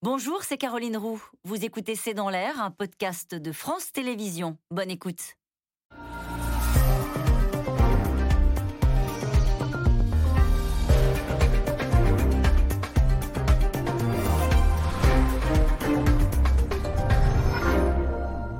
Bonjour, 0.00 0.44
c'est 0.44 0.58
Caroline 0.58 0.96
Roux. 0.96 1.20
Vous 1.42 1.64
écoutez 1.64 1.96
C'est 1.96 2.14
dans 2.14 2.30
l'air, 2.30 2.62
un 2.62 2.70
podcast 2.70 3.34
de 3.34 3.50
France 3.50 3.90
Télévisions. 3.90 4.56
Bonne 4.70 4.92
écoute. 4.92 5.34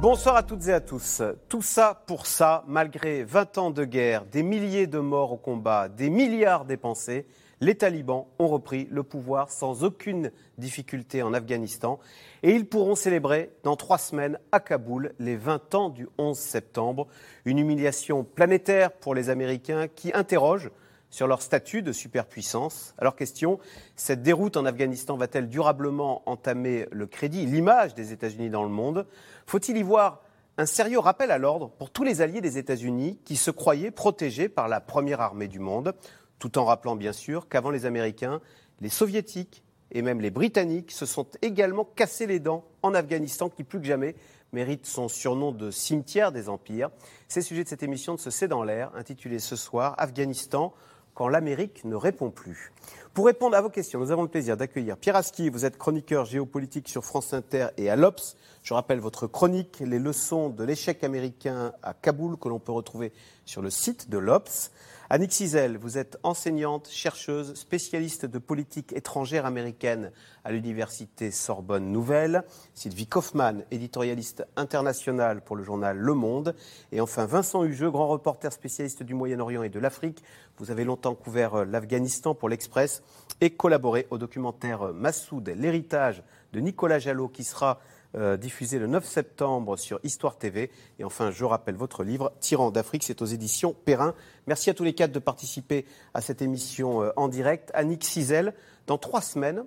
Bonsoir 0.01 0.35
à 0.35 0.43
toutes 0.43 0.67
et 0.67 0.73
à 0.73 0.81
tous. 0.81 1.23
Tout 1.49 1.63
ça 1.63 2.03
pour 2.09 2.27
ça, 2.27 2.65
malgré 2.67 3.23
20 3.23 3.59
ans 3.59 3.71
de 3.71 3.85
guerre, 3.85 4.25
des 4.25 4.43
milliers 4.43 4.89
de 4.89 4.99
morts 4.99 5.35
au 5.35 5.37
combat, 5.37 5.89
des 5.89 6.11
milliards 6.11 6.65
dépensés, 6.65 7.29
les 7.61 7.75
talibans 7.75 8.27
ont 8.39 8.49
repris 8.49 8.89
le 8.91 9.03
pouvoir 9.03 9.51
sans 9.51 9.85
aucune 9.85 10.31
difficulté 10.59 11.23
en 11.23 11.35
Afghanistan 11.35 11.99
et 12.43 12.53
ils 12.53 12.67
pourront 12.67 12.95
célébrer 12.95 13.51
dans 13.65 13.77
trois 13.77 13.99
semaines 13.99 14.39
à 14.53 14.61
Kaboul 14.61 15.13
les 15.19 15.37
20 15.37 15.75
ans 15.75 15.89
du 15.91 16.09
11 16.19 16.37
septembre. 16.37 17.09
Une 17.45 17.59
humiliation 17.59 18.25
planétaire 18.25 18.93
pour 18.93 19.15
les 19.15 19.31
Américains 19.31 19.89
qui 19.89 20.13
interrogent 20.15 20.71
sur 21.11 21.27
leur 21.27 21.43
statut 21.43 21.83
de 21.83 21.93
superpuissance. 21.93 22.95
Alors 22.99 23.17
question, 23.17 23.59
cette 23.97 24.23
déroute 24.23 24.57
en 24.57 24.67
Afghanistan 24.67 25.17
va-t-elle 25.17 25.49
durablement 25.49 26.23
entamer 26.27 26.87
le 26.93 27.07
crédit, 27.07 27.47
l'image 27.47 27.95
des 27.95 28.13
États-Unis 28.13 28.51
dans 28.51 28.63
le 28.63 28.69
monde? 28.69 29.07
Faut-il 29.47 29.79
y 29.79 29.83
voir 29.83 30.23
un 30.59 30.67
sérieux 30.67 30.99
rappel 30.99 31.31
à 31.31 31.39
l'ordre 31.39 31.71
pour 31.71 31.91
tous 31.91 32.03
les 32.03 32.21
alliés 32.21 32.41
des 32.41 32.59
États-Unis 32.59 33.19
qui 33.25 33.37
se 33.37 33.51
croyaient 33.51 33.93
protégés 33.93 34.49
par 34.49 34.69
la 34.69 34.81
première 34.81 35.21
armée 35.21 35.47
du 35.47 35.61
monde, 35.61 35.95
tout 36.39 36.59
en 36.59 36.65
rappelant 36.65 36.97
bien 36.97 37.13
sûr 37.13 37.49
qu'avant 37.49 37.71
les 37.71 37.87
Américains, 37.87 38.41
les 38.81 38.89
Soviétiques 38.89 39.63
et 39.91 40.03
même 40.03 40.21
les 40.21 40.31
Britanniques 40.31 40.93
se 40.93 41.07
sont 41.07 41.27
également 41.43 41.85
cassés 41.85 42.27
les 42.27 42.41
dents 42.41 42.65
en 42.83 42.95
Afghanistan, 42.95 43.49
qui 43.49 43.65
plus 43.65 43.81
que 43.81 43.87
jamais 43.87 44.15
mérite 44.53 44.87
son 44.87 45.09
surnom 45.09 45.53
de 45.53 45.71
cimetière 45.71 46.33
des 46.33 46.49
empires. 46.49 46.91
C'est 47.29 47.41
le 47.41 47.45
sujet 47.45 47.65
de 47.65 47.69
cette 47.69 47.83
émission 47.83 48.15
de 48.15 48.21
ce 48.21 48.31
C'est 48.31 48.49
dans 48.49 48.63
l'air, 48.63 48.91
intitulée 48.95 49.39
ce 49.39 49.57
soir 49.57 49.95
Afghanistan, 49.99 50.73
quand 51.15 51.29
l'Amérique 51.29 51.85
ne 51.85 51.97
répond 51.97 52.31
plus. 52.31 52.73
Pour 53.13 53.27
répondre 53.27 53.57
à 53.57 53.61
vos 53.61 53.71
questions, 53.71 53.99
nous 53.99 54.13
avons 54.13 54.23
le 54.23 54.29
plaisir 54.29 54.57
d'accueillir 54.57 54.97
Pierre 54.97 55.17
Aski. 55.17 55.51
Vous 55.51 55.65
êtes 55.65 55.77
chroniqueur 55.77 56.25
géopolitique 56.25 56.89
sur 56.89 57.05
France 57.05 57.35
Inter 57.35 57.69
et 57.77 57.91
à 57.91 57.97
l'Obs. 57.97 58.37
Je 58.63 58.73
rappelle 58.73 59.01
votre 59.01 59.27
chronique, 59.27 59.83
les 59.85 59.99
leçons 59.99 60.49
de 60.49 60.63
l'échec 60.63 61.03
américain 61.03 61.73
à 61.83 61.93
Kaboul, 61.93 62.37
que 62.37 62.49
l'on 62.49 62.61
peut 62.61 62.71
retrouver 62.71 63.13
sur 63.45 63.63
le 63.63 63.71
site 63.71 64.09
de 64.09 64.19
l'Obs. 64.19 64.71
Annick 65.11 65.33
Cizel, 65.33 65.79
vous 65.79 65.97
êtes 65.97 66.19
enseignante, 66.23 66.91
chercheuse, 66.91 67.55
spécialiste 67.55 68.27
de 68.27 68.39
politique 68.39 68.93
étrangère 68.93 69.47
américaine 69.47 70.13
à 70.45 70.53
l'université 70.53 71.31
Sorbonne 71.31 71.91
Nouvelle. 71.91 72.45
Sylvie 72.75 73.07
Kaufmann, 73.07 73.65
éditorialiste 73.71 74.45
internationale 74.57 75.41
pour 75.41 75.57
le 75.57 75.65
journal 75.65 75.97
Le 75.97 76.13
Monde. 76.13 76.55
Et 76.93 77.01
enfin 77.01 77.25
Vincent 77.25 77.65
Hugeux, 77.65 77.91
grand 77.91 78.09
reporter 78.09 78.53
spécialiste 78.53 79.03
du 79.03 79.15
Moyen-Orient 79.15 79.63
et 79.63 79.71
de 79.71 79.79
l'Afrique. 79.79 80.23
Vous 80.59 80.71
avez 80.71 80.85
longtemps 80.85 81.15
couvert 81.15 81.55
euh, 81.55 81.65
l'Afghanistan 81.65 82.35
pour 82.35 82.51
l'Express 82.51 83.03
et 83.41 83.49
collaboré 83.49 84.07
au 84.11 84.19
documentaire 84.19 84.93
Massoud, 84.93 85.49
l'héritage 85.57 86.23
de 86.53 86.61
Nicolas 86.61 86.99
Jallot 86.99 87.29
qui 87.29 87.45
sera 87.45 87.81
euh, 88.15 88.39
diffusé 88.39 88.79
le 88.79 88.87
9 88.87 89.05
septembre 89.05 89.77
sur 89.77 90.01
Histoire 90.03 90.39
TV. 90.39 90.71
Et 90.99 91.05
enfin, 91.05 91.31
je 91.31 91.45
rappelle 91.45 91.75
votre 91.75 92.05
livre, 92.05 92.33
Tyran 92.41 92.71
d'Afrique, 92.71 93.05
c'est 93.05 93.21
aux 93.21 93.27
éditions 93.27 93.75
Perrin. 93.85 94.15
Merci 94.47 94.71
à 94.71 94.75
tous 94.75 94.85
les 94.85 94.95
quatre 94.95 95.13
de 95.13 95.19
participer 95.19 95.85
à 96.15 96.23
cette 96.23 96.41
émission 96.41 97.03
euh, 97.03 97.11
en 97.17 97.29
direct. 97.29 97.71
Annick 97.75 98.05
Cizel, 98.05 98.55
dans 98.87 98.97
trois 98.97 99.21
semaines, 99.21 99.65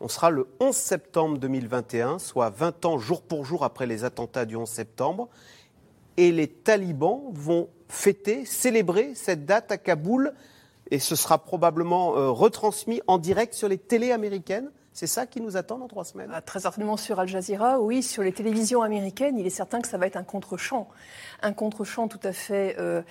on 0.00 0.06
sera 0.06 0.30
le 0.30 0.46
11 0.60 0.74
septembre 0.74 1.38
2021, 1.38 2.20
soit 2.20 2.50
20 2.50 2.84
ans 2.84 2.98
jour 2.98 3.22
pour 3.22 3.44
jour 3.44 3.64
après 3.64 3.86
les 3.86 4.04
attentats 4.04 4.44
du 4.44 4.54
11 4.54 4.68
septembre. 4.68 5.28
Et 6.16 6.30
les 6.30 6.46
talibans 6.46 7.22
vont 7.32 7.68
fêter, 7.88 8.44
célébrer 8.44 9.16
cette 9.16 9.46
date 9.46 9.72
à 9.72 9.78
Kaboul. 9.78 10.32
Et 10.92 11.00
ce 11.00 11.16
sera 11.16 11.38
probablement 11.38 12.16
euh, 12.16 12.30
retransmis 12.30 13.00
en 13.08 13.18
direct 13.18 13.54
sur 13.54 13.68
les 13.68 13.78
télés 13.78 14.12
américaines. 14.12 14.70
C'est 14.98 15.06
ça 15.06 15.26
qui 15.26 15.40
nous 15.40 15.56
attend 15.56 15.78
dans 15.78 15.86
trois 15.86 16.02
semaines 16.02 16.32
ah, 16.34 16.40
Très 16.40 16.58
certainement 16.58 16.96
sur 16.96 17.20
Al 17.20 17.28
Jazeera, 17.28 17.78
oui. 17.78 18.02
Sur 18.02 18.24
les 18.24 18.32
télévisions 18.32 18.82
américaines, 18.82 19.38
il 19.38 19.46
est 19.46 19.50
certain 19.50 19.80
que 19.80 19.86
ça 19.86 19.96
va 19.96 20.08
être 20.08 20.16
un 20.16 20.24
contre-champ. 20.24 20.88
Un 21.40 21.52
contre-champ 21.52 22.08
tout 22.08 22.18
à 22.24 22.32
fait. 22.32 22.74
Euh, 22.80 23.02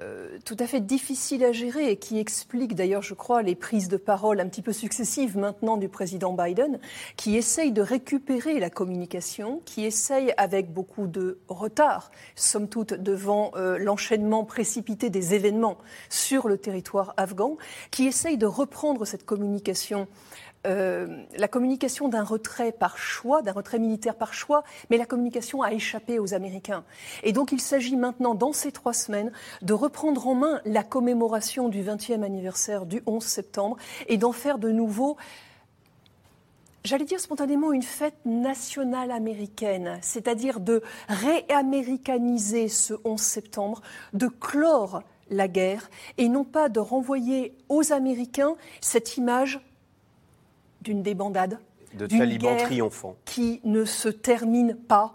euh, 0.00 0.38
tout 0.44 0.56
à 0.58 0.66
fait 0.66 0.80
difficile 0.80 1.44
à 1.44 1.52
gérer 1.52 1.90
et 1.90 1.96
qui 1.96 2.18
explique 2.18 2.74
d'ailleurs, 2.74 3.02
je 3.02 3.12
crois, 3.12 3.42
les 3.42 3.54
prises 3.54 3.88
de 3.88 3.96
parole 3.96 4.40
un 4.40 4.48
petit 4.48 4.62
peu 4.62 4.72
successives 4.72 5.36
maintenant 5.36 5.76
du 5.76 5.88
président 5.88 6.32
Biden, 6.32 6.78
qui 7.16 7.36
essaye 7.36 7.72
de 7.72 7.82
récupérer 7.82 8.58
la 8.58 8.70
communication, 8.70 9.60
qui 9.66 9.84
essaye 9.84 10.32
avec 10.38 10.72
beaucoup 10.72 11.08
de 11.08 11.38
retard, 11.48 12.10
somme 12.36 12.68
toute, 12.68 12.94
devant 12.94 13.50
euh, 13.56 13.76
l'enchaînement 13.78 14.44
précipité 14.44 15.10
des 15.10 15.34
événements 15.34 15.76
sur 16.08 16.48
le 16.48 16.56
territoire 16.56 17.12
afghan, 17.16 17.56
qui 17.90 18.06
essaye 18.06 18.38
de 18.38 18.46
reprendre 18.46 19.04
cette 19.04 19.26
communication 19.26 20.06
euh, 20.66 21.24
la 21.36 21.48
communication 21.48 22.08
d'un 22.08 22.22
retrait 22.22 22.72
par 22.72 22.96
choix, 22.98 23.42
d'un 23.42 23.52
retrait 23.52 23.78
militaire 23.78 24.14
par 24.14 24.32
choix, 24.32 24.62
mais 24.90 24.96
la 24.96 25.06
communication 25.06 25.62
a 25.62 25.72
échappé 25.72 26.18
aux 26.18 26.34
Américains. 26.34 26.84
Et 27.24 27.32
donc 27.32 27.52
il 27.52 27.60
s'agit 27.60 27.96
maintenant, 27.96 28.34
dans 28.34 28.52
ces 28.52 28.70
trois 28.70 28.92
semaines, 28.92 29.32
de 29.62 29.72
reprendre 29.72 30.26
en 30.28 30.34
main 30.34 30.60
la 30.64 30.84
commémoration 30.84 31.68
du 31.68 31.82
20e 31.82 32.22
anniversaire 32.22 32.86
du 32.86 33.02
11 33.06 33.24
septembre 33.24 33.76
et 34.06 34.18
d'en 34.18 34.32
faire 34.32 34.58
de 34.58 34.70
nouveau 34.70 35.16
j'allais 36.84 37.04
dire 37.04 37.20
spontanément 37.20 37.72
une 37.72 37.82
fête 37.82 38.18
nationale 38.24 39.12
américaine, 39.12 39.98
c'est-à-dire 40.02 40.58
de 40.58 40.82
réaméricaniser 41.08 42.68
ce 42.68 42.94
11 43.04 43.20
septembre, 43.20 43.82
de 44.14 44.26
clore 44.26 45.02
la 45.30 45.48
guerre 45.48 45.88
et 46.18 46.28
non 46.28 46.44
pas 46.44 46.68
de 46.68 46.80
renvoyer 46.80 47.56
aux 47.68 47.92
Américains 47.92 48.54
cette 48.80 49.16
image 49.16 49.60
d'une 50.82 51.02
débandade, 51.02 51.58
de 51.94 52.06
talibans 52.06 52.56
triomphants, 52.56 53.16
qui 53.24 53.60
ne 53.64 53.84
se 53.84 54.08
termine 54.08 54.76
pas, 54.76 55.12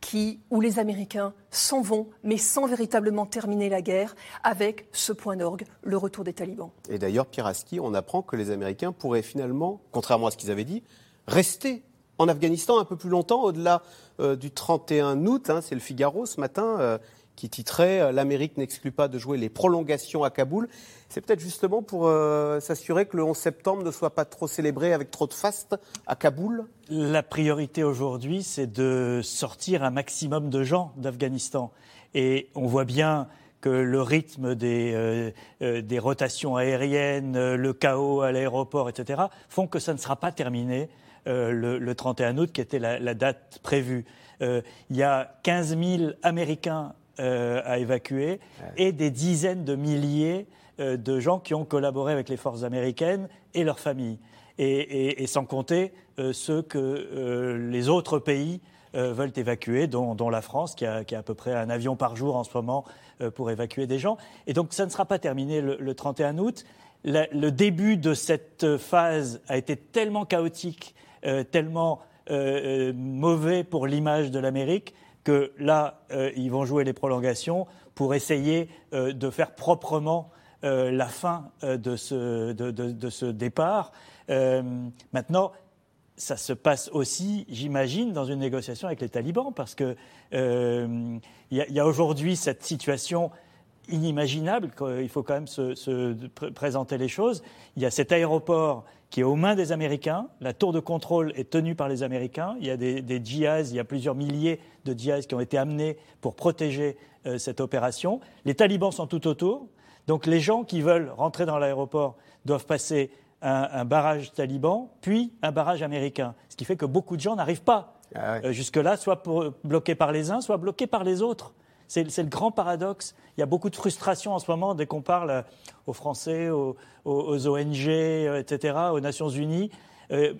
qui, 0.00 0.40
où 0.50 0.60
les 0.60 0.78
Américains 0.78 1.34
s'en 1.50 1.82
vont, 1.82 2.08
mais 2.22 2.38
sans 2.38 2.66
véritablement 2.66 3.26
terminer 3.26 3.68
la 3.68 3.82
guerre, 3.82 4.14
avec 4.42 4.88
ce 4.92 5.12
point 5.12 5.36
d'orgue, 5.36 5.64
le 5.82 5.96
retour 5.96 6.24
des 6.24 6.32
talibans. 6.32 6.70
Et 6.88 6.98
d'ailleurs, 6.98 7.26
Piraski, 7.26 7.80
on 7.80 7.94
apprend 7.94 8.22
que 8.22 8.36
les 8.36 8.50
Américains 8.50 8.92
pourraient 8.92 9.22
finalement, 9.22 9.80
contrairement 9.92 10.28
à 10.28 10.30
ce 10.30 10.36
qu'ils 10.36 10.50
avaient 10.50 10.64
dit, 10.64 10.82
rester 11.26 11.82
en 12.18 12.28
Afghanistan 12.28 12.78
un 12.78 12.84
peu 12.84 12.96
plus 12.96 13.08
longtemps, 13.08 13.42
au-delà 13.42 13.82
euh, 14.20 14.36
du 14.36 14.50
31 14.50 15.24
août. 15.26 15.48
Hein, 15.48 15.60
c'est 15.62 15.74
le 15.74 15.80
Figaro 15.80 16.26
ce 16.26 16.38
matin. 16.38 16.76
Euh, 16.78 16.98
qui 17.40 17.48
titrait 17.48 18.00
euh, 18.00 18.12
L'Amérique 18.12 18.58
n'exclut 18.58 18.92
pas 18.92 19.08
de 19.08 19.18
jouer 19.18 19.38
les 19.38 19.48
prolongations 19.48 20.24
à 20.24 20.30
Kaboul. 20.30 20.68
C'est 21.08 21.22
peut-être 21.22 21.40
justement 21.40 21.82
pour 21.82 22.06
euh, 22.06 22.60
s'assurer 22.60 23.06
que 23.06 23.16
le 23.16 23.24
11 23.24 23.34
septembre 23.34 23.82
ne 23.82 23.90
soit 23.90 24.14
pas 24.14 24.26
trop 24.26 24.46
célébré 24.46 24.92
avec 24.92 25.10
trop 25.10 25.26
de 25.26 25.32
faste 25.32 25.74
à 26.06 26.16
Kaboul 26.16 26.66
La 26.90 27.22
priorité 27.22 27.82
aujourd'hui, 27.82 28.42
c'est 28.42 28.70
de 28.70 29.20
sortir 29.22 29.82
un 29.84 29.90
maximum 29.90 30.50
de 30.50 30.62
gens 30.62 30.92
d'Afghanistan. 30.98 31.72
Et 32.12 32.50
on 32.54 32.66
voit 32.66 32.84
bien 32.84 33.26
que 33.62 33.70
le 33.70 34.02
rythme 34.02 34.54
des, 34.54 34.92
euh, 35.62 36.00
rotations 36.00 36.56
aériennes, 36.56 37.54
le 37.54 37.72
chaos 37.72 38.20
à 38.20 38.32
l'aéroport, 38.32 38.90
etc., 38.90 39.22
font 39.48 39.66
que 39.66 39.78
ça 39.78 39.94
ne 39.94 39.98
sera 39.98 40.16
pas 40.16 40.30
terminé 40.30 40.90
le, 41.26 41.92
31 41.92 42.36
août, 42.38 42.50
qui 42.52 42.60
était 42.60 42.78
la 42.78 43.14
date 43.14 43.60
prévue. 43.62 44.06
il 44.40 44.96
y 44.96 45.02
a 45.02 45.34
15 45.42 45.78
000 45.78 46.10
Américains 46.22 46.94
euh, 47.20 47.60
à 47.66 47.78
évacuer 47.78 48.40
et 48.78 48.92
des 48.92 49.10
dizaines 49.10 49.62
de 49.64 49.74
milliers 49.74 50.46
euh, 50.78 50.96
de 50.96 51.20
gens 51.20 51.38
qui 51.38 51.52
ont 51.52 51.66
collaboré 51.66 52.14
avec 52.14 52.30
les 52.30 52.38
forces 52.38 52.62
américaines 52.62 53.28
et 53.52 53.62
leurs 53.62 53.78
familles. 53.78 54.18
Et, 54.56 55.26
sans 55.26 55.44
compter 55.44 55.92
euh, 56.18 56.32
ceux 56.32 56.62
que 56.62 57.58
les 57.70 57.90
autres 57.90 58.18
pays 58.18 58.60
veulent 58.94 59.32
évacuer, 59.36 59.86
dont, 59.86 60.30
la 60.30 60.40
France, 60.40 60.74
qui 60.74 60.86
a, 60.86 61.02
à 61.10 61.22
peu 61.22 61.34
près 61.34 61.52
un 61.52 61.68
avion 61.68 61.94
par 61.94 62.16
jour 62.16 62.36
en 62.36 62.44
ce 62.44 62.50
moment 62.54 62.84
pour 63.34 63.50
évacuer 63.50 63.86
des 63.86 63.98
gens. 63.98 64.16
Et 64.46 64.54
donc 64.54 64.72
ça 64.72 64.86
ne 64.86 64.90
sera 64.90 65.04
pas 65.04 65.18
terminé 65.18 65.60
le, 65.60 65.94
31 65.94 66.38
août. 66.38 66.64
le 67.04 67.50
début 67.50 67.98
de 67.98 68.14
cette 68.14 68.78
phase 68.78 69.42
a 69.48 69.58
été 69.58 69.76
tellement 69.76 70.24
chaotique, 70.24 70.94
tellement 71.50 72.00
mauvais 72.30 73.62
pour 73.62 73.86
l'image 73.86 74.30
de 74.30 74.38
l'Amérique 74.38 74.94
que 75.24 75.52
là, 75.58 76.00
euh, 76.12 76.30
ils 76.36 76.50
vont 76.50 76.64
jouer 76.64 76.84
les 76.84 76.92
prolongations 76.92 77.66
pour 77.94 78.14
essayer 78.14 78.68
euh, 78.92 79.12
de 79.12 79.30
faire 79.30 79.54
proprement 79.54 80.30
euh, 80.64 80.90
la 80.90 81.06
fin 81.06 81.50
de 81.62 81.96
ce, 81.96 83.30
départ. 83.30 83.92
maintenant, 85.12 85.52
ça 86.16 86.36
se 86.36 86.52
passe 86.52 86.90
aussi, 86.92 87.46
j'imagine, 87.48 88.12
dans 88.12 88.26
une 88.26 88.40
négociation 88.40 88.88
avec 88.88 89.00
les 89.00 89.08
talibans, 89.08 89.52
parce 89.54 89.74
qu'il 89.74 89.96
y 90.32 91.80
a, 91.80 91.86
aujourd'hui 91.86 92.36
cette 92.36 92.62
situation 92.62 93.30
inimaginable, 93.88 94.70
il 95.00 95.08
faut 95.08 95.22
quand 95.22 95.34
même 95.34 95.46
se, 95.46 96.14
présenter 96.50 96.98
les 96.98 97.08
choses. 97.08 97.42
Il 97.76 97.82
y 97.82 97.86
a 97.86 97.90
cet 97.90 98.12
aéroport 98.12 98.84
qui 99.10 99.20
est 99.20 99.24
aux 99.24 99.36
mains 99.36 99.56
des 99.56 99.72
Américains. 99.72 100.28
La 100.40 100.52
tour 100.52 100.72
de 100.72 100.80
contrôle 100.80 101.32
est 101.36 101.50
tenue 101.50 101.74
par 101.74 101.88
les 101.88 102.02
Américains. 102.02 102.56
Il 102.60 102.66
y 102.66 102.70
a 102.70 102.76
des, 102.76 103.02
des 103.02 103.16
il 103.16 103.74
y 103.74 103.78
a 103.78 103.84
plusieurs 103.84 104.14
milliers 104.14 104.60
de 104.84 104.96
djihadistes 104.96 105.28
qui 105.28 105.34
ont 105.34 105.40
été 105.40 105.58
amenés 105.58 105.98
pour 106.20 106.34
protéger 106.34 106.96
euh, 107.26 107.36
cette 107.36 107.60
opération. 107.60 108.20
Les 108.44 108.54
talibans 108.54 108.92
sont 108.92 109.06
tout 109.06 109.26
autour. 109.26 109.66
Donc 110.06 110.26
les 110.26 110.40
gens 110.40 110.64
qui 110.64 110.80
veulent 110.80 111.12
rentrer 111.16 111.44
dans 111.44 111.58
l'aéroport 111.58 112.16
doivent 112.44 112.66
passer 112.66 113.10
un, 113.42 113.84
barrage 113.84 114.32
taliban, 114.32 114.90
puis 115.00 115.32
un 115.42 115.50
barrage 115.50 115.82
américain. 115.82 116.34
Ce 116.48 116.56
qui 116.56 116.64
fait 116.64 116.76
que 116.76 116.84
beaucoup 116.84 117.16
de 117.16 117.22
gens 117.22 117.36
n'arrivent 117.36 117.62
pas 117.62 117.94
ah 118.14 118.36
euh, 118.44 118.52
jusque-là, 118.52 118.96
soit 118.96 119.22
bloqués 119.64 119.94
par 119.94 120.12
les 120.12 120.30
uns, 120.30 120.40
soit 120.40 120.56
bloqués 120.56 120.86
par 120.86 121.04
les 121.04 121.22
autres. 121.22 121.54
C'est 121.90 122.04
le 122.04 122.28
grand 122.28 122.52
paradoxe. 122.52 123.16
Il 123.36 123.40
y 123.40 123.42
a 123.42 123.46
beaucoup 123.46 123.68
de 123.68 123.74
frustration 123.74 124.32
en 124.32 124.38
ce 124.38 124.48
moment 124.48 124.76
dès 124.76 124.86
qu'on 124.86 125.02
parle 125.02 125.30
euh, 125.30 125.42
aux 125.88 125.92
Français, 125.92 126.48
aux, 126.48 126.76
ONG, 127.04 127.88
etc., 127.88 128.76
aux 128.92 129.00
Nations 129.00 129.28
Unies. 129.28 129.70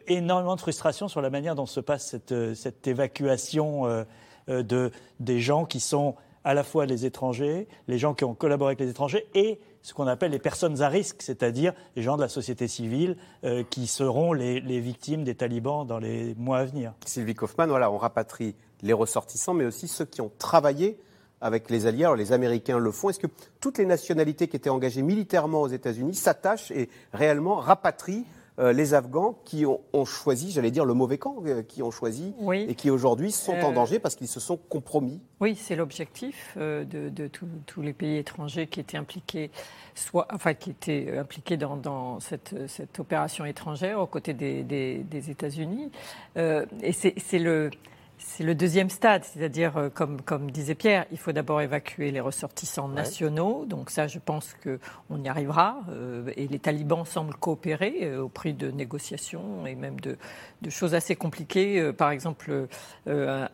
énormément 0.06 0.54
de 0.54 0.60
frustration 0.60 1.08
sur 1.08 1.20
la 1.20 1.30
manière 1.30 1.56
dont 1.56 1.66
se 1.66 1.80
passe 1.80 2.16
cette, 2.54 2.86
évacuation 2.86 4.04
de, 4.46 4.90
des 5.18 5.40
gens 5.40 5.64
qui 5.64 5.80
sont 5.80 6.14
à 6.44 6.54
la 6.54 6.64
fois 6.64 6.86
les 6.86 7.04
étrangers, 7.04 7.68
les 7.88 7.98
gens 7.98 8.14
qui 8.14 8.24
ont 8.24 8.34
collaboré 8.34 8.70
avec 8.70 8.80
les 8.80 8.90
étrangers 8.90 9.26
et 9.34 9.60
ce 9.82 9.94
qu'on 9.94 10.06
appelle 10.06 10.30
les 10.30 10.38
personnes 10.38 10.82
à 10.82 10.88
risque, 10.88 11.22
c'est-à-dire 11.22 11.72
les 11.96 12.02
gens 12.02 12.16
de 12.16 12.22
la 12.22 12.28
société 12.28 12.68
civile 12.68 13.16
euh, 13.44 13.64
qui 13.68 13.86
seront 13.86 14.32
les, 14.32 14.60
victimes 14.80 15.24
des 15.24 15.34
talibans 15.34 15.86
dans 15.86 15.98
les 15.98 16.34
mois 16.36 16.58
à 16.58 16.64
venir. 16.64 16.92
Sylvie 17.06 17.34
Kaufmann, 17.34 17.68
voilà, 17.68 17.90
on 17.90 17.96
rapatrie 17.96 18.54
les 18.82 18.92
ressortissants, 18.92 19.54
mais 19.54 19.64
aussi 19.64 19.88
ceux 19.88 20.04
qui 20.04 20.20
ont 20.20 20.30
travaillé 20.38 20.98
avec 21.40 21.70
les 21.70 21.86
alliés. 21.86 22.04
Alors 22.04 22.16
les 22.16 22.32
Américains 22.32 22.78
le 22.78 22.90
font. 22.90 23.10
Est-ce 23.10 23.20
que 23.20 23.26
toutes 23.60 23.78
les 23.78 23.86
nationalités 23.86 24.48
qui 24.48 24.56
étaient 24.56 24.70
engagées 24.70 25.02
militairement 25.02 25.62
aux 25.62 25.68
États-Unis 25.68 26.14
s'attachent 26.14 26.70
et 26.70 26.88
réellement 27.12 27.56
rapatrient 27.56 28.24
euh, 28.60 28.72
les 28.72 28.92
Afghans 28.92 29.38
qui 29.44 29.64
ont, 29.64 30.04
choisi, 30.04 30.50
j'allais 30.50 30.70
dire 30.70 30.84
le 30.84 30.92
mauvais 30.92 31.16
camp, 31.16 31.36
euh, 31.46 31.62
qui 31.62 31.82
ont 31.82 31.90
choisi 31.90 32.34
et 32.52 32.74
qui 32.74 32.90
aujourd'hui 32.90 33.32
sont 33.32 33.54
en 33.54 33.70
euh, 33.70 33.74
danger 33.74 33.98
parce 33.98 34.16
qu'ils 34.16 34.28
se 34.28 34.40
sont 34.40 34.58
compromis? 34.58 35.20
Oui, 35.40 35.56
c'est 35.56 35.76
l'objectif 35.76 36.58
de, 36.58 37.30
tous 37.66 37.82
les 37.82 37.92
pays 37.94 38.18
étrangers 38.18 38.66
qui 38.66 38.80
étaient 38.80 38.98
impliqués, 38.98 39.50
soit, 39.94 40.26
enfin, 40.32 40.52
qui 40.52 40.70
étaient 40.70 41.16
impliqués 41.16 41.56
dans, 41.56 42.20
cette, 42.20 42.54
opération 42.98 43.46
étrangère 43.46 44.00
aux 44.00 44.06
côtés 44.06 44.34
des, 44.34 44.62
des 44.62 45.30
États-Unis. 45.30 45.90
et 46.36 46.92
c'est 46.92 47.38
le 47.38 47.70
c'est 48.22 48.44
le 48.44 48.54
deuxième 48.54 48.90
stade, 48.90 49.24
c'est-à-dire, 49.24 49.76
euh, 49.76 49.88
comme, 49.88 50.20
comme 50.20 50.50
disait 50.50 50.74
Pierre, 50.74 51.06
il 51.10 51.18
faut 51.18 51.32
d'abord 51.32 51.62
évacuer 51.62 52.10
les 52.10 52.20
ressortissants 52.20 52.88
nationaux. 52.88 53.64
Donc 53.64 53.88
ça, 53.90 54.06
je 54.06 54.18
pense 54.18 54.54
qu'on 54.62 55.22
y 55.22 55.28
arrivera. 55.28 55.78
Euh, 55.88 56.30
et 56.36 56.46
les 56.46 56.58
talibans 56.58 57.06
semblent 57.06 57.34
coopérer 57.34 58.00
euh, 58.02 58.22
au 58.22 58.28
prix 58.28 58.52
de 58.52 58.70
négociations 58.70 59.66
et 59.66 59.74
même 59.74 59.98
de, 60.00 60.18
de 60.60 60.70
choses 60.70 60.94
assez 60.94 61.16
compliquées. 61.16 61.92
par 61.94 62.10
exemple, 62.10 62.66
j'ai 63.06 63.48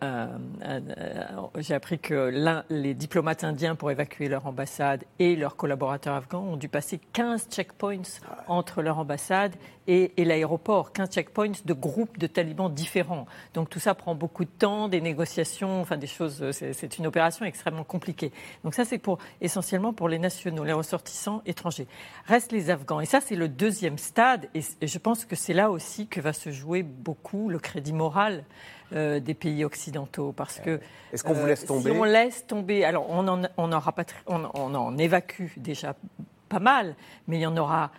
appris 1.75 1.99
que 1.99 2.65
les 2.69 2.95
diplomates 2.95 3.45
indiens, 3.45 3.77
pour 3.77 3.91
évacuer 3.91 4.29
leur 4.29 4.47
ambassade 4.47 5.05
et 5.19 5.37
leurs 5.37 5.57
collaborateurs 5.57 6.17
afghans, 6.17 6.41
ont 6.41 6.57
dû 6.57 6.69
passer 6.69 6.99
15 7.13 7.49
checkpoints 7.51 8.21
entre 8.49 8.83
leur 8.83 8.99
ambassade 8.99 9.55
et, 9.87 10.13
et 10.17 10.25
l'aéroport. 10.25 10.93
15 10.93 11.11
checkpoints 11.11 11.53
de 11.65 11.73
groupes 11.73 12.19
de 12.19 12.27
talibans 12.27 12.73
différents. 12.73 13.27
Donc 13.55 13.71
tout 13.71 13.79
ça 13.79 13.95
prend 13.95 14.15
beaucoup 14.15 14.45
de 14.45 14.51
temps, 14.57 14.89
des 14.89 15.01
négociations, 15.01 15.81
enfin 15.81 15.97
des 15.97 16.07
choses. 16.07 16.43
Euh, 16.43 16.53
c'est 16.53 16.99
une 16.99 17.07
opération 17.07 17.45
extrêmement 17.45 17.85
compliquée. 17.85 18.33
Donc 18.65 18.75
ça, 18.75 18.85
c'est 18.85 18.99
pour 18.99 19.19
essentiellement 19.41 19.93
pour 19.93 20.09
les 20.09 20.19
nationaux, 20.19 20.65
les 20.65 20.73
ressortissants 20.73 21.43
étrangers. 21.47 21.87
Restent 22.27 22.53
les 22.53 22.71
Afghans. 22.71 23.01
Et 23.01 23.07
ça, 23.07 23.21
c'est 23.21 23.37
le 23.37 23.49
deuxième 23.49 23.99
stade. 23.99 24.49
Et, 24.55 24.63
je 24.83 24.99
pense 24.99 25.25
que 25.25 25.37
c'est 25.37 25.55
là 25.55 25.71
aussi 25.71 26.07
que 26.07 26.21
va 26.21 26.33
se 26.33 26.51
jouer 26.51 26.83
beaucoup 26.83 27.49
le 27.49 27.59
crédit 27.59 27.93
moral. 27.93 28.45
Euh, 28.93 29.19
des 29.19 29.35
pays 29.35 29.65
occidentaux 29.65 30.31
parce 30.31 30.61
que 30.61 30.79
est-ce 31.13 31.25
qu'on 31.25 31.33
vous 31.33 31.45
laisse 31.45 31.65
euh, 31.65 31.67
tomber 31.67 31.91
si 31.91 31.97
on 31.97 32.05
laisse 32.05 32.47
tomber 32.47 32.85
alors 32.85 33.11
on 33.11 33.27
en 33.27 33.43
on 33.57 33.73
en, 33.73 33.83
on 34.29 34.75
en 34.77 34.97
évacue 34.97 35.49
déjà 35.57 35.97
pas 36.49 36.61
mal 36.61 36.95
mais 37.27 37.39
il 37.39 37.41
y 37.41 37.47
en 37.47 37.57
aura 37.57 37.91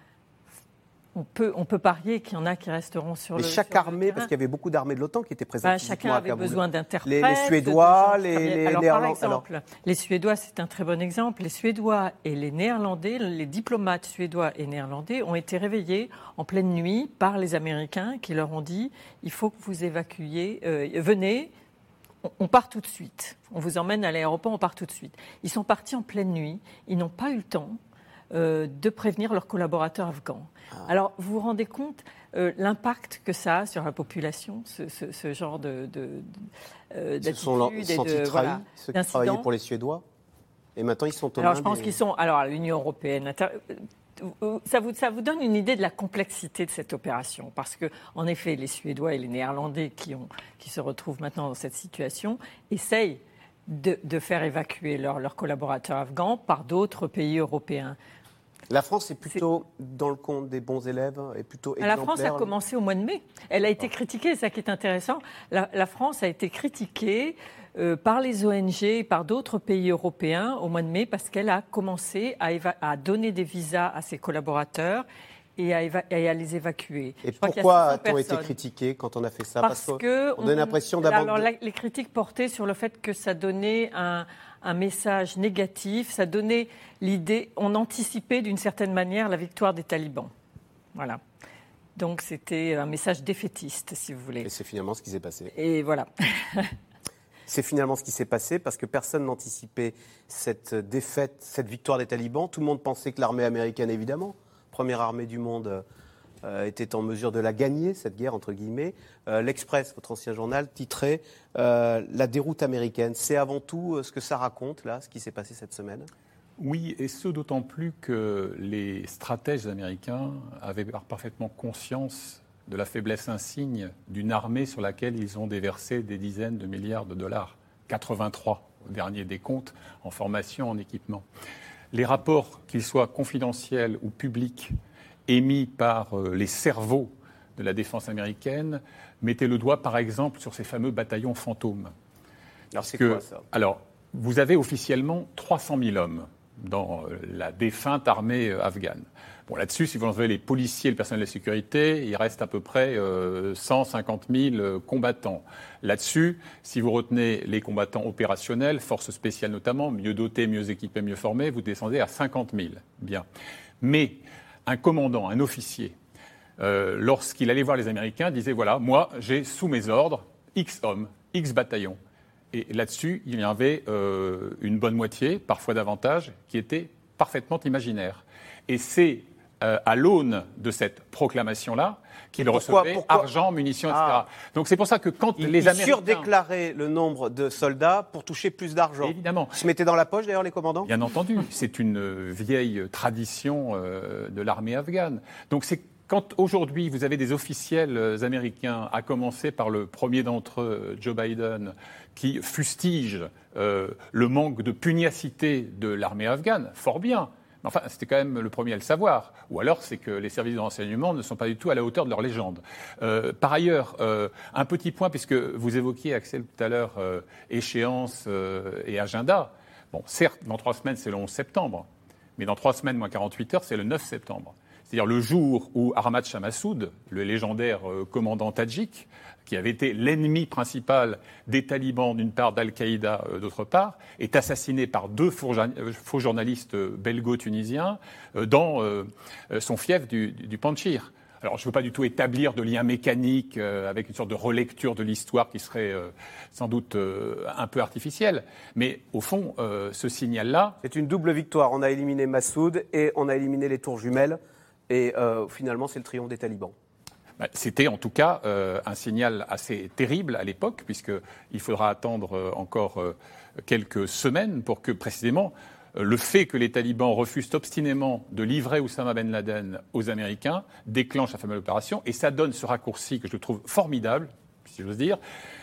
on 1.18 1.24
peut, 1.24 1.52
on 1.56 1.66
peut 1.66 1.80
parier 1.80 2.22
qu'il 2.22 2.38
y 2.38 2.42
en 2.42 2.46
a 2.46 2.56
qui 2.56 2.70
resteront 2.70 3.16
sur 3.16 3.38
Mais 3.38 3.42
le. 3.42 3.48
chaque 3.48 3.76
armée, 3.76 4.12
parce 4.12 4.28
qu'il 4.28 4.36
y 4.36 4.40
avait 4.40 4.48
beaucoup 4.48 4.70
d'armées 4.70 4.94
de 4.94 5.00
l'OTAN 5.00 5.24
qui 5.24 5.34
étaient 5.34 5.46
présentes. 5.46 5.72
Bah, 5.72 5.78
chacun 5.80 6.14
avait 6.14 6.36
besoin 6.36 6.68
d'interprètes. 6.68 7.24
Les, 7.24 7.36
Suédois, 7.48 8.18
les, 8.20 8.68
alors, 8.68 8.82
Par 8.82 9.06
exemple, 9.06 9.62
les 9.86 9.96
Suédois, 9.96 10.36
c'est 10.36 10.60
un 10.60 10.68
très 10.68 10.84
bon 10.84 11.02
exemple. 11.02 11.42
Les 11.42 11.50
Suédois 11.50 12.12
et 12.24 12.36
les 12.36 12.52
Néerlandais, 12.52 13.18
les 13.18 13.46
diplomates 13.48 14.06
suédois 14.06 14.52
et 14.58 14.68
néerlandais 14.68 15.24
ont 15.24 15.36
été 15.36 15.58
réveillés 15.58 16.10
en 16.38 16.46
pleine 16.46 16.74
nuit 16.74 17.10
par 17.18 17.38
les 17.38 17.56
Américains 17.56 18.18
qui 18.22 18.34
leur 18.34 18.54
ont 18.54 18.62
dit 18.62 18.92
il 19.24 19.32
faut 19.32 19.50
que 19.50 19.62
vous 19.62 19.84
évacuiez, 19.84 20.62
euh, 20.66 20.88
venez. 20.96 21.52
On 22.40 22.48
part 22.48 22.68
tout 22.68 22.82
de 22.82 22.88
suite. 22.88 23.38
On 23.54 23.60
vous 23.60 23.78
emmène 23.78 24.04
à 24.04 24.12
l'aéroport, 24.12 24.52
on 24.52 24.58
part 24.58 24.76
tout 24.76 24.86
de 24.86 24.92
suite. 24.92 25.16
Ils 25.44 25.50
sont 25.50 25.64
partis 25.64 25.96
en 25.96 26.02
pleine 26.02 26.34
nuit. 26.34 26.60
Ils 26.88 26.98
n'ont 26.98 27.10
pas 27.10 27.32
eu 27.32 27.38
le 27.38 27.44
temps 27.44 27.70
euh, 28.34 28.68
de 28.68 28.90
prévenir 28.90 29.34
leurs 29.34 29.48
collaborateurs 29.48 30.08
afghans. 30.08 30.48
Ah. 30.72 30.76
Alors, 30.90 31.14
vous 31.18 31.34
vous 31.34 31.40
rendez 31.40 31.66
compte 31.66 32.04
euh, 32.36 32.52
l'impact 32.58 33.22
que 33.24 33.34
ça 33.34 33.60
a 33.60 33.66
sur 33.66 33.84
la 33.84 33.92
population, 33.92 34.64
ce, 34.66 35.34
genre 35.34 35.60
de, 35.60 35.88
de, 35.92 36.22
euh, 36.96 37.20
Ce 37.22 37.34
sont 37.34 37.72
et 37.72 37.84
de, 37.84 38.30
voilà, 38.30 38.62
ceux 38.76 38.92
qui 38.92 39.06
travaillaient 39.06 39.42
pour 39.42 39.52
les 39.52 39.58
Suédois 39.58 40.04
et 40.76 40.84
maintenant 40.84 41.08
ils 41.08 41.14
sont 41.14 41.36
au 41.38 41.42
Alors, 41.42 41.56
je 41.56 41.62
pense 41.62 41.82
qu'ils 41.82 41.94
sont. 41.94 42.14
Alors, 42.14 42.44
l'Union 42.46 42.78
européenne. 42.78 43.34
Ça 43.38 44.80
vous, 44.80 44.94
ça 44.94 45.10
vous, 45.12 45.22
donne 45.22 45.42
une 45.42 45.56
idée 45.56 45.76
de 45.76 45.82
la 45.82 45.92
complexité 45.92 46.66
de 46.66 46.72
cette 46.72 46.92
opération, 46.92 47.52
parce 47.54 47.76
que, 47.76 47.86
en 48.16 48.26
effet, 48.26 48.56
les 48.56 48.66
Suédois 48.66 49.14
et 49.14 49.18
les 49.20 49.28
Néerlandais 49.28 49.92
qui, 49.92 50.16
ont, 50.16 50.28
qui 50.58 50.72
se 50.72 50.82
retrouvent 50.82 51.22
maintenant 51.22 51.50
dans 51.50 51.54
cette 51.54 51.76
situation 51.76 52.40
essayent 52.72 53.20
de, 53.68 54.20
faire 54.20 54.44
évacuer 54.44 54.98
leurs 54.98 55.36
collaborateurs 55.36 55.98
afghans 55.98 56.38
par 56.38 56.64
d'autres 56.64 57.08
pays 57.08 57.38
européens. 57.38 57.98
La 58.70 58.82
France 58.82 59.12
est 59.12 59.16
plutôt 59.16 59.66
dans 59.80 60.10
le 60.10 60.16
compte 60.16 60.50
des 60.50 60.60
bons 60.60 60.88
élèves 60.88 61.20
et 61.36 61.44
plutôt 61.44 61.76
exemplaire. 61.76 61.98
La 61.98 62.04
France 62.04 62.20
a 62.22 62.32
commencé 62.32 62.76
au 62.76 62.82
mois 62.82 62.96
de 62.96 63.04
mai. 63.04 63.24
Elle 63.50 63.66
a 63.66 63.70
été 63.70 63.88
critiquée, 63.88 64.32
c'est 64.32 64.42
ça 64.42 64.50
qui 64.50 64.60
est 64.60 64.70
intéressant. 64.70 65.20
La, 65.52 65.86
France 65.86 66.24
a 66.24 66.28
été 66.28 66.50
critiquée 66.50 67.38
euh, 67.78 67.96
par 67.96 68.20
les 68.20 68.46
ONG 68.46 68.84
et 68.84 69.04
par 69.04 69.24
d'autres 69.24 69.58
pays 69.58 69.90
européens 69.92 70.56
au 70.56 70.68
mois 70.68 70.82
de 70.82 70.88
mai 70.88 71.06
parce 71.06 71.30
qu'elle 71.30 71.50
a 71.50 71.62
commencé 71.62 72.36
à, 72.40 72.50
à, 72.82 72.98
donner 72.98 73.32
des 73.32 73.44
visas 73.44 73.90
à 73.90 74.02
ses 74.02 74.18
collaborateurs 74.18 75.06
et 75.58 75.74
à, 75.74 75.78
à, 75.78 76.34
les 76.34 76.56
évacuer. 76.56 77.16
Et 77.24 77.32
pourquoi 77.32 77.86
a-t-on 77.86 78.18
été 78.18 78.38
critiqué 78.38 78.96
quand 78.96 79.16
on 79.18 79.24
a 79.24 79.30
fait 79.30 79.46
ça? 79.46 79.62
Parce, 79.62 79.92
que 80.00 80.34
on, 80.40 80.48
a 80.48 80.56
l'impression. 80.56 81.04
Alors 81.04 81.38
les 81.38 81.72
critiques 81.72 82.14
portaient 82.14 82.50
sur 82.50 82.66
le 82.66 82.74
fait 82.74 83.02
que 83.02 83.14
ça 83.14 83.34
donnait 83.34 83.92
un, 83.94 84.26
un 84.62 84.74
message 84.74 85.38
négatif, 85.38 86.12
ça 86.12 86.26
donnait 86.26 86.68
l'idée, 87.02 87.52
on 87.56 87.76
anticipait 87.76 88.42
d'une 88.42 88.58
certaine 88.58 88.94
manière 88.94 89.30
la 89.30 89.38
victoire 89.38 89.74
des 89.74 89.84
talibans. 89.84 90.30
Voilà. 90.96 91.20
Donc 91.96 92.22
c'était 92.22 92.76
un 92.76 92.86
message 92.86 93.24
défaitiste, 93.24 93.96
si 93.96 94.14
vous 94.14 94.20
voulez. 94.20 94.42
Et 94.42 94.50
c'est 94.50 94.64
finalement 94.64 94.94
ce 94.94 95.02
qui 95.02 95.10
s'est 95.10 95.20
passé. 95.20 95.52
Et 95.58 95.82
voilà. 95.84 96.08
c'est 97.46 97.64
finalement 97.64 97.96
ce 97.96 98.04
qui 98.04 98.12
s'est 98.12 98.26
passé 98.26 98.60
parce 98.60 98.78
que 98.78 98.86
personne 98.86 99.26
n'anticipait 99.26 99.94
cette 100.28 100.76
défaite, 100.76 101.38
cette 101.40 101.68
victoire 101.68 101.98
des 101.98 102.06
talibans. 102.06 102.50
Tout 102.50 102.60
le 102.60 102.66
monde 102.66 102.84
pensait 102.84 103.14
que 103.14 103.22
l'armée 103.22 103.46
américaine, 103.46 103.90
évidemment, 103.90 104.36
première 104.78 105.02
armée 105.02 105.26
du 105.26 105.40
monde, 105.40 105.84
euh, 106.44 106.66
était 106.66 106.94
en 106.94 107.02
mesure 107.02 107.32
de 107.32 107.40
la 107.40 107.52
gagner, 107.52 107.96
cette 107.96 108.16
guerre, 108.16 108.36
entre 108.36 108.54
guillemets. 108.54 108.94
Euh, 109.28 109.42
L'Express, 109.42 109.96
votre 109.96 110.12
ancien 110.12 110.34
journal, 110.34 110.70
titrait 110.72 111.24
euh, 111.58 112.04
La 112.12 112.28
déroute 112.28 112.62
américaine. 112.62 113.16
C'est 113.16 113.38
avant 113.38 113.60
tout 113.60 114.04
ce 114.04 114.12
que 114.12 114.20
ça 114.20 114.38
raconte, 114.38 114.86
là, 114.86 115.02
ce 115.02 115.10
qui 115.10 115.20
s'est 115.20 115.32
passé 115.32 115.56
cette 115.56 115.74
semaine 115.74 116.06
oui, 116.60 116.96
et 116.98 117.08
ce 117.08 117.28
d'autant 117.28 117.62
plus 117.62 117.94
que 118.02 118.56
les 118.58 119.06
stratèges 119.06 119.68
américains 119.68 120.32
avaient 120.60 120.86
parfaitement 121.08 121.50
conscience 121.50 122.42
de 122.68 122.76
la 122.76 122.86
faiblesse 122.86 123.30
insigne 123.30 123.92
d'une 124.08 124.32
armée 124.32 124.66
sur 124.66 124.82
laquelle 124.82 125.20
ils 125.20 125.38
ont 125.38 125.46
déversé 125.46 126.02
des 126.02 126.18
dizaines 126.18 126.58
de 126.58 126.66
milliards 126.66 127.06
de 127.06 127.14
dollars, 127.14 127.56
83 127.90 128.68
au 128.88 128.92
dernier 128.92 129.24
décompte, 129.24 129.76
en 130.04 130.10
formation, 130.10 130.72
en 130.72 130.80
équipement. 130.80 131.22
Les 131.94 132.06
rapports, 132.06 132.62
qu'ils 132.68 132.84
soient 132.84 133.08
confidentiels 133.08 133.98
ou 134.02 134.10
publics, 134.10 134.72
émis 135.28 135.66
par 135.66 136.18
euh, 136.18 136.36
les 136.36 136.48
cerveaux 136.48 137.12
de 137.58 137.64
la 137.64 137.74
défense 137.74 138.10
américaine 138.10 138.82
mettaient 139.22 139.48
le 139.48 139.58
doigt, 139.58 139.82
par 139.82 139.98
exemple, 139.98 140.40
sur 140.40 140.54
ces 140.54 140.64
fameux 140.64 140.92
bataillons 140.92 141.34
fantômes. 141.34 141.90
Alors, 142.74 142.86
c'est 142.86 142.98
quoi 142.98 143.20
ça? 143.20 143.42
Alors, 143.52 143.82
vous 144.14 144.40
avez 144.40 144.56
officiellement 144.56 145.28
300 145.36 145.78
000 145.82 145.98
hommes 145.98 146.28
dans 146.58 147.04
euh, 147.04 147.20
la 147.32 147.52
défunte 147.52 148.08
armée 148.08 148.50
euh, 148.50 148.64
afghane. 148.64 149.04
Bon, 149.48 149.56
là-dessus, 149.56 149.88
si 149.88 149.98
vous 149.98 150.06
enlevez 150.06 150.28
les 150.28 150.38
policiers 150.38 150.90
et 150.90 150.92
le 150.92 150.98
personnel 150.98 151.22
de 151.22 151.30
sécurité, 151.30 152.06
il 152.06 152.16
reste 152.18 152.42
à 152.42 152.48
peu 152.48 152.60
près 152.60 152.98
150 153.54 154.26
000 154.30 154.82
combattants. 154.82 155.42
Là-dessus, 155.84 156.40
si 156.64 156.82
vous 156.82 156.92
retenez 156.92 157.44
les 157.46 157.62
combattants 157.62 158.06
opérationnels, 158.06 158.82
forces 158.82 159.10
spéciales 159.12 159.52
notamment, 159.52 159.90
mieux 159.90 160.14
dotés, 160.14 160.48
mieux 160.48 160.70
équipés, 160.70 161.02
mieux 161.02 161.16
formés, 161.16 161.50
vous 161.50 161.62
descendez 161.62 162.02
à 162.02 162.08
50 162.08 162.52
000. 162.54 162.74
Bien. 163.00 163.24
Mais 163.82 164.16
un 164.66 164.76
commandant, 164.76 165.30
un 165.30 165.40
officier 165.40 165.94
euh, 166.60 166.98
lorsqu'il 167.00 167.50
allait 167.50 167.64
voir 167.64 167.78
les 167.78 167.88
Américains, 167.88 168.32
disait 168.32 168.52
voilà, 168.52 168.80
moi, 168.80 169.10
j'ai 169.20 169.44
sous 169.44 169.68
mes 169.68 169.90
ordres 169.90 170.26
X 170.56 170.80
hommes, 170.84 171.08
X 171.34 171.54
bataillons. 171.54 171.98
Et 172.54 172.66
là-dessus, 172.74 173.22
il 173.26 173.40
y 173.40 173.44
avait 173.44 173.84
euh, 173.88 174.52
une 174.62 174.80
bonne 174.80 174.96
moitié, 174.96 175.38
parfois 175.38 175.74
davantage, 175.74 176.32
qui 176.48 176.58
était 176.58 176.90
parfaitement 177.18 177.60
imaginaire. 177.66 178.26
Et 178.68 178.78
c'est 178.78 179.22
euh, 179.64 179.80
à 179.86 179.96
l'aune 179.96 180.44
de 180.58 180.72
cette 180.72 181.02
proclamation-là 181.06 182.00
qu'il 182.32 182.50
recevait 182.50 183.04
argent, 183.08 183.52
munitions, 183.52 183.90
etc. 183.90 184.04
Ah. 184.06 184.28
Donc 184.54 184.68
c'est 184.68 184.78
pour 184.78 184.88
ça 184.88 185.00
que 185.00 185.10
quand 185.10 185.36
il, 185.40 185.48
les 185.48 185.68
Américains... 185.68 185.96
surdéclarait 185.96 186.74
le 186.74 186.88
nombre 186.88 187.30
de 187.30 187.50
soldats 187.50 188.08
pour 188.12 188.24
toucher 188.24 188.52
plus 188.52 188.76
d'argent. 188.76 189.10
Évidemment. 189.10 189.48
Ils 189.54 189.58
se 189.58 189.68
mettaient 189.68 189.86
dans 189.86 189.96
la 189.96 190.06
poche 190.06 190.28
d'ailleurs 190.28 190.44
les 190.44 190.52
commandants? 190.52 190.86
Bien 190.86 191.02
entendu. 191.02 191.38
c'est 191.50 191.80
une 191.80 192.32
vieille 192.32 192.88
tradition 192.92 193.72
euh, 193.74 194.30
de 194.30 194.42
l'armée 194.42 194.76
afghane. 194.76 195.22
Donc 195.50 195.64
c'est 195.64 195.82
quand 196.08 196.34
aujourd'hui 196.38 196.90
vous 196.90 197.04
avez 197.04 197.18
des 197.18 197.32
officiels 197.32 197.98
euh, 197.98 198.24
américains, 198.24 198.90
à 198.92 199.02
commencer 199.02 199.52
par 199.52 199.70
le 199.70 199.86
premier 199.86 200.24
d'entre 200.24 200.62
eux, 200.62 200.98
Joe 201.00 201.16
Biden, 201.16 201.74
qui 202.16 202.42
fustige 202.42 203.22
euh, 203.58 203.90
le 204.12 204.28
manque 204.28 204.62
de 204.62 204.72
pugnacité 204.72 205.62
de 205.62 205.90
l'armée 205.90 206.28
afghane, 206.28 206.72
fort 206.74 207.00
bien. 207.00 207.30
Enfin, 207.68 207.82
c'était 207.88 208.06
quand 208.06 208.16
même 208.16 208.40
le 208.40 208.50
premier 208.50 208.74
à 208.74 208.76
le 208.76 208.82
savoir. 208.82 209.34
Ou 209.50 209.60
alors, 209.60 209.82
c'est 209.82 209.98
que 209.98 210.12
les 210.12 210.30
services 210.30 210.56
de 210.56 210.60
renseignement 210.60 211.14
ne 211.14 211.22
sont 211.22 211.36
pas 211.36 211.48
du 211.48 211.58
tout 211.58 211.70
à 211.70 211.76
la 211.76 211.84
hauteur 211.84 212.06
de 212.06 212.10
leur 212.10 212.22
légende. 212.22 212.60
Euh, 213.02 213.34
par 213.34 213.54
ailleurs, 213.54 213.96
un 214.54 214.66
petit 214.66 214.92
point, 214.92 215.10
puisque 215.10 215.34
vous 215.34 215.78
évoquiez, 215.78 216.14
Axel, 216.14 216.44
tout 216.44 216.64
à 216.64 216.70
l'heure, 216.70 216.94
échéance 217.50 218.28
et 218.86 219.00
agenda. 219.00 219.52
Bon, 219.92 220.02
certes, 220.06 220.40
dans 220.46 220.58
trois 220.58 220.74
semaines, 220.74 220.96
c'est 220.96 221.10
le 221.10 221.16
11 221.16 221.30
septembre. 221.30 221.86
Mais 222.38 222.46
dans 222.46 222.56
trois 222.56 222.74
semaines, 222.74 222.98
moins 222.98 223.10
48 223.10 223.54
heures, 223.56 223.64
c'est 223.64 223.78
le 223.78 223.84
9 223.84 224.02
septembre 224.02 224.54
c'est-à-dire 224.88 225.06
le 225.06 225.20
jour 225.20 225.70
où 225.76 225.92
Ahmad 225.98 226.24
Shah 226.24 226.40
Massoud, 226.40 226.92
le 227.10 227.24
légendaire 227.24 227.90
euh, 227.90 228.06
commandant 228.10 228.54
tadjik, 228.54 229.10
qui 229.46 229.58
avait 229.58 229.70
été 229.70 229.92
l'ennemi 229.94 230.46
principal 230.46 231.20
des 231.48 231.66
talibans 231.66 232.16
d'une 232.16 232.32
part, 232.32 232.54
d'Al-Qaïda 232.54 233.26
euh, 233.30 233.40
d'autre 233.40 233.66
part, 233.66 233.98
est 234.20 234.38
assassiné 234.38 234.88
par 234.88 235.10
deux 235.10 235.30
faux 235.30 236.20
journalistes 236.20 236.76
euh, 236.76 236.96
belgo-tunisiens 236.98 238.00
dans 238.36 238.82
son 239.60 239.78
fief 239.78 240.08
du, 240.08 240.32
du 240.32 240.58
Panchir. 240.58 241.12
Alors, 241.42 241.58
je 241.58 241.64
ne 241.64 241.66
veux 241.66 241.72
pas 241.72 241.82
du 241.82 241.92
tout 241.92 242.04
établir 242.04 242.54
de 242.54 242.62
lien 242.62 242.84
mécanique 242.84 243.58
avec 243.58 244.10
une 244.10 244.16
sorte 244.16 244.30
de 244.30 244.36
relecture 244.36 244.96
de 244.96 245.04
l'histoire 245.04 245.50
qui 245.50 245.60
serait 245.60 245.94
sans 246.52 246.68
doute 246.68 246.96
un 246.96 247.68
peu 247.68 247.80
artificielle. 247.80 248.44
Mais 248.76 249.02
au 249.14 249.22
fond, 249.22 249.56
ce 249.92 250.10
signal-là. 250.10 250.80
C'est 250.84 250.96
une 250.96 251.08
double 251.08 251.32
victoire. 251.32 251.72
On 251.72 251.82
a 251.82 251.90
éliminé 251.90 252.26
Massoud 252.26 252.86
et 252.94 253.12
on 253.16 253.30
a 253.30 253.36
éliminé 253.36 253.70
les 253.70 253.80
tours 253.80 254.00
jumelles. 254.00 254.40
Et 254.90 255.14
euh, 255.18 255.48
finalement, 255.48 255.88
c'est 255.88 256.00
le 256.00 256.04
triomphe 256.04 256.30
des 256.30 256.38
talibans. 256.38 256.72
Bah, 257.40 257.48
c'était 257.54 257.88
en 257.88 257.98
tout 257.98 258.10
cas 258.10 258.42
euh, 258.46 258.80
un 258.86 258.96
signal 258.96 259.46
assez 259.50 259.92
terrible 259.96 260.36
à 260.36 260.44
l'époque, 260.44 260.84
puisqu'il 260.86 261.60
faudra 261.60 261.90
attendre 261.90 262.36
euh, 262.36 262.52
encore 262.56 263.04
quelques 263.66 264.08
semaines 264.08 264.64
pour 264.64 264.82
que 264.82 264.92
précisément 264.92 265.54
le 265.96 266.18
fait 266.18 266.46
que 266.46 266.58
les 266.58 266.72
talibans 266.72 267.12
refusent 267.12 267.54
obstinément 267.56 268.26
de 268.32 268.44
livrer 268.44 268.80
Oussama 268.80 269.16
Ben 269.16 269.32
Laden 269.32 269.80
aux 269.94 270.12
Américains 270.12 270.64
déclenche 270.86 271.32
la 271.32 271.40
fameuse 271.40 271.58
opération. 271.58 272.04
Et 272.06 272.12
ça 272.12 272.30
donne 272.30 272.54
ce 272.54 272.68
raccourci 272.68 273.20
que 273.20 273.28
je 273.28 273.38
trouve 273.38 273.62
formidable, 273.66 274.30
si 274.66 274.84
j'ose 274.84 274.98
dire. 274.98 275.18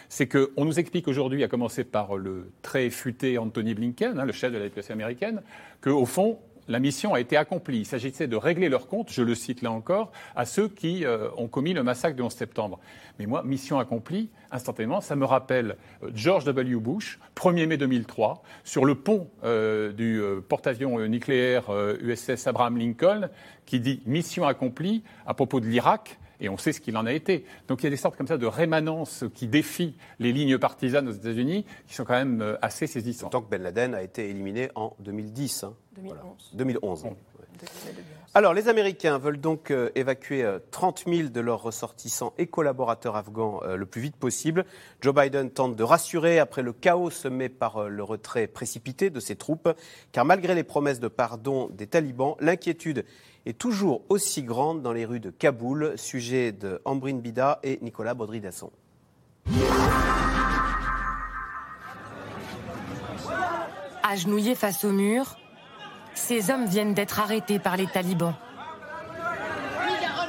C'est 0.08 0.26
qu'on 0.26 0.64
nous 0.64 0.78
explique 0.80 1.06
aujourd'hui, 1.06 1.44
à 1.44 1.48
commencer 1.48 1.84
par 1.84 2.16
le 2.16 2.50
très 2.62 2.90
futé 2.90 3.38
Anthony 3.38 3.74
Blinken, 3.74 4.18
hein, 4.18 4.24
le 4.24 4.32
chef 4.32 4.52
de 4.52 4.58
la 4.58 4.64
diplomatie 4.64 4.92
américaine, 4.92 5.42
qu'au 5.80 6.04
fond, 6.04 6.38
la 6.68 6.78
mission 6.78 7.14
a 7.14 7.20
été 7.20 7.36
accomplie. 7.36 7.78
Il 7.78 7.86
s'agissait 7.86 8.26
de 8.26 8.36
régler 8.36 8.68
leur 8.68 8.86
compte, 8.86 9.10
je 9.10 9.22
le 9.22 9.34
cite 9.34 9.62
là 9.62 9.70
encore, 9.70 10.12
à 10.36 10.44
ceux 10.44 10.68
qui 10.68 11.04
euh, 11.04 11.28
ont 11.36 11.48
commis 11.48 11.72
le 11.72 11.82
massacre 11.82 12.16
du 12.16 12.22
11 12.22 12.32
septembre. 12.32 12.80
Mais 13.18 13.26
moi, 13.26 13.42
mission 13.44 13.78
accomplie, 13.78 14.30
instantanément, 14.50 15.00
ça 15.00 15.16
me 15.16 15.24
rappelle 15.24 15.76
euh, 16.02 16.10
George 16.14 16.44
W. 16.44 16.76
Bush, 16.76 17.18
1er 17.36 17.66
mai 17.66 17.76
2003, 17.76 18.42
sur 18.64 18.84
le 18.84 18.94
pont 18.94 19.28
euh, 19.44 19.92
du 19.92 20.22
porte-avions 20.48 20.98
nucléaire 21.06 21.64
USS 22.00 22.46
Abraham 22.46 22.78
Lincoln, 22.78 23.28
qui 23.66 23.80
dit 23.80 24.02
mission 24.06 24.46
accomplie 24.46 25.02
à 25.26 25.34
propos 25.34 25.60
de 25.60 25.66
l'Irak 25.66 26.18
et 26.44 26.48
on 26.48 26.56
sait 26.56 26.72
ce 26.72 26.80
qu'il 26.80 26.96
en 26.96 27.06
a 27.06 27.12
été. 27.12 27.44
Donc 27.68 27.82
il 27.82 27.84
y 27.84 27.86
a 27.86 27.90
des 27.90 27.96
sortes 27.96 28.16
comme 28.16 28.26
ça 28.26 28.38
de 28.38 28.46
rémanences 28.46 29.24
qui 29.34 29.48
défient 29.48 29.94
les 30.18 30.32
lignes 30.32 30.58
partisanes 30.58 31.08
aux 31.08 31.12
États-Unis, 31.12 31.64
qui 31.88 31.94
sont 31.94 32.04
quand 32.04 32.14
même 32.14 32.42
euh, 32.42 32.56
assez 32.62 32.86
saisissantes. 32.86 33.32
Tant 33.32 33.42
que 33.42 33.50
Ben 33.50 33.62
Laden 33.62 33.94
a 33.94 34.02
été 34.02 34.28
éliminé 34.28 34.70
en 34.74 34.94
2010. 35.00 35.66
2011. 35.96 36.50
2011. 36.54 37.04
Alors, 38.36 38.52
les 38.52 38.68
Américains 38.68 39.16
veulent 39.16 39.40
donc 39.40 39.70
euh, 39.70 39.90
évacuer 39.94 40.44
30 40.72 41.04
euh, 41.06 41.16
000 41.16 41.28
de 41.28 41.40
leurs 41.40 41.62
ressortissants 41.62 42.34
et 42.36 42.46
collaborateurs 42.46 43.14
afghans 43.14 43.60
le 43.64 43.86
plus 43.86 44.00
vite 44.00 44.16
possible. 44.16 44.64
Joe 45.00 45.14
Biden 45.14 45.50
tente 45.50 45.76
de 45.76 45.82
rassurer 45.84 46.40
après 46.40 46.62
le 46.62 46.72
chaos 46.72 47.10
semé 47.10 47.48
par 47.48 47.88
le 47.88 48.02
retrait 48.02 48.48
précipité 48.48 49.08
de 49.08 49.20
ses 49.20 49.36
troupes, 49.36 49.68
car 50.12 50.24
malgré 50.24 50.54
les 50.54 50.64
promesses 50.64 51.00
de 51.00 51.08
pardon 51.08 51.68
des 51.68 51.86
talibans, 51.86 52.34
l'inquiétude 52.40 53.04
est 53.46 53.58
toujours 53.58 54.02
aussi 54.08 54.42
grande 54.42 54.82
dans 54.82 54.92
les 54.92 55.04
rues 55.04 55.20
de 55.20 55.30
Kaboul. 55.30 55.94
Sujet 55.96 56.52
de 56.52 56.80
Ambrine 56.84 57.20
Bida 57.20 57.60
et 57.62 57.78
Nicolas 57.82 58.14
Baudry-Dasson. 58.14 58.70
Agenouillés 64.02 64.54
face 64.54 64.84
au 64.84 64.90
mur, 64.90 65.36
ces 66.14 66.50
hommes 66.50 66.66
viennent 66.66 66.94
d'être 66.94 67.20
arrêtés 67.20 67.58
par 67.58 67.76
les 67.76 67.86
talibans. 67.86 68.34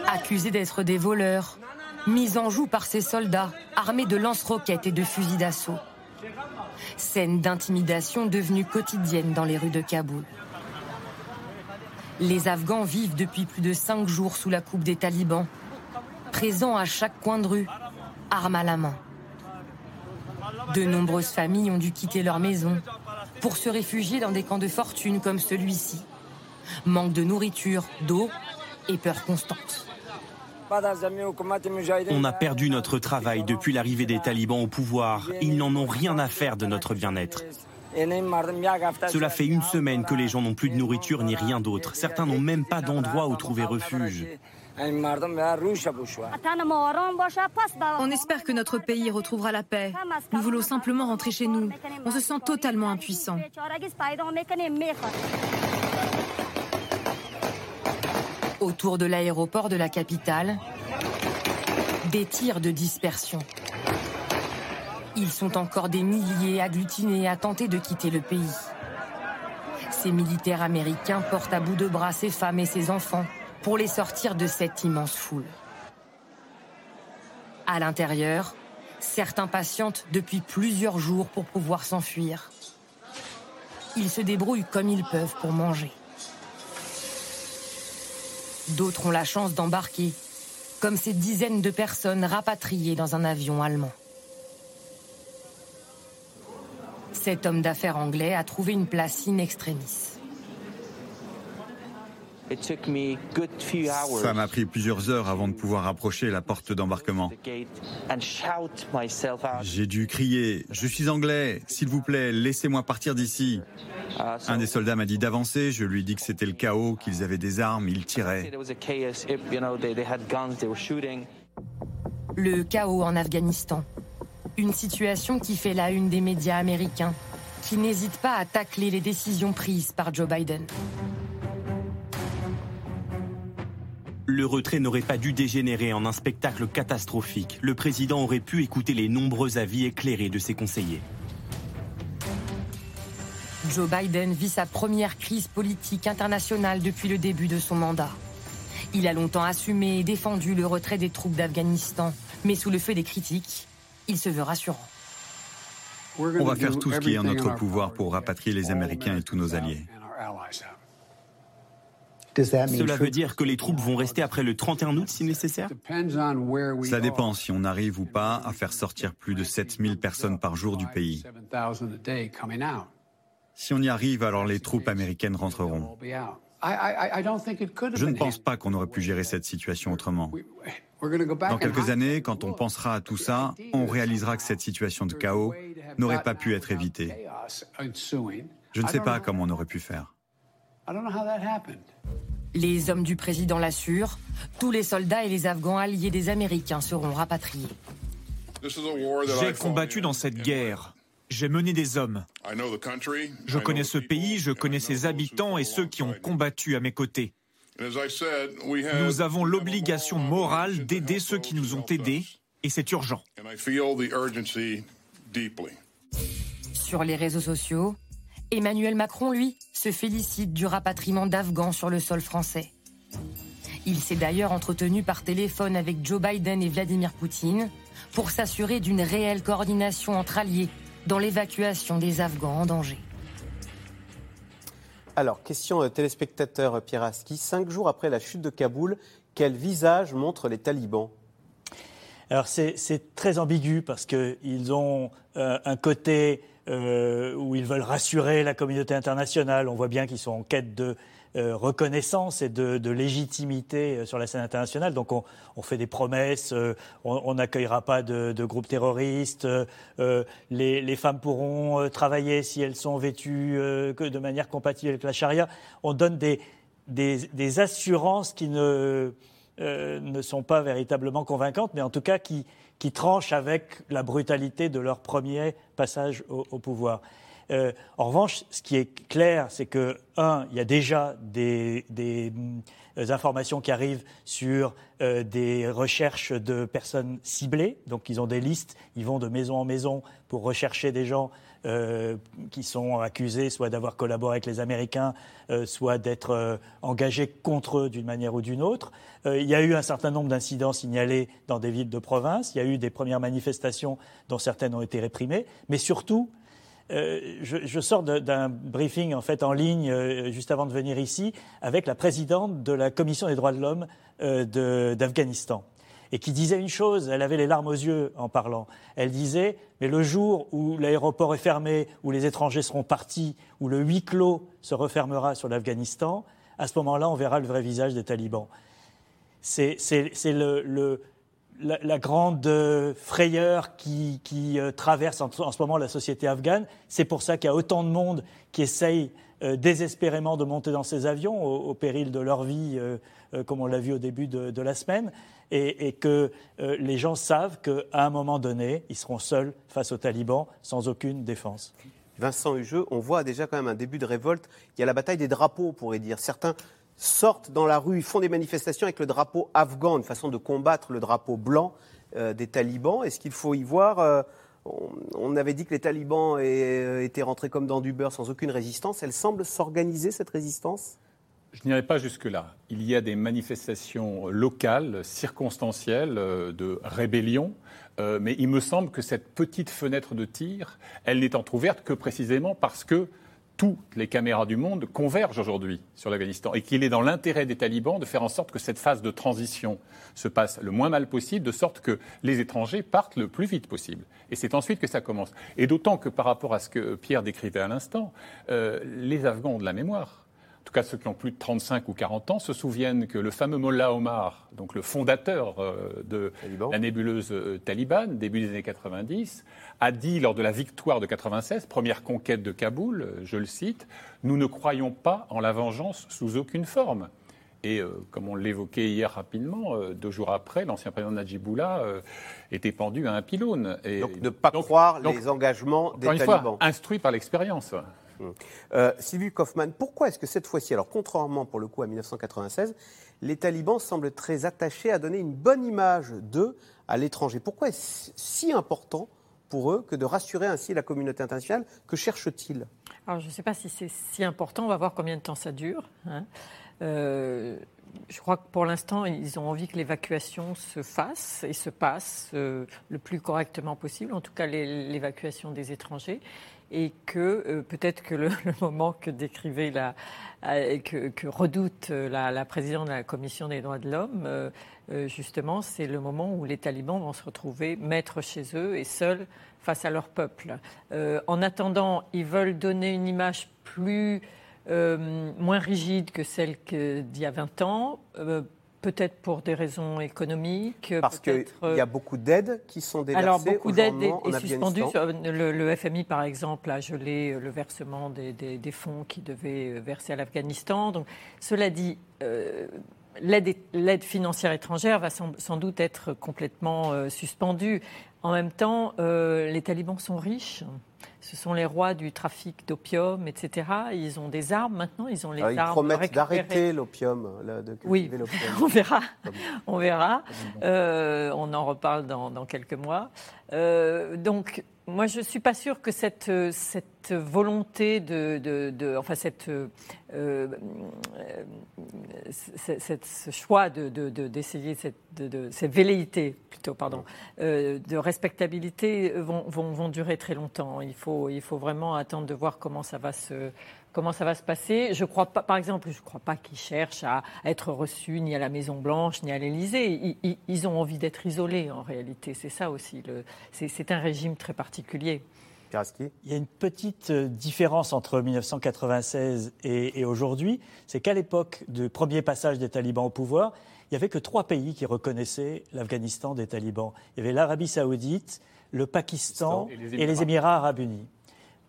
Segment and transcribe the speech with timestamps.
[0.07, 1.60] Accusés d'être des voleurs,
[2.07, 5.77] mis en joue par ces soldats armés de lance-roquettes et de fusils d'assaut.
[6.98, 10.24] Scène d'intimidation devenue quotidienne dans les rues de Kaboul.
[12.19, 15.45] Les Afghans vivent depuis plus de cinq jours sous la coupe des talibans,
[16.31, 17.67] présents à chaque coin de rue,
[18.31, 18.95] armes à la main.
[20.74, 22.81] De nombreuses familles ont dû quitter leur maison
[23.41, 26.01] pour se réfugier dans des camps de fortune comme celui-ci.
[26.86, 28.29] Manque de nourriture, d'eau
[28.88, 29.86] et peur constante.
[32.10, 35.29] On a perdu notre travail depuis l'arrivée des talibans au pouvoir.
[35.41, 37.43] Ils n'en ont rien à faire de notre bien-être.
[37.96, 41.96] Cela fait une semaine que les gens n'ont plus de nourriture ni rien d'autre.
[41.96, 44.28] Certains n'ont même pas d'endroit où trouver refuge.
[48.00, 49.94] On espère que notre pays retrouvera la paix.
[50.34, 51.70] Nous voulons simplement rentrer chez nous.
[52.06, 53.38] On se sent totalement impuissant.
[58.60, 60.60] Autour de l'aéroport de la capitale,
[62.12, 63.40] des tirs de dispersion.
[65.17, 68.39] Ils sont encore des milliers agglutinés à tenter de quitter le pays.
[69.91, 73.25] Ces militaires américains portent à bout de bras ces femmes et ces enfants
[73.62, 75.45] pour les sortir de cette immense foule.
[77.65, 78.55] À l'intérieur,
[79.00, 82.51] certains patientent depuis plusieurs jours pour pouvoir s'enfuir.
[83.95, 85.91] Ils se débrouillent comme ils peuvent pour manger.
[88.69, 90.12] D'autres ont la chance d'embarquer,
[90.81, 93.91] comme ces dizaines de personnes rapatriées dans un avion allemand.
[97.25, 100.20] Cet homme d'affaires anglais a trouvé une place in extremis.
[104.22, 107.32] Ça m'a pris plusieurs heures avant de pouvoir approcher la porte d'embarquement.
[109.63, 113.60] J'ai dû crier⁇ Je suis anglais, s'il vous plaît, laissez-moi partir d'ici⁇
[114.48, 117.24] Un des soldats m'a dit d'avancer, je lui ai dit que c'était le chaos, qu'ils
[117.24, 118.51] avaient des armes, ils tiraient.
[122.36, 123.84] Le chaos en Afghanistan.
[124.58, 127.14] Une situation qui fait la une des médias américains,
[127.62, 130.66] qui n'hésitent pas à tacler les décisions prises par Joe Biden.
[134.26, 137.60] Le retrait n'aurait pas dû dégénérer en un spectacle catastrophique.
[137.62, 141.02] Le président aurait pu écouter les nombreux avis éclairés de ses conseillers.
[143.70, 148.12] Joe Biden vit sa première crise politique internationale depuis le début de son mandat.
[148.94, 152.14] Il a longtemps assumé et défendu le retrait des troupes d'Afghanistan,
[152.46, 153.68] mais sous le feu des critiques,
[154.08, 154.88] il se veut rassurant.
[156.18, 159.22] On va faire tout ce qui est en notre pouvoir pour rapatrier les Américains et
[159.22, 159.86] tous nos alliés.
[162.44, 165.70] Cela veut dire que les troupes vont rester après le 31 août si nécessaire?
[166.84, 170.56] Ça dépend si on arrive ou pas à faire sortir plus de 7000 personnes par
[170.56, 171.24] jour du pays.
[173.54, 175.98] Si on y arrive, alors les troupes américaines rentreront.
[176.62, 180.32] Je ne pense pas qu'on aurait pu gérer cette situation autrement.
[181.02, 185.14] Dans quelques années, quand on pensera à tout ça, on réalisera que cette situation de
[185.14, 185.54] chaos
[185.98, 187.28] n'aurait pas pu être évitée.
[188.74, 190.14] Je ne sais pas comment on aurait pu faire.
[192.54, 194.18] Les hommes du président l'assurent,
[194.60, 197.68] tous les soldats et les Afghans alliés des Américains seront rapatriés.
[198.64, 200.96] J'ai combattu dans cette guerre.
[201.30, 202.25] J'ai mené des hommes.
[203.46, 206.92] Je connais ce pays, je connais ses habitants et ceux qui ont combattu à mes
[206.92, 207.34] côtés.
[207.79, 212.24] Nous avons l'obligation morale d'aider ceux qui nous ont aidés
[212.63, 213.22] et c'est urgent.
[216.74, 217.96] Sur les réseaux sociaux,
[218.51, 222.72] Emmanuel Macron, lui, se félicite du rapatriement d'Afghans sur le sol français.
[223.86, 227.70] Il s'est d'ailleurs entretenu par téléphone avec Joe Biden et Vladimir Poutine
[228.13, 230.70] pour s'assurer d'une réelle coordination entre alliés
[231.05, 232.98] dans l'évacuation des Afghans en danger.
[235.17, 237.38] Alors, question euh, téléspectateur euh, Pierre Aski.
[237.38, 238.98] Cinq jours après la chute de Kaboul,
[239.34, 241.10] quel visage montrent les talibans?
[242.29, 248.56] Alors, c'est très ambigu parce qu'ils ont euh, un côté où ils veulent rassurer la
[248.56, 249.69] communauté internationale.
[249.69, 250.95] On voit bien qu'ils sont en quête de
[251.36, 254.93] euh, reconnaissance et de, légitimité euh, sur la scène internationale.
[254.93, 255.24] Donc on,
[255.63, 259.45] fait des promesses, euh, on n'accueillera pas de, groupes terroristes,
[260.50, 265.50] les, femmes pourront travailler si elles sont vêtues de manière compatible avec la charia.
[265.84, 269.12] On donne des, assurances qui ne,
[270.21, 272.45] sont pas véritablement convaincantes, mais en tout cas qui
[272.93, 277.02] tranchent avec la brutalité de leur premier passage au pouvoir.
[277.51, 281.86] Euh, en revanche, ce qui est clair, c'est que, un, il y a déjà des,
[282.97, 287.77] euh, informations qui arrivent sur euh, des recherches de personnes ciblées.
[287.88, 291.31] Donc, ils ont des listes, ils vont de maison en maison pour rechercher des gens
[292.51, 295.15] qui sont accusés soit d'avoir collaboré avec les Américains,
[295.65, 298.91] soit d'être engagés contre eux d'une manière ou d'une autre.
[299.25, 302.53] il y a eu un certain nombre d'incidents signalés dans des villes de province.
[302.53, 303.97] Il y a eu des premières manifestations
[304.29, 305.47] dont certaines ont été réprimées.
[305.67, 306.29] Mais surtout,
[306.91, 311.34] euh, je, sors d'un briefing en fait en ligne euh, juste avant de venir ici
[311.63, 313.88] avec la présidente de la commission des droits de l'homme
[314.21, 315.63] euh, d'Afghanistan
[316.12, 318.67] et qui disait une chose, elle avait les larmes aux yeux en parlant.
[318.95, 323.67] Elle disait, mais le jour où l'aéroport est fermé, où les étrangers seront partis, où
[323.67, 326.24] le huis clos se refermera sur l'Afghanistan,
[326.58, 328.48] à ce moment-là, on verra le vrai visage des talibans.
[329.41, 329.78] C'est
[330.26, 331.02] le,
[331.60, 334.20] la, grande euh, frayeur qui,
[334.60, 336.65] euh, traverse en, ce moment la société afghane.
[336.88, 339.12] C'est pour ça qu'il y a autant de monde qui essaye
[339.44, 342.80] euh, désespérément de monter dans ces avions au, péril de leur vie,
[343.46, 345.12] comme on l'a vu au début de, la semaine,
[345.52, 350.48] et, que les gens savent qu'à un moment donné, ils seront seuls face aux talibans,
[350.62, 351.74] sans aucune défense.
[352.18, 354.48] Vincent Hugeux, on voit déjà quand même un début de révolte.
[354.78, 356.18] Il y a la bataille des drapeaux, on pourrait dire.
[356.18, 356.56] Certains
[356.97, 360.91] sortent dans la rue, font des manifestations avec le drapeau afghan, une façon de combattre
[360.91, 361.73] le drapeau blanc
[362.15, 363.03] euh, des talibans.
[363.03, 364.21] Est-ce qu'il faut y voir euh,
[365.15, 368.51] on, avait dit que les talibans euh, étaient rentrés comme dans du beurre sans aucune
[368.51, 369.03] résistance.
[369.03, 370.97] Elle semble s'organiser, cette résistance?
[371.51, 372.55] Je n'irai pas jusque-là.
[372.69, 377.53] Il y a des manifestations locales, circonstancielles, de rébellion,
[377.97, 382.55] mais il me semble que cette petite fenêtre de tir, elle n'est entrouverte que précisément
[382.55, 383.08] parce que
[383.58, 387.56] toutes les caméras du monde convergent aujourd'hui sur l'Afghanistan et qu'il est dans l'intérêt des
[387.56, 389.80] talibans de faire en sorte que cette phase de transition
[390.13, 393.68] se passe le moins mal possible, de sorte que les étrangers partent le plus vite
[393.68, 394.06] possible.
[394.32, 395.32] Et c'est ensuite que ça commence.
[395.58, 398.13] Et d'autant que par rapport à ce que Pierre décrivait à l'instant,
[398.50, 400.25] euh, les Afghans ont de la mémoire.
[400.65, 403.32] Tout cas ceux qui ont plus de 35 ou 40 ans, se souviennent que le
[403.32, 406.34] fameux Mollah Omar, donc le fondateur euh, de
[406.71, 409.45] la nébuleuse euh, Taliban, début des années 90,
[409.80, 413.45] a dit lors de la victoire de 96, première conquête de Kaboul, euh, je le
[413.45, 413.88] cite,
[414.23, 417.10] Nous ne croyons pas en la vengeance sous aucune forme.
[417.63, 421.82] Et comme on l'évoquait hier rapidement, deux jours après, l'ancien président Najibullah
[422.51, 423.80] était pendu à un pylône.
[423.84, 426.58] Et donc ne pas croire les engagements des talibans.
[426.60, 427.73] instruit par l'expérience.
[428.73, 432.75] Euh, Sylvie Kaufmann, pourquoi est-ce que cette fois-ci, alors contrairement pour le coup à 1996,
[433.21, 437.39] les talibans semblent très attachés à donner une bonne image d'eux à l'étranger?
[437.39, 439.08] Pourquoi est-ce si important
[439.49, 441.65] pour eux que de rassurer ainsi la communauté internationale?
[441.88, 442.67] Que cherchent-ils?
[443.08, 445.36] Alors je ne sais pas si c'est si important, on va voir combien de temps
[445.36, 445.89] ça dure.
[446.08, 446.25] Hein.
[446.82, 447.58] Euh,
[448.10, 452.32] je crois que pour l'instant, ils ont envie que l'évacuation se fasse et se passe
[452.34, 456.19] euh, le plus correctement possible, en tout cas l'évacuation des étrangers
[456.71, 458.30] et que euh, peut-être que le,
[458.62, 459.95] moment que décrivait la,
[460.45, 464.51] euh, que, redoute euh, la, présidente de la Commission des droits de l'homme,
[465.08, 469.25] justement, c'est le moment où les talibans vont se retrouver maîtres chez eux et seuls
[469.60, 470.60] face à leur peuple.
[470.91, 474.21] en attendant, ils veulent donner une image plus
[474.69, 477.99] moins rigide que celle d'il y a 20 ans,
[478.86, 480.93] Peut-être pour des raisons économiques.
[481.02, 483.28] Parce qu'il y a euh, beaucoup d'aides qui sont déversées.
[483.28, 484.84] Alors, beaucoup d'aides est, suspendues.
[485.24, 490.13] Le, le, FMI, par exemple, a gelé le versement des, des, fonds qui devaient verser
[490.13, 490.91] à l'Afghanistan.
[490.91, 491.08] Donc,
[491.39, 492.67] cela dit, euh,
[493.21, 497.82] l'aide financière étrangère va sans, doute être complètement euh, suspendue.
[498.26, 500.64] En même temps, les talibans sont riches.
[501.22, 503.68] Ce sont les rois du trafic d'opium, etc.
[503.94, 505.54] Ils ont des armes maintenant, ils ont les armes.
[505.58, 508.12] Ils promettent d'arrêter l'opium, de Oui,
[508.62, 509.00] on verra.
[509.68, 510.24] on verra.
[510.64, 513.10] Euh, on en reparle dans, dans quelques mois.
[513.54, 519.15] Euh, donc, moi, je ne suis pas sûre que cette, cette volonté de, de, enfin
[519.15, 519.50] cette,
[520.13, 520.48] euh,
[522.30, 527.04] cette, ce choix d'essayer cette, de, cette velléité plutôt, pardon,
[527.39, 530.82] euh, de respectabilité vont, vont, vont, durer très longtemps.
[530.82, 533.52] Il faut, il faut vraiment attendre de voir comment ça va se
[533.95, 534.93] comment ça va se passer.
[534.93, 538.36] Je crois pas, par exemple, je ne crois pas qu'ils cherchent à être reçus ni
[538.36, 540.17] à la Maison Blanche ni à l'Élysée.
[540.49, 542.34] Ils, ont envie d'être isolés en réalité.
[542.34, 543.01] C'est ça aussi.
[543.53, 545.21] C'est un régime très particulier.
[545.99, 551.89] Il y a une petite euh, différence entre 1996 et, aujourd'hui, c'est qu'à l'époque du
[551.89, 553.51] premier passage des talibans au pouvoir,
[553.84, 556.93] il n'y avait que trois pays qui reconnaissaient l'Afghanistan des talibans.
[557.15, 561.08] Il y avait l'Arabie saoudite, le Pakistan et les Émirats arabes unis.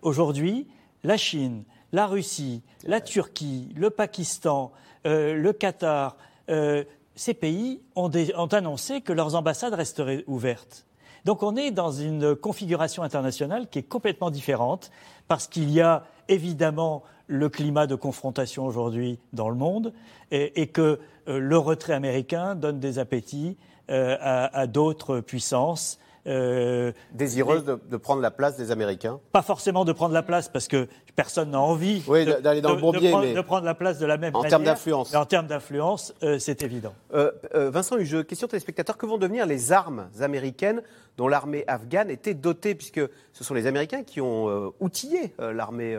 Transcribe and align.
Aujourd'hui, 0.02 0.68
la 1.02 1.16
Chine, 1.16 1.64
la 1.92 2.07
Russie, 2.07 2.62
la 2.85 3.01
Turquie, 3.01 3.68
le 3.77 3.90
Pakistan, 3.90 4.72
euh, 5.07 5.35
le 5.35 5.53
Qatar, 5.53 6.16
euh, 6.51 6.85
ces 7.14 7.35
pays 7.35 7.81
ont, 7.94 8.11
annoncé 8.53 9.01
que 9.01 9.12
leurs 9.12 9.35
ambassades 9.35 9.75
resteraient 9.75 10.25
ouvertes. 10.27 10.87
Donc 11.25 11.42
on 11.42 11.57
est 11.57 11.70
dans 11.70 11.90
une 11.90 12.37
configuration 12.37 13.03
internationale 13.03 13.68
qui 13.68 13.81
est 13.81 13.88
complètement 13.88 14.31
différente 14.31 14.90
parce 15.27 15.49
qu'il 15.49 15.70
y 15.70 15.81
a 15.81 16.05
évidemment 16.29 17.03
le 17.27 17.49
climat 17.49 17.87
de 17.87 17.96
confrontation 17.96 18.64
aujourd'hui 18.64 19.18
dans 19.33 19.49
le 19.49 19.57
monde 19.57 19.92
et, 20.31 20.68
que 20.68 21.01
euh, 21.29 21.38
le 21.38 21.59
retrait 21.59 21.94
américain 21.94 22.55
donne 22.55 22.79
des 22.79 22.99
appétits 22.99 23.57
à 23.88 24.66
d'autres 24.66 25.20
puissances 25.20 26.01
euh, 26.26 26.92
Désireuse 27.12 27.64
de, 27.64 27.96
prendre 27.96 28.20
la 28.20 28.30
place 28.30 28.56
des 28.56 28.70
Américains? 28.70 29.20
Pas 29.32 29.42
forcément 29.42 29.84
de 29.84 29.92
prendre 29.92 30.14
la 30.14 30.22
place, 30.22 30.48
parce 30.48 30.68
que 30.68 30.88
personne 31.14 31.50
n'a 31.50 31.60
envie 31.60 32.00
d'aller 32.42 32.60
dans 32.60 32.74
le 32.74 32.76
de, 32.76 33.34
de, 33.34 33.40
prendre, 33.40 33.64
la 33.64 33.74
place 33.74 33.98
de 33.98 34.06
la 34.06 34.16
même 34.16 34.34
en 34.34 34.40
manière. 34.40 34.50
Termes 34.50 34.64
d'influence. 34.64 35.14
En 35.14 35.24
termes 35.24 35.46
d'influence, 35.46 36.14
euh, 36.22 36.38
c'est 36.38 36.62
évident. 36.62 36.94
Euh, 37.14 37.30
Vincent 37.54 37.96
Hugeux, 37.96 38.22
question 38.22 38.48
téléspectateur, 38.48 38.96
que 38.96 39.06
vont 39.06 39.18
devenir 39.18 39.46
les 39.46 39.72
armes 39.72 40.08
américaines 40.20 40.82
dont 41.16 41.28
l'armée 41.28 41.64
afghane 41.66 42.10
était 42.10 42.34
dotée, 42.34 42.74
puisque 42.74 43.00
ce 43.32 43.44
sont 43.44 43.54
les 43.54 43.66
Américains 43.66 44.02
qui 44.02 44.20
ont 44.20 44.72
outillé 44.80 45.34
l'armée 45.38 45.96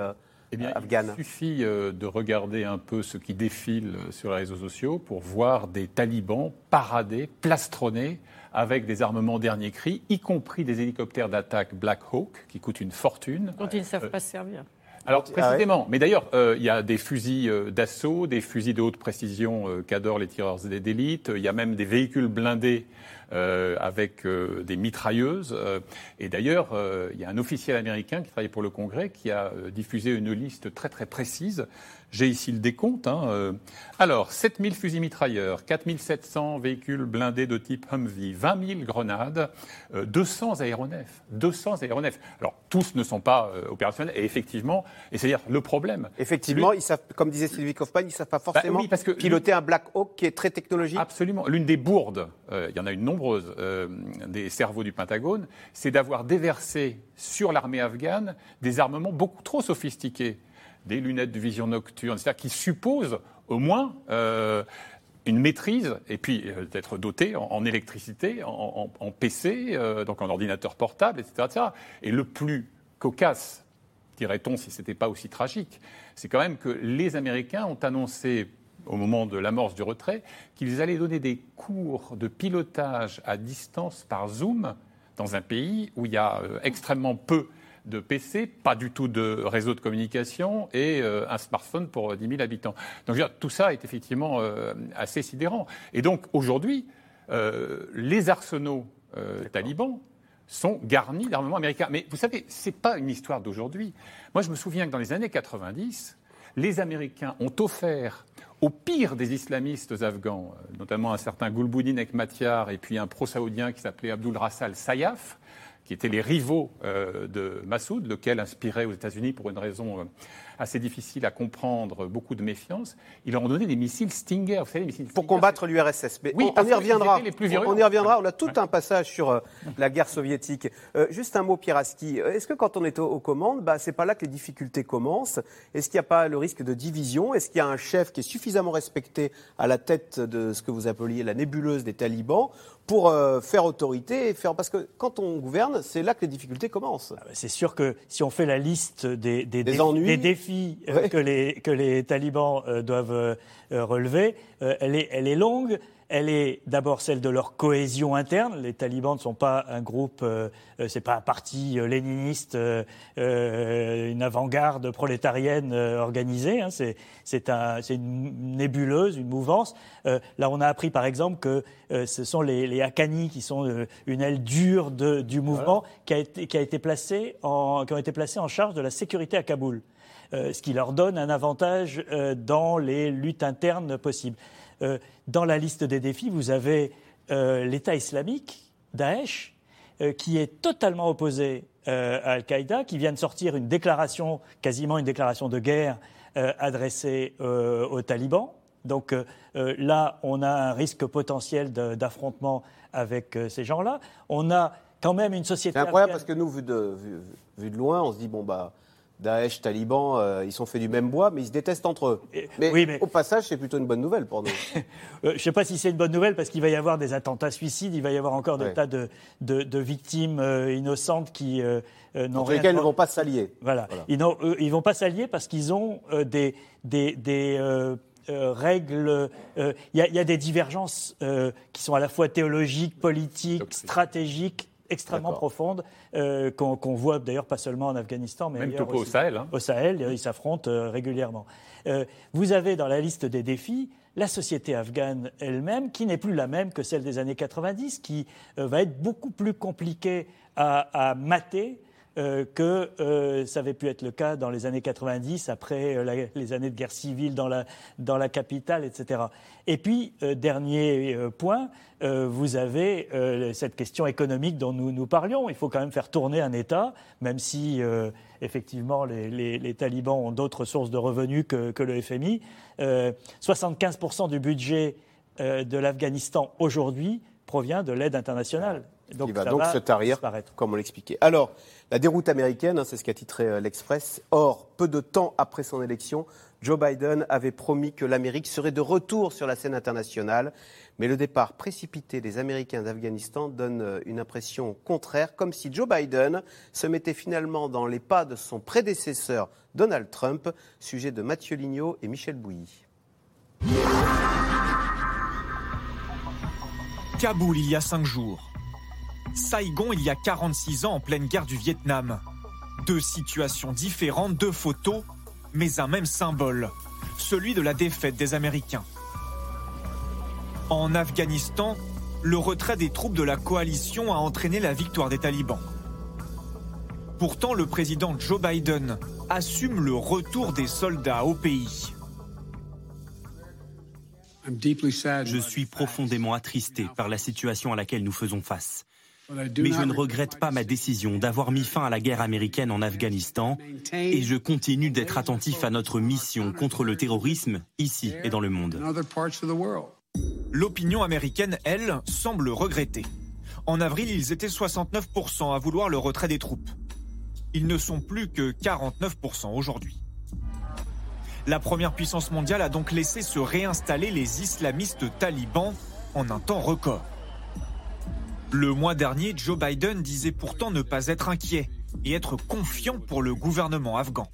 eh 0.51 0.57
bien, 0.57 0.71
afghane. 0.75 1.13
Il 1.17 1.23
suffit 1.23 1.57
de 1.59 2.05
regarder 2.05 2.63
un 2.63 2.77
peu 2.77 3.01
ce 3.01 3.17
qui 3.17 3.33
défile 3.33 3.95
sur 4.11 4.31
les 4.31 4.37
réseaux 4.37 4.57
sociaux 4.57 4.99
pour 4.99 5.21
voir 5.21 5.67
des 5.67 5.87
talibans 5.87 6.51
parader, 6.69 7.29
plastronner 7.41 8.19
avec 8.53 8.85
des 8.85 9.01
armements 9.01 9.39
dernier 9.39 9.71
cri, 9.71 10.01
y 10.09 10.19
compris 10.19 10.63
des 10.63 10.81
hélicoptères 10.81 11.29
d'attaque 11.29 11.75
Black 11.75 11.99
Hawk 12.11 12.45
qui 12.49 12.59
coûtent 12.59 12.81
une 12.81 12.91
fortune. 12.91 13.53
Dont 13.57 13.67
ils 13.67 13.79
ne 13.79 13.83
savent 13.83 14.09
pas 14.09 14.19
se 14.19 14.31
servir. 14.31 14.63
Alors 15.07 15.23
ah 15.25 15.31
précisément, 15.31 15.87
mais 15.89 15.99
d'ailleurs, 15.99 16.25
euh, 16.33 16.55
il 16.57 16.63
y 16.63 16.69
a 16.69 16.83
des 16.83 16.97
fusils 16.97 17.49
euh, 17.49 17.71
d'assaut, 17.71 18.27
des 18.27 18.41
fusils 18.41 18.73
de 18.73 18.81
haute 18.81 18.97
précision 18.97 19.69
euh, 19.69 19.81
qu'adorent 19.81 20.19
les 20.19 20.27
tireurs 20.27 20.59
d'élite, 20.59 21.31
il 21.33 21.41
y 21.41 21.47
a 21.47 21.53
même 21.53 21.75
des 21.75 21.85
véhicules 21.85 22.27
blindés 22.27 22.85
avec 23.31 24.25
des 24.25 24.77
mitrailleuses. 24.77 25.55
et 26.19 26.29
d'ailleurs, 26.29 26.69
il 27.13 27.19
y 27.19 27.25
a 27.25 27.29
un 27.29 27.37
officiel 27.37 27.77
américain 27.77 28.21
qui 28.21 28.29
travaille 28.29 28.49
pour 28.49 28.61
le 28.61 28.69
Congrès 28.69 29.09
qui 29.09 29.31
a 29.31 29.51
diffusé 29.73 30.11
une 30.11 30.31
liste 30.31 30.73
très 30.73 30.89
très 30.89 31.05
précise 31.05 31.67
j'ai 32.11 32.27
ici 32.27 32.51
le 32.51 32.59
décompte. 32.59 33.07
Hein, 33.07 33.23
euh. 33.27 33.53
Alors, 33.99 34.31
7000 34.31 34.75
fusils 34.75 35.01
mitrailleurs, 35.01 35.65
4700 35.65 36.59
véhicules 36.59 37.05
blindés 37.05 37.47
de 37.47 37.57
type 37.57 37.85
Humvee, 37.91 38.33
20 38.33 38.67
000 38.67 38.79
grenades, 38.81 39.49
200 39.93 40.61
euh, 40.61 40.63
aéronefs. 40.63 41.21
200 41.31 41.81
aéronefs. 41.81 42.19
Alors, 42.39 42.55
tous 42.69 42.95
ne 42.95 43.03
sont 43.03 43.19
pas 43.19 43.51
euh, 43.53 43.69
opérationnels, 43.69 44.15
et 44.17 44.23
effectivement, 44.23 44.85
et 45.11 45.17
c'est-à-dire 45.17 45.41
le 45.49 45.61
problème. 45.61 46.09
Effectivement, 46.17 46.71
ils 46.71 46.81
savent, 46.81 47.01
comme 47.15 47.29
disait 47.29 47.47
Sylvie 47.47 47.73
Kaufmann, 47.73 48.05
ils 48.05 48.07
ne 48.07 48.11
savent 48.11 48.27
pas 48.27 48.37
bah 48.37 48.53
forcément 48.53 48.87
parce 48.87 49.03
que 49.03 49.11
piloter 49.11 49.51
un 49.51 49.61
Black 49.61 49.85
Hawk 49.93 50.15
qui 50.15 50.25
est 50.25 50.35
très 50.35 50.49
technologique. 50.49 50.99
Absolument. 50.99 51.47
L'une 51.47 51.65
des 51.65 51.77
bourdes, 51.77 52.29
il 52.51 52.75
y 52.75 52.79
en 52.79 52.85
a 52.85 52.91
une 52.91 53.03
nombreuse, 53.17 53.55
des 54.27 54.49
cerveaux 54.49 54.83
du 54.83 54.91
Pentagone, 54.91 55.47
c'est 55.73 55.91
d'avoir 55.91 56.23
déversé 56.23 56.99
sur 57.15 57.51
l'armée 57.51 57.81
afghane 57.81 58.35
des 58.61 58.79
armements 58.79 59.11
beaucoup 59.11 59.41
trop 59.41 59.61
sophistiqués 59.61 60.37
des 60.87 61.01
lunettes 61.01 61.31
de 61.31 61.39
vision 61.39 61.67
nocturne, 61.67 62.17
c'est-à-dire 62.17 62.41
qui 62.41 62.49
supposent 62.49 63.19
au 63.47 63.59
moins 63.59 63.95
euh, 64.09 64.63
une 65.25 65.39
maîtrise 65.39 65.95
et 66.07 66.17
puis 66.17 66.43
euh, 66.45 66.65
d'être 66.65 66.97
doté 66.97 67.35
en, 67.35 67.65
électricité, 67.65 68.41
en, 68.43 68.89
PC, 69.11 69.71
euh, 69.71 70.05
donc 70.05 70.21
en 70.21 70.29
ordinateur 70.29 70.75
portable, 70.75 71.19
etc., 71.19 71.65
Et 72.01 72.11
le 72.11 72.23
plus 72.23 72.69
cocasse, 72.99 73.65
dirait-on, 74.17 74.57
si 74.57 74.71
ce 74.71 74.81
n'était 74.81 74.95
pas 74.95 75.09
aussi 75.09 75.29
tragique, 75.29 75.79
c'est 76.15 76.29
quand 76.29 76.39
même 76.39 76.57
que 76.57 76.69
les 76.69 77.15
Américains 77.15 77.65
ont 77.65 77.77
annoncé 77.81 78.47
au 78.87 78.97
moment 78.97 79.25
de 79.25 79.37
l'amorce 79.37 79.75
du 79.75 79.83
retrait 79.83 80.23
qu'ils 80.55 80.81
allaient 80.81 80.97
donner 80.97 81.19
des 81.19 81.37
cours 81.55 82.15
de 82.15 82.27
pilotage 82.27 83.21
à 83.25 83.37
distance 83.37 84.05
par 84.07 84.27
Zoom 84.27 84.75
dans 85.15 85.35
un 85.35 85.41
pays 85.41 85.91
où 85.95 86.05
il 86.05 86.13
y 86.13 86.17
a 86.17 86.41
extrêmement 86.63 87.15
peu 87.15 87.47
de 87.85 87.99
PC, 87.99 88.47
pas 88.47 88.75
du 88.75 88.91
tout 88.91 89.07
de 89.07 89.41
réseau 89.45 89.73
de 89.73 89.79
communication 89.79 90.67
et 90.73 91.01
euh, 91.01 91.25
un 91.29 91.37
smartphone 91.37 91.87
pour 91.87 92.17
10 92.17 92.27
000 92.27 92.41
habitants. 92.41 92.75
Donc 93.05 93.17
tout 93.39 93.49
ça 93.49 93.71
est 93.71 93.85
effectivement 93.85 94.41
euh, 94.41 94.73
assez 94.95 95.21
sidérant. 95.21 95.67
Et 95.93 96.01
donc 96.01 96.25
aujourd'hui, 96.33 96.85
les 97.93 98.29
arsenaux 98.29 98.87
talibans 99.51 99.99
sont 100.47 100.79
garnis 100.83 101.27
d'armements 101.27 101.57
américains. 101.57 101.87
Mais 101.91 102.05
vous 102.09 102.17
savez, 102.17 102.45
ce 102.47 102.69
n'est 102.69 102.75
pas 102.75 102.97
une 102.97 103.09
histoire 103.09 103.41
d'aujourd'hui. 103.41 103.93
Moi, 104.33 104.41
je 104.41 104.49
me 104.49 104.55
souviens 104.55 104.85
que 104.85 104.91
dans 104.91 104.97
les 104.97 105.13
années 105.13 105.29
90, 105.29 106.16
les 106.57 106.79
Américains 106.79 107.35
ont 107.39 107.53
offert 107.59 108.25
au 108.59 108.69
pire 108.69 109.15
des 109.15 109.33
islamistes 109.33 110.01
afghans, 110.01 110.55
notamment 110.79 111.13
un 111.13 111.17
certain 111.17 111.51
Gulbuddin 111.51 111.97
Ekmatyar 111.97 112.71
et 112.71 112.79
puis 112.79 112.97
un 112.97 113.05
pro-saoudien 113.05 113.71
qui 113.71 113.81
s'appelait 113.81 114.09
Abdul 114.09 114.35
Rassal 114.35 114.75
Sayaf, 114.75 115.37
qui 115.85 115.93
étaient 115.93 116.09
les 116.09 116.21
rivaux 116.21 116.71
euh, 116.83 117.27
de 117.27 117.61
Massoud, 117.65 118.07
lequel 118.07 118.39
inspirait 118.39 118.85
aux 118.85 118.91
États-Unis 118.91 119.31
pour 119.31 119.51
une 119.51 119.59
raison 119.59 120.01
euh, 120.01 120.03
assez 120.59 120.79
difficile 120.79 121.25
à 121.25 121.31
comprendre, 121.31 122.07
beaucoup 122.07 122.35
de 122.35 122.43
méfiance. 122.43 122.95
Ils 123.25 123.33
leur 123.33 123.43
ont 123.43 123.47
donné 123.47 123.65
des 123.65 123.75
missiles 123.75 124.11
Stinger, 124.11 124.59
vous 124.59 124.65
savez, 124.65 124.79
des 124.81 124.85
missiles 124.85 125.07
Pour 125.07 125.27
combattre 125.27 125.67
l'URSS. 125.67 126.19
Mais 126.23 126.33
oui, 126.35 126.51
on, 126.55 126.65
y 126.65 126.73
reviendra. 126.73 127.19
on 127.65 127.77
y 127.77 127.83
reviendra. 127.83 128.19
On 128.19 128.25
a 128.25 128.31
tout 128.31 128.51
un 128.55 128.67
passage 128.67 129.07
sur 129.07 129.29
euh, 129.29 129.39
la 129.77 129.89
guerre 129.89 130.09
soviétique. 130.09 130.69
juste 131.09 131.35
un 131.35 131.43
mot, 131.43 131.57
Pieraski. 131.57 132.19
Est-ce 132.19 132.47
que 132.47 132.53
quand 132.53 132.77
on 132.77 132.85
est 132.85 132.99
aux, 132.99 133.19
commandes, 133.19 133.63
bah, 133.63 133.79
c'est 133.79 133.91
pas 133.91 134.05
là 134.05 134.15
que 134.15 134.25
les 134.25 134.31
difficultés 134.31 134.83
commencent? 134.83 135.39
Est-ce 135.73 135.89
qu'il 135.89 135.97
n'y 135.97 136.01
a 136.01 136.03
pas 136.03 136.27
le 136.27 136.37
risque 136.37 136.63
de 136.63 136.73
division? 136.73 137.33
Est-ce 137.33 137.49
qu'il 137.49 137.57
y 137.57 137.61
a 137.61 137.67
un 137.67 137.77
chef 137.77 138.11
qui 138.11 138.21
est 138.21 138.23
suffisamment 138.23 138.71
respecté 138.71 139.31
à 139.57 139.67
la 139.67 139.77
tête 139.77 140.19
de 140.19 140.53
ce 140.53 140.61
que 140.61 140.71
vous 140.71 140.87
appeliez 140.87 141.23
la 141.23 141.33
nébuleuse 141.33 141.83
des 141.83 141.93
talibans 141.93 142.49
pour 142.87 143.09
euh, 143.09 143.41
faire 143.41 143.65
autorité 143.65 144.33
faire 144.33 144.55
parce 144.55 144.69
que 144.69 144.87
quand 144.97 145.19
on 145.19 145.37
gouverne, 145.37 145.81
c'est 145.83 146.01
là 146.01 146.13
que 146.13 146.21
les 146.21 146.27
difficultés 146.27 146.69
commencent. 146.69 147.13
Ah 147.17 147.23
bah, 147.25 147.31
c'est 147.33 147.49
sûr 147.49 147.75
que 147.75 147.95
si 148.07 148.23
on 148.23 148.29
fait 148.29 148.45
la 148.45 148.57
liste 148.57 149.05
des, 149.05 149.45
des, 149.45 149.63
des, 149.63 150.17
défis 150.17 150.46
euh, 150.49 151.07
que, 151.07 151.17
les, 151.17 151.55
que 151.55 151.71
les 151.71 152.03
talibans 152.03 152.63
euh, 152.67 152.81
doivent 152.81 153.37
relever, 153.71 154.35
elle, 154.59 154.95
est, 154.95 155.09
elle 155.11 155.27
est 155.27 155.35
longue. 155.35 155.79
Elle 156.09 156.29
est 156.29 156.61
d'abord 156.67 157.01
celle 157.01 157.19
de 157.19 157.29
leur 157.29 157.57
cohésion 157.57 158.15
interne. 158.15 158.61
Les 158.61 158.73
talibans 158.73 159.15
ne 159.15 159.19
sont 159.19 159.33
pas 159.33 159.65
un 159.67 159.81
groupe, 159.81 160.21
euh, 160.23 160.47
euh 160.79 160.87
c'est 160.87 161.01
pas 161.01 161.17
un 161.17 161.21
parti 161.21 161.79
euh, 161.79 161.85
léniniste, 161.85 162.55
euh, 162.55 162.83
une 163.17 164.21
avant-garde 164.21 164.91
prolétarienne 164.91 165.73
organisée. 165.73 166.61
Hein. 166.61 166.69
C'est, 166.69 166.95
c'est, 167.25 167.49
un, 167.49 167.81
c'est 167.81 167.95
une 167.95 168.55
nébuleuse, 168.55 169.17
une 169.17 169.27
mouvance. 169.27 169.75
là, 170.05 170.49
on 170.49 170.61
a 170.61 170.67
appris 170.67 170.91
par 170.91 171.05
exemple 171.05 171.39
que 171.39 171.63
ce 172.05 172.23
sont 172.23 172.41
les, 172.41 172.67
les 172.67 172.81
Haqqani 172.81 173.29
qui 173.29 173.41
sont 173.41 173.85
une 174.05 174.21
aile 174.21 174.43
dure 174.43 174.91
de, 174.91 175.21
du 175.21 175.41
mouvement 175.41 175.83
qui, 176.05 176.13
a 176.13 176.17
été, 176.17 176.47
qui, 176.47 176.57
a 176.57 176.61
été 176.61 176.79
placé 176.79 177.35
en, 177.43 177.85
qui 177.85 177.93
ont 177.93 177.97
été 177.97 178.11
placés 178.11 178.39
en 178.39 178.47
charge 178.47 178.73
de 178.73 178.81
la 178.81 178.91
sécurité 178.91 179.35
à 179.35 179.43
Kaboul. 179.43 179.81
Ce 180.31 180.61
qui 180.61 180.73
leur 180.73 180.93
donne 180.93 181.17
un 181.17 181.29
avantage 181.29 182.03
dans 182.35 182.77
les 182.77 183.11
luttes 183.11 183.43
internes 183.43 183.97
possibles. 183.97 184.37
Euh, 184.81 184.97
dans 185.27 185.45
la 185.45 185.57
liste 185.57 185.83
des 185.83 185.99
défis, 185.99 186.29
vous 186.29 186.51
avez 186.51 186.91
euh, 187.31 187.65
l'État 187.65 187.95
islamique, 187.95 188.71
Daesh, 188.93 189.55
euh, 190.01 190.13
qui 190.13 190.37
est 190.37 190.61
totalement 190.61 191.09
opposé 191.09 191.67
à 191.85 192.33
Al-Qaïda, 192.33 192.83
qui 192.83 192.97
vient 192.97 193.13
de 193.13 193.17
sortir 193.17 193.55
une 193.55 193.69
déclaration, 193.69 194.41
quasiment 194.61 194.97
une 194.97 195.05
déclaration 195.05 195.47
de 195.47 195.57
guerre 195.57 195.97
adressée 196.35 197.33
aux 197.39 198.01
talibans. 198.01 198.49
Donc 198.83 199.15
là, 199.53 200.19
on 200.21 200.41
a 200.41 200.49
un 200.49 200.73
risque 200.73 201.05
potentiel 201.05 201.71
d'affrontement 201.71 202.63
avec 202.91 203.39
ces 203.47 203.63
gens-là. 203.63 204.01
On 204.27 204.51
a 204.51 204.73
quand 205.01 205.13
même 205.13 205.33
une 205.33 205.45
société. 205.45 205.79
C'est 205.79 205.85
incroyable 205.85 206.11
parce 206.11 206.25
que 206.25 206.33
nous, 206.33 206.49
vu 206.49 206.61
de, 206.61 206.97
vu 207.57 207.69
de 207.69 207.77
loin, 207.77 208.03
on 208.03 208.11
se 208.11 208.17
dit 208.17 208.27
bon 208.27 208.43
bah 208.43 208.73
Daesh, 209.19 209.61
Taliban, 209.61 210.19
euh, 210.19 210.45
ils 210.45 210.51
sont 210.51 210.65
faits 210.65 210.79
du 210.79 210.89
même 210.89 211.09
bois, 211.09 211.31
mais 211.31 211.41
ils 211.41 211.47
se 211.47 211.51
détestent 211.51 211.87
entre 211.87 212.07
eux. 212.07 212.21
Mais, 212.59 212.71
oui, 212.71 212.85
mais... 212.85 212.99
au 213.01 213.07
passage, 213.07 213.45
c'est 213.47 213.57
plutôt 213.57 213.77
une 213.77 213.87
bonne 213.87 214.01
nouvelle 214.01 214.25
pour 214.25 214.43
nous. 214.43 214.49
Euh, 215.23 215.29
je 215.29 215.33
ne 215.33 215.37
sais 215.39 215.51
pas 215.51 215.63
si 215.65 215.79
c'est 215.79 215.89
une 215.89 215.97
bonne 215.97 216.11
nouvelle 216.11 216.35
parce 216.35 216.49
qu'il 216.49 216.61
va 216.61 216.69
y 216.69 216.75
avoir 216.75 216.99
des 216.99 217.13
attentats 217.13 217.49
suicides, 217.49 217.95
il 217.95 218.03
va 218.03 218.11
y 218.11 218.17
avoir 218.17 218.33
encore 218.33 218.59
des 218.59 218.71
tas 218.73 218.85
de, 218.85 219.09
de, 219.41 219.79
victimes 219.79 220.39
euh, 220.39 220.71
innocentes 220.71 221.31
qui 221.31 221.63
n'ont 222.13 222.43
rien. 222.43 222.57
lesquelles 222.57 222.75
ils 222.75 222.77
ne 222.77 222.83
vont 222.83 222.93
pas 222.93 223.07
s'allier. 223.07 223.51
Voilà. 223.61 223.87
Ils 224.07 224.19
ne 224.19 224.69
vont 224.69 224.83
pas 224.83 224.93
s'allier 224.93 225.25
parce 225.25 225.47
qu'ils 225.47 225.73
ont 225.73 226.01
des, 226.23 226.53
des, 226.83 227.15
des 227.15 227.59
règles. 228.27 229.29
Il 229.57 229.73
y, 229.95 229.97
y, 229.97 230.19
a 230.19 230.23
des 230.23 230.37
divergences 230.37 231.17
qui 231.73 231.81
sont 231.81 231.95
à 231.95 231.99
la 231.99 232.09
fois 232.09 232.29
théologiques, 232.29 232.99
politiques, 232.99 233.73
stratégiques 233.73 234.69
extrêmement 234.89 235.33
profonde 235.33 235.83
euh, 236.15 236.51
qu'on 236.51 236.95
voit 236.95 237.19
d'ailleurs 237.19 237.45
pas 237.45 237.57
seulement 237.57 237.87
en 237.87 237.95
Afghanistan, 237.95 238.49
mais 238.49 238.59
même 238.59 238.73
tout 238.73 238.83
au 238.83 239.05
Sahel. 239.05 239.37
Hein. 239.37 239.47
Au 239.51 239.59
Sahel, 239.59 240.07
ils 240.11 240.19
s'affrontent 240.19 240.69
euh, 240.69 240.89
régulièrement. 240.89 241.45
Euh, 241.87 242.05
vous 242.33 242.51
avez 242.51 242.75
dans 242.75 242.87
la 242.87 242.99
liste 242.99 243.25
des 243.25 243.43
défis 243.43 243.89
la 244.15 244.27
société 244.27 244.73
afghane 244.73 245.31
elle-même, 245.39 245.91
qui 245.91 246.07
n'est 246.07 246.17
plus 246.17 246.33
la 246.33 246.47
même 246.47 246.73
que 246.73 246.81
celle 246.81 247.03
des 247.03 247.19
années 247.19 247.35
90, 247.35 247.99
qui 247.99 248.25
va 248.57 248.81
être 248.81 248.99
beaucoup 248.99 249.29
plus 249.29 249.53
compliquée 249.53 250.27
à, 250.55 251.11
à 251.11 251.13
mater 251.13 251.79
euh, 252.17 252.45
que 252.55 252.89
euh, 252.99 253.45
ça 253.45 253.59
avait 253.59 253.75
pu 253.75 253.87
être 253.87 254.01
le 254.01 254.09
cas 254.09 254.35
dans 254.37 254.49
les 254.49 254.65
années 254.65 254.81
90, 254.81 255.49
après 255.49 255.95
euh, 255.95 256.27
les 256.33 256.53
années 256.53 256.71
de 256.71 256.75
guerre 256.75 256.91
civile 256.91 257.35
dans 257.35 257.47
la, 257.47 257.65
dans 257.99 258.17
la 258.17 258.27
capitale, 258.27 258.85
etc. 258.85 259.25
Et 259.67 259.77
puis, 259.77 260.13
dernier 260.21 261.17
point, 261.37 261.69
vous 262.01 262.55
avez 262.55 263.09
cette 263.53 263.75
question 263.75 264.07
économique 264.07 264.57
dont 264.57 264.71
nous, 264.71 264.93
nous 264.93 265.07
parlions. 265.07 265.49
Il 265.49 265.55
faut 265.55 265.67
quand 265.67 265.81
même 265.81 265.91
faire 265.91 266.09
tourner 266.09 266.39
un 266.39 266.53
État, 266.53 266.93
même 267.19 267.37
si, 267.37 267.81
effectivement, 268.41 269.03
les, 269.03 269.29
les, 269.29 269.59
les, 269.59 269.73
talibans 269.73 270.15
ont 270.15 270.31
d'autres 270.31 270.63
sources 270.63 270.89
de 270.89 270.97
revenus 270.97 271.43
que, 271.45 271.71
que 271.71 271.83
le 271.83 272.01
FMI. 272.01 272.41
75% 272.79 274.29
du 274.29 274.39
budget 274.39 274.95
de 275.37 275.77
l'Afghanistan 275.77 276.53
aujourd'hui 276.59 277.21
provient 277.45 277.83
de 277.83 277.91
l'aide 277.91 278.15
internationale. 278.15 278.83
Donc, 279.15 279.29
il 279.29 279.35
va 279.35 279.45
donc 279.45 279.63
se 279.65 279.77
tarir, 279.77 280.19
comme 280.55 280.73
on 280.73 280.75
l'expliquait. 280.75 281.17
Alors, 281.21 281.51
la 281.89 281.99
déroute 281.99 282.27
américaine, 282.27 282.79
hein, 282.79 282.83
c'est 282.83 282.97
ce 282.97 283.03
qu'a 283.03 283.13
titré 283.13 283.45
euh, 283.45 283.59
l'Express. 283.61 284.21
Or, 284.31 284.67
peu 284.75 284.89
de 284.89 284.99
temps 284.99 285.33
après 285.37 285.63
son 285.63 285.81
élection, 285.81 286.25
Joe 286.61 286.77
Biden 286.77 287.25
avait 287.29 287.51
promis 287.51 287.93
que 287.93 288.03
l'Amérique 288.03 288.47
serait 288.47 288.73
de 288.73 288.81
retour 288.81 289.31
sur 289.31 289.47
la 289.47 289.55
scène 289.55 289.73
internationale. 289.73 290.51
Mais 290.99 291.07
le 291.07 291.15
départ 291.15 291.53
précipité 291.53 292.19
des 292.19 292.39
Américains 292.39 292.81
d'Afghanistan 292.81 293.47
donne 293.47 293.81
euh, 293.81 293.99
une 294.05 294.19
impression 294.19 294.75
contraire, 294.83 295.35
comme 295.37 295.53
si 295.53 295.71
Joe 295.71 295.87
Biden 295.87 296.41
se 296.73 296.87
mettait 296.87 297.13
finalement 297.13 297.69
dans 297.69 297.85
les 297.85 297.99
pas 297.99 298.25
de 298.25 298.35
son 298.35 298.59
prédécesseur 298.59 299.49
Donald 299.73 300.09
Trump, 300.09 300.49
sujet 300.79 301.11
de 301.11 301.21
Mathieu 301.21 301.55
Lignot 301.55 301.97
et 302.01 302.09
Michel 302.09 302.35
Bouilly. 302.35 302.85
Kaboul, 307.19 307.57
il 307.57 307.69
y 307.69 307.75
a 307.75 307.81
cinq 307.81 308.05
jours. 308.05 308.51
Saigon 309.35 309.93
il 309.93 310.01
y 310.01 310.09
a 310.09 310.15
46 310.15 310.85
ans 310.85 310.93
en 310.93 310.99
pleine 310.99 311.27
guerre 311.27 311.45
du 311.45 311.57
Vietnam. 311.57 312.19
Deux 312.85 312.99
situations 312.99 313.71
différentes, 313.71 314.35
deux 314.35 314.51
photos, 314.51 315.03
mais 315.53 315.79
un 315.79 315.87
même 315.87 316.05
symbole, 316.05 316.69
celui 317.17 317.53
de 317.53 317.61
la 317.61 317.73
défaite 317.73 318.15
des 318.15 318.33
Américains. 318.33 318.83
En 320.69 320.93
Afghanistan, 320.95 321.75
le 322.23 322.37
retrait 322.37 322.77
des 322.77 322.89
troupes 322.89 323.15
de 323.15 323.23
la 323.23 323.37
coalition 323.37 324.13
a 324.13 324.17
entraîné 324.17 324.59
la 324.59 324.73
victoire 324.73 325.09
des 325.09 325.17
talibans. 325.17 325.59
Pourtant, 327.19 327.53
le 327.53 327.65
président 327.65 328.17
Joe 328.19 328.39
Biden 328.39 328.97
assume 329.29 329.83
le 329.83 329.93
retour 329.93 330.53
des 330.53 330.67
soldats 330.67 331.23
au 331.23 331.33
pays. 331.33 331.93
Je 334.45 335.37
suis 335.37 335.65
profondément 335.65 336.33
attristé 336.33 336.87
par 336.95 337.09
la 337.09 337.17
situation 337.17 337.73
à 337.73 337.75
laquelle 337.75 338.03
nous 338.03 338.11
faisons 338.11 338.41
face. 338.41 338.86
Mais 339.29 339.71
je 339.71 339.83
ne 339.83 339.93
regrette 339.93 340.39
pas 340.39 340.51
ma 340.51 340.63
décision 340.63 341.17
d'avoir 341.17 341.51
mis 341.51 341.63
fin 341.63 341.85
à 341.85 341.89
la 341.89 341.99
guerre 341.99 342.21
américaine 342.21 342.71
en 342.71 342.81
Afghanistan 342.81 343.57
et 343.91 344.21
je 344.21 344.35
continue 344.35 344.89
d'être 344.89 345.17
attentif 345.17 345.63
à 345.63 345.69
notre 345.69 345.99
mission 345.99 346.53
contre 346.53 346.83
le 346.83 346.95
terrorisme 346.95 347.61
ici 347.77 348.13
et 348.23 348.29
dans 348.29 348.39
le 348.39 348.49
monde. 348.49 348.81
L'opinion 350.51 351.03
américaine, 351.03 351.57
elle, 351.65 351.99
semble 352.05 352.49
regretter. 352.49 353.03
En 353.65 353.81
avril, 353.81 354.09
ils 354.09 354.31
étaient 354.31 354.47
69% 354.47 355.53
à 355.53 355.59
vouloir 355.59 355.89
le 355.89 355.97
retrait 355.97 356.29
des 356.29 356.39
troupes. 356.39 356.69
Ils 357.53 357.67
ne 357.67 357.77
sont 357.77 357.99
plus 357.99 358.29
que 358.29 358.51
49% 358.51 359.53
aujourd'hui. 359.53 360.01
La 361.47 361.59
première 361.59 361.93
puissance 361.93 362.31
mondiale 362.31 362.61
a 362.61 362.69
donc 362.69 362.91
laissé 362.91 363.21
se 363.21 363.39
réinstaller 363.39 364.11
les 364.11 364.41
islamistes 364.41 365.05
talibans 365.19 365.73
en 366.13 366.29
un 366.29 366.39
temps 366.39 366.59
record. 366.59 367.03
Le 368.51 368.73
mois 368.73 368.95
dernier, 368.95 369.33
Joe 369.35 369.57
Biden 369.57 370.01
disait 370.01 370.31
pourtant 370.31 370.71
ne 370.71 370.81
pas 370.81 371.07
être 371.07 371.29
inquiet 371.29 371.69
et 372.05 372.13
être 372.13 372.37
confiant 372.37 372.99
pour 372.99 373.21
le 373.21 373.35
gouvernement 373.35 373.97
afghan. 373.97 374.27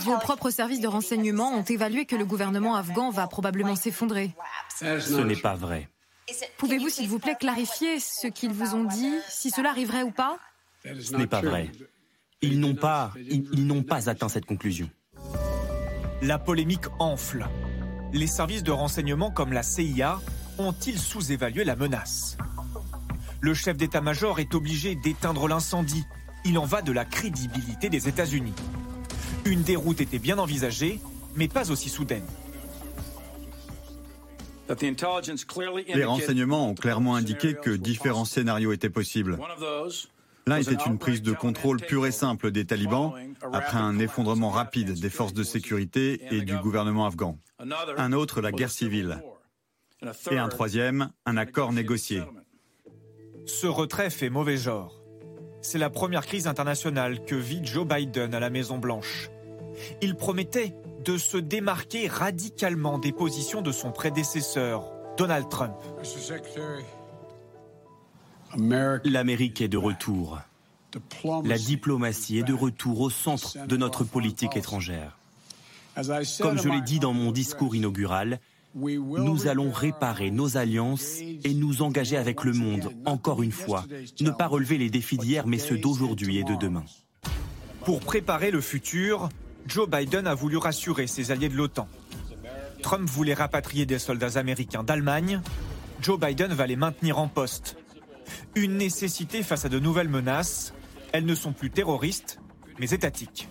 Vos 0.00 0.18
propres 0.18 0.50
services 0.50 0.80
de 0.80 0.86
renseignement 0.86 1.50
ont 1.52 1.64
évalué 1.64 2.06
que 2.06 2.14
le 2.14 2.24
gouvernement 2.24 2.76
afghan 2.76 3.10
va 3.10 3.26
probablement 3.26 3.74
s'effondrer. 3.74 4.34
Ce 4.78 5.20
n'est 5.20 5.36
pas 5.36 5.56
vrai. 5.56 5.88
Pouvez-vous, 6.58 6.88
s'il 6.88 7.08
vous 7.08 7.18
plaît, 7.18 7.36
clarifier 7.38 7.98
ce 8.00 8.28
qu'ils 8.28 8.52
vous 8.52 8.74
ont 8.74 8.84
dit, 8.84 9.14
si 9.28 9.50
cela 9.50 9.70
arriverait 9.70 10.02
ou 10.02 10.10
pas? 10.10 10.38
Ce 10.84 11.16
n'est 11.16 11.26
pas 11.26 11.40
vrai. 11.40 11.72
Ils 12.40 12.60
n'ont 12.60 12.74
pas, 12.74 13.12
ils 13.16 13.66
n'ont 13.66 13.82
pas 13.82 14.08
atteint 14.08 14.28
cette 14.28 14.46
conclusion. 14.46 14.88
La 16.22 16.38
polémique 16.38 16.86
enfle. 16.98 17.48
Les 18.12 18.26
services 18.26 18.62
de 18.62 18.70
renseignement 18.70 19.30
comme 19.30 19.52
la 19.52 19.62
CIA 19.62 20.20
ont-ils 20.58 20.98
sous-évalué 20.98 21.64
la 21.64 21.76
menace? 21.76 22.36
Le 23.40 23.54
chef 23.54 23.76
d'état-major 23.76 24.40
est 24.40 24.54
obligé 24.54 24.94
d'éteindre 24.96 25.46
l'incendie. 25.46 26.04
Il 26.44 26.58
en 26.58 26.64
va 26.64 26.82
de 26.82 26.92
la 26.92 27.04
crédibilité 27.04 27.88
des 27.88 28.08
États-Unis. 28.08 28.54
Une 29.44 29.62
déroute 29.62 30.00
était 30.00 30.18
bien 30.18 30.38
envisagée, 30.38 31.00
mais 31.36 31.48
pas 31.48 31.70
aussi 31.70 31.88
soudaine. 31.88 32.26
Les 35.94 36.04
renseignements 36.04 36.68
ont 36.68 36.74
clairement 36.74 37.14
indiqué 37.14 37.54
que 37.54 37.70
différents 37.70 38.24
scénarios 38.24 38.72
étaient 38.72 38.90
possibles. 38.90 39.38
L'un 40.46 40.56
était 40.56 40.76
une 40.86 40.98
prise 40.98 41.22
de 41.22 41.32
contrôle 41.32 41.78
pure 41.78 42.06
et 42.06 42.10
simple 42.10 42.50
des 42.50 42.64
talibans 42.64 43.12
après 43.52 43.78
un 43.78 43.98
effondrement 43.98 44.50
rapide 44.50 44.98
des 44.98 45.10
forces 45.10 45.34
de 45.34 45.42
sécurité 45.42 46.20
et 46.30 46.42
du 46.42 46.56
gouvernement 46.56 47.06
afghan. 47.06 47.38
Un 47.96 48.12
autre, 48.12 48.40
la 48.40 48.50
guerre 48.50 48.70
civile. 48.70 49.22
Et 50.30 50.38
un 50.38 50.48
troisième, 50.48 51.10
un 51.26 51.36
accord 51.36 51.72
négocié. 51.72 52.22
Ce 53.48 53.66
retrait 53.66 54.10
fait 54.10 54.28
mauvais 54.28 54.58
genre. 54.58 55.00
C'est 55.62 55.78
la 55.78 55.90
première 55.90 56.26
crise 56.26 56.46
internationale 56.46 57.24
que 57.24 57.34
vit 57.34 57.64
Joe 57.64 57.86
Biden 57.86 58.34
à 58.34 58.40
la 58.40 58.50
Maison-Blanche. 58.50 59.30
Il 60.02 60.14
promettait 60.16 60.74
de 61.04 61.16
se 61.16 61.38
démarquer 61.38 62.08
radicalement 62.08 62.98
des 62.98 63.10
positions 63.10 63.62
de 63.62 63.72
son 63.72 63.90
prédécesseur, 63.90 64.84
Donald 65.16 65.48
Trump. 65.48 65.74
L'Amérique 69.04 69.60
est 69.62 69.68
de 69.68 69.78
retour. 69.78 70.38
La 71.44 71.58
diplomatie 71.58 72.38
est 72.38 72.44
de 72.44 72.54
retour 72.54 73.00
au 73.00 73.10
centre 73.10 73.66
de 73.66 73.76
notre 73.76 74.04
politique 74.04 74.56
étrangère. 74.56 75.18
Comme 76.40 76.58
je 76.58 76.68
l'ai 76.68 76.82
dit 76.82 77.00
dans 77.00 77.14
mon 77.14 77.32
discours 77.32 77.74
inaugural, 77.74 78.40
nous 78.78 79.46
allons 79.46 79.70
réparer 79.70 80.30
nos 80.30 80.56
alliances 80.56 81.18
et 81.20 81.54
nous 81.54 81.82
engager 81.82 82.16
avec 82.16 82.44
le 82.44 82.52
monde, 82.52 82.92
encore 83.04 83.42
une 83.42 83.52
fois, 83.52 83.84
ne 84.20 84.30
pas 84.30 84.46
relever 84.46 84.78
les 84.78 84.90
défis 84.90 85.18
d'hier, 85.18 85.46
mais 85.46 85.58
ceux 85.58 85.78
d'aujourd'hui 85.78 86.38
et 86.38 86.44
de 86.44 86.54
demain. 86.54 86.84
Pour 87.84 88.00
préparer 88.00 88.50
le 88.50 88.60
futur, 88.60 89.28
Joe 89.66 89.88
Biden 89.88 90.26
a 90.26 90.34
voulu 90.34 90.56
rassurer 90.56 91.06
ses 91.06 91.30
alliés 91.30 91.48
de 91.48 91.56
l'OTAN. 91.56 91.88
Trump 92.82 93.08
voulait 93.08 93.34
rapatrier 93.34 93.86
des 93.86 93.98
soldats 93.98 94.38
américains 94.38 94.84
d'Allemagne. 94.84 95.40
Joe 96.00 96.18
Biden 96.18 96.52
va 96.52 96.66
les 96.66 96.76
maintenir 96.76 97.18
en 97.18 97.28
poste. 97.28 97.76
Une 98.54 98.76
nécessité 98.76 99.42
face 99.42 99.64
à 99.64 99.68
de 99.68 99.78
nouvelles 99.78 100.08
menaces. 100.08 100.74
Elles 101.12 101.24
ne 101.24 101.34
sont 101.34 101.52
plus 101.52 101.70
terroristes, 101.70 102.40
mais 102.78 102.90
étatiques. 102.90 103.48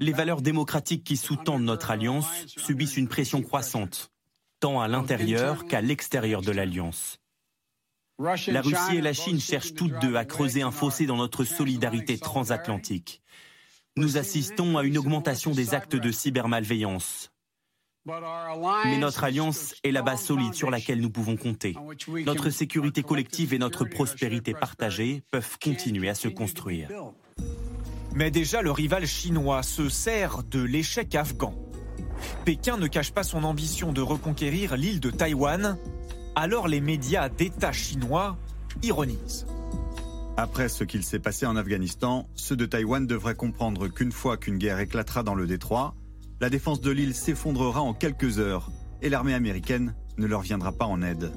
Les 0.00 0.12
valeurs 0.12 0.42
démocratiques 0.42 1.04
qui 1.04 1.16
sous-tendent 1.16 1.64
notre 1.64 1.90
alliance 1.90 2.28
subissent 2.46 2.96
une 2.96 3.08
pression 3.08 3.42
croissante, 3.42 4.10
tant 4.60 4.80
à 4.80 4.88
l'intérieur 4.88 5.66
qu'à 5.66 5.80
l'extérieur 5.80 6.42
de 6.42 6.52
l'alliance. 6.52 7.18
La 8.18 8.62
Russie 8.62 8.96
et 8.96 9.00
la 9.00 9.12
Chine 9.12 9.40
cherchent 9.40 9.74
toutes 9.74 9.98
deux 10.00 10.16
à 10.16 10.24
creuser 10.24 10.62
un 10.62 10.70
fossé 10.70 11.06
dans 11.06 11.16
notre 11.16 11.44
solidarité 11.44 12.18
transatlantique. 12.18 13.22
Nous 13.96 14.16
assistons 14.16 14.78
à 14.78 14.84
une 14.84 14.98
augmentation 14.98 15.52
des 15.52 15.74
actes 15.74 15.96
de 15.96 16.10
cybermalveillance. 16.10 17.30
Mais 18.84 18.98
notre 18.98 19.24
alliance 19.24 19.74
est 19.82 19.90
la 19.90 20.02
base 20.02 20.22
solide 20.22 20.54
sur 20.54 20.70
laquelle 20.70 21.00
nous 21.00 21.10
pouvons 21.10 21.36
compter. 21.36 21.74
Notre 22.24 22.50
sécurité 22.50 23.02
collective 23.02 23.52
et 23.52 23.58
notre 23.58 23.84
prospérité 23.84 24.54
partagée 24.54 25.22
peuvent 25.30 25.58
continuer 25.62 26.08
à 26.08 26.14
se 26.14 26.28
construire. 26.28 26.88
Mais 28.16 28.30
déjà, 28.30 28.62
le 28.62 28.70
rival 28.70 29.06
chinois 29.06 29.62
se 29.62 29.90
sert 29.90 30.42
de 30.42 30.62
l'échec 30.62 31.14
afghan. 31.14 31.54
Pékin 32.46 32.78
ne 32.78 32.86
cache 32.86 33.12
pas 33.12 33.22
son 33.22 33.44
ambition 33.44 33.92
de 33.92 34.00
reconquérir 34.00 34.74
l'île 34.78 35.00
de 35.00 35.10
Taïwan, 35.10 35.76
alors 36.34 36.66
les 36.66 36.80
médias 36.80 37.28
d'État 37.28 37.72
chinois 37.72 38.38
ironisent. 38.82 39.46
Après 40.38 40.70
ce 40.70 40.84
qu'il 40.84 41.04
s'est 41.04 41.18
passé 41.18 41.44
en 41.44 41.56
Afghanistan, 41.56 42.26
ceux 42.34 42.56
de 42.56 42.64
Taïwan 42.64 43.06
devraient 43.06 43.34
comprendre 43.34 43.88
qu'une 43.88 44.12
fois 44.12 44.38
qu'une 44.38 44.56
guerre 44.56 44.80
éclatera 44.80 45.22
dans 45.22 45.34
le 45.34 45.46
détroit, 45.46 45.94
la 46.40 46.48
défense 46.48 46.80
de 46.80 46.90
l'île 46.90 47.14
s'effondrera 47.14 47.82
en 47.82 47.92
quelques 47.92 48.38
heures 48.38 48.70
et 49.02 49.10
l'armée 49.10 49.34
américaine 49.34 49.94
ne 50.16 50.26
leur 50.26 50.40
viendra 50.40 50.72
pas 50.72 50.86
en 50.86 51.02
aide. 51.02 51.32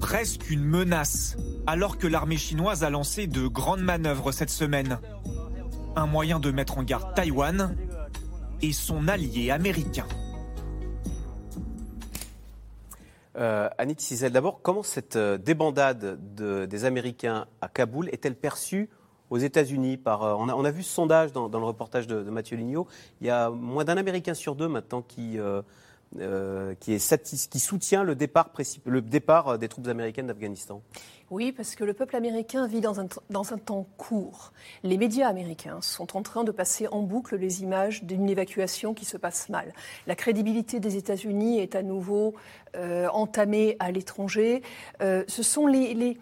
Presque 0.00 0.50
une 0.50 0.64
menace, 0.64 1.36
alors 1.66 1.98
que 1.98 2.06
l'armée 2.06 2.36
chinoise 2.36 2.84
a 2.84 2.90
lancé 2.90 3.26
de 3.26 3.46
grandes 3.46 3.80
manœuvres 3.80 4.32
cette 4.32 4.50
semaine. 4.50 4.98
Un 5.96 6.06
moyen 6.06 6.38
de 6.38 6.50
mettre 6.50 6.78
en 6.78 6.82
garde 6.82 7.14
Taïwan 7.14 7.76
et 8.62 8.72
son 8.72 9.08
allié 9.08 9.50
américain. 9.50 10.06
Euh, 13.36 13.68
Annie 13.78 13.96
Cizel, 13.98 14.32
d'abord, 14.32 14.60
comment 14.62 14.82
cette 14.82 15.16
euh, 15.16 15.36
débandade 15.36 16.18
des 16.34 16.84
Américains 16.84 17.46
à 17.60 17.68
Kaboul 17.68 18.08
est-elle 18.10 18.34
perçue 18.34 18.88
aux 19.30 19.38
États-Unis 19.38 20.00
euh, 20.06 20.34
on, 20.38 20.64
a, 20.64 20.70
vu 20.70 20.82
ce 20.82 20.94
sondage 20.94 21.32
dans, 21.32 21.48
le 21.48 21.64
reportage 21.64 22.06
de, 22.06 22.22
Mathieu 22.30 22.56
Lignot. 22.56 22.86
Il 23.20 23.26
y 23.26 23.30
a 23.30 23.50
moins 23.50 23.84
d'un 23.84 23.96
Américain 23.96 24.34
sur 24.34 24.54
deux 24.54 24.68
maintenant 24.68 25.02
qui, 25.02 25.38
euh, 25.38 25.62
qui, 26.80 26.94
est 26.94 27.48
qui 27.50 27.58
soutient 27.58 28.02
le 28.02 28.14
départ, 28.14 28.50
euh, 29.48 29.58
des 29.58 29.68
troupes 29.68 29.88
américaines 29.88 30.28
d'Afghanistan 30.28 30.80
Oui, 31.30 31.52
parce 31.52 31.74
que 31.74 31.84
le 31.84 31.92
peuple 31.92 32.16
américain 32.16 32.66
vit 32.66 32.80
dans 32.80 33.00
un, 33.00 33.58
temps 33.58 33.86
court. 33.96 34.52
Les 34.82 34.96
médias 34.96 35.28
américains 35.28 35.80
sont 35.82 36.16
en 36.16 36.22
train 36.22 36.44
de 36.44 36.52
passer 36.52 36.88
en 36.88 37.02
boucle 37.02 37.36
les 37.36 37.62
images 37.62 38.04
d'une 38.04 38.28
évacuation 38.28 38.94
qui 38.94 39.04
se 39.04 39.16
passe 39.16 39.48
mal. 39.48 39.72
La 40.06 40.14
crédibilité 40.14 40.80
des 40.80 40.96
États-Unis 40.96 41.58
est 41.58 41.74
à 41.74 41.82
nouveau 41.82 42.34
euh, 42.76 43.08
entamée 43.08 43.76
à 43.78 43.90
l'étranger. 43.90 44.62
ce 45.00 45.42
sont 45.42 45.66
les 45.66 46.18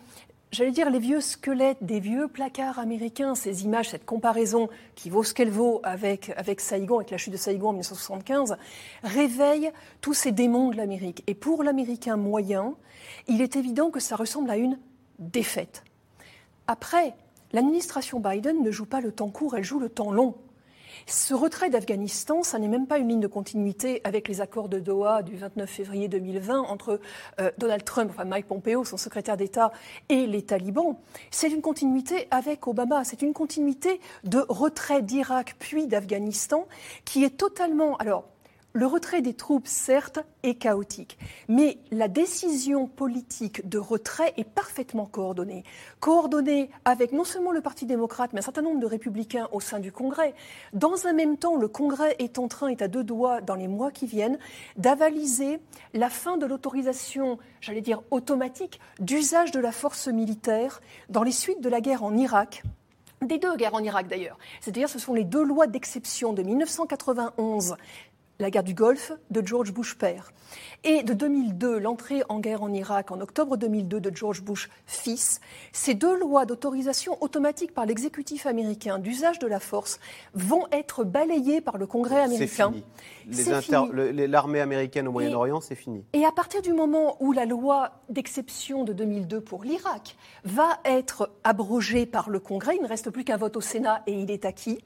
j'allais 0.54 0.70
dire, 0.70 0.88
les 0.88 0.98
vieux 0.98 1.20
squelettes 1.20 1.82
des 1.82 2.00
vieux 2.00 2.28
placards 2.28 2.78
américains, 2.78 3.34
ces 3.34 3.64
images, 3.64 3.90
cette 3.90 4.06
comparaison 4.06 4.68
qui 4.94 5.10
vaut 5.10 5.24
ce 5.24 5.34
qu'elle 5.34 5.50
vaut 5.50 5.80
avec, 5.82 6.32
Saigon, 6.58 6.96
avec 6.96 7.10
la 7.10 7.18
chute 7.18 7.32
de 7.32 7.38
Saigon 7.38 7.68
en 7.68 7.72
1975, 7.72 8.56
réveillent 9.02 9.72
tous 10.00 10.14
ces 10.14 10.32
démons 10.32 10.70
de 10.70 10.76
l'Amérique. 10.76 11.22
Et 11.26 11.34
pour 11.34 11.62
l'Américain 11.62 12.16
moyen, 12.16 12.74
il 13.26 13.42
est 13.42 13.56
évident 13.56 13.90
que 13.90 14.00
ça 14.00 14.16
ressemble 14.16 14.48
à 14.50 14.56
une 14.56 14.78
défaite. 15.18 15.82
Après, 16.66 17.14
l'administration 17.52 18.20
Biden 18.20 18.62
ne 18.62 18.70
joue 18.70 18.86
pas 18.86 19.00
le 19.00 19.12
temps 19.12 19.30
court, 19.30 19.56
elle 19.56 19.64
joue 19.64 19.80
le 19.80 19.88
temps 19.88 20.12
long. 20.12 20.34
Ce 21.06 21.34
retrait 21.34 21.70
d'Afghanistan, 21.70 22.42
ça 22.42 22.58
n'est 22.58 22.68
même 22.68 22.86
pas 22.86 22.98
une 22.98 23.08
ligne 23.08 23.20
de 23.20 23.26
continuité 23.26 24.00
avec 24.04 24.28
les 24.28 24.40
accords 24.40 24.68
de 24.68 24.78
Doha 24.78 25.22
du 25.22 25.36
29 25.36 25.68
février 25.68 26.08
2020 26.08 26.60
entre 26.60 27.00
euh, 27.40 27.50
Donald 27.58 27.84
Trump, 27.84 28.10
enfin 28.10 28.24
Mike 28.24 28.46
Pompeo, 28.46 28.84
son 28.84 28.96
secrétaire 28.96 29.36
d'État, 29.36 29.72
et 30.08 30.26
les 30.26 30.42
talibans. 30.42 30.96
C'est 31.30 31.48
une 31.48 31.62
continuité 31.62 32.28
avec 32.30 32.66
Obama. 32.66 33.04
C'est 33.04 33.22
une 33.22 33.32
continuité 33.32 34.00
de 34.24 34.44
retrait 34.48 35.02
d'Irak 35.02 35.56
puis 35.58 35.86
d'Afghanistan 35.86 36.66
qui 37.04 37.24
est 37.24 37.36
totalement. 37.36 37.96
Alors, 37.96 38.24
le 38.76 38.86
retrait 38.86 39.22
des 39.22 39.34
troupes, 39.34 39.68
certes, 39.68 40.18
est 40.42 40.56
chaotique, 40.56 41.16
mais 41.46 41.78
la 41.92 42.08
décision 42.08 42.88
politique 42.88 43.68
de 43.68 43.78
retrait 43.78 44.34
est 44.36 44.42
parfaitement 44.42 45.06
coordonnée. 45.06 45.62
Coordonnée 46.00 46.70
avec 46.84 47.12
non 47.12 47.22
seulement 47.22 47.52
le 47.52 47.60
Parti 47.60 47.86
démocrate, 47.86 48.32
mais 48.32 48.40
un 48.40 48.42
certain 48.42 48.62
nombre 48.62 48.80
de 48.80 48.86
républicains 48.86 49.48
au 49.52 49.60
sein 49.60 49.78
du 49.78 49.92
Congrès. 49.92 50.34
Dans 50.72 51.06
un 51.06 51.12
même 51.12 51.36
temps, 51.36 51.54
le 51.54 51.68
Congrès 51.68 52.16
est 52.18 52.40
en 52.40 52.48
train, 52.48 52.66
est 52.66 52.82
à 52.82 52.88
deux 52.88 53.04
doigts 53.04 53.40
dans 53.40 53.54
les 53.54 53.68
mois 53.68 53.92
qui 53.92 54.06
viennent, 54.06 54.38
d'avaliser 54.76 55.60
la 55.92 56.10
fin 56.10 56.36
de 56.36 56.44
l'autorisation, 56.44 57.38
j'allais 57.60 57.80
dire 57.80 58.02
automatique, 58.10 58.80
d'usage 58.98 59.52
de 59.52 59.60
la 59.60 59.70
force 59.70 60.08
militaire 60.08 60.80
dans 61.10 61.22
les 61.22 61.30
suites 61.30 61.60
de 61.60 61.68
la 61.68 61.80
guerre 61.80 62.02
en 62.02 62.16
Irak 62.16 62.64
des 63.22 63.38
deux 63.38 63.56
guerres 63.56 63.74
en 63.74 63.82
Irak 63.82 64.06
d'ailleurs. 64.06 64.36
C'est-à-dire 64.60 64.88
ce 64.88 64.98
sont 64.98 65.14
les 65.14 65.24
deux 65.24 65.42
lois 65.42 65.66
d'exception 65.66 66.34
de 66.34 66.42
1991 66.42 67.76
la 68.38 68.50
guerre 68.50 68.64
du 68.64 68.74
Golfe 68.74 69.12
de 69.30 69.46
George 69.46 69.72
Bush 69.72 69.94
père. 69.96 70.32
Et 70.82 71.02
de 71.02 71.14
2002, 71.14 71.78
l'entrée 71.78 72.22
en 72.28 72.40
guerre 72.40 72.62
en 72.62 72.72
Irak 72.72 73.10
en 73.10 73.20
octobre 73.20 73.56
2002 73.56 74.00
de 74.00 74.14
George 74.14 74.42
Bush 74.42 74.68
fils, 74.86 75.40
ces 75.72 75.94
deux 75.94 76.18
lois 76.18 76.44
d'autorisation 76.44 77.16
automatique 77.22 77.72
par 77.72 77.86
l'exécutif 77.86 78.46
américain 78.46 78.98
d'usage 78.98 79.38
de 79.38 79.46
la 79.46 79.60
force 79.60 79.98
vont 80.34 80.66
être 80.72 81.04
balayées 81.04 81.60
par 81.60 81.78
le 81.78 81.86
Congrès 81.86 82.20
américain. 82.20 82.72
C'est 83.30 83.62
fini. 83.62 84.26
L'armée 84.26 84.60
américaine 84.60 85.08
au 85.08 85.12
Moyen-Orient, 85.12 85.60
c'est 85.60 85.74
fini. 85.74 86.04
Et 86.12 86.24
à 86.24 86.32
partir 86.32 86.60
du 86.60 86.72
moment 86.72 87.16
où 87.20 87.32
la 87.32 87.46
loi 87.46 87.92
d'exception 88.08 88.84
de 88.84 88.92
2002 88.92 89.40
pour 89.40 89.64
l'Irak 89.64 90.16
va 90.44 90.80
être 90.84 91.30
abrogée 91.44 92.06
par 92.06 92.30
le 92.30 92.40
Congrès, 92.40 92.76
il 92.76 92.82
ne 92.82 92.88
reste 92.88 93.10
plus 93.10 93.24
qu'un 93.24 93.36
vote 93.36 93.56
au 93.56 93.60
Sénat 93.60 94.02
et 94.06 94.12
il 94.12 94.30
est 94.30 94.44
acquis 94.44 94.80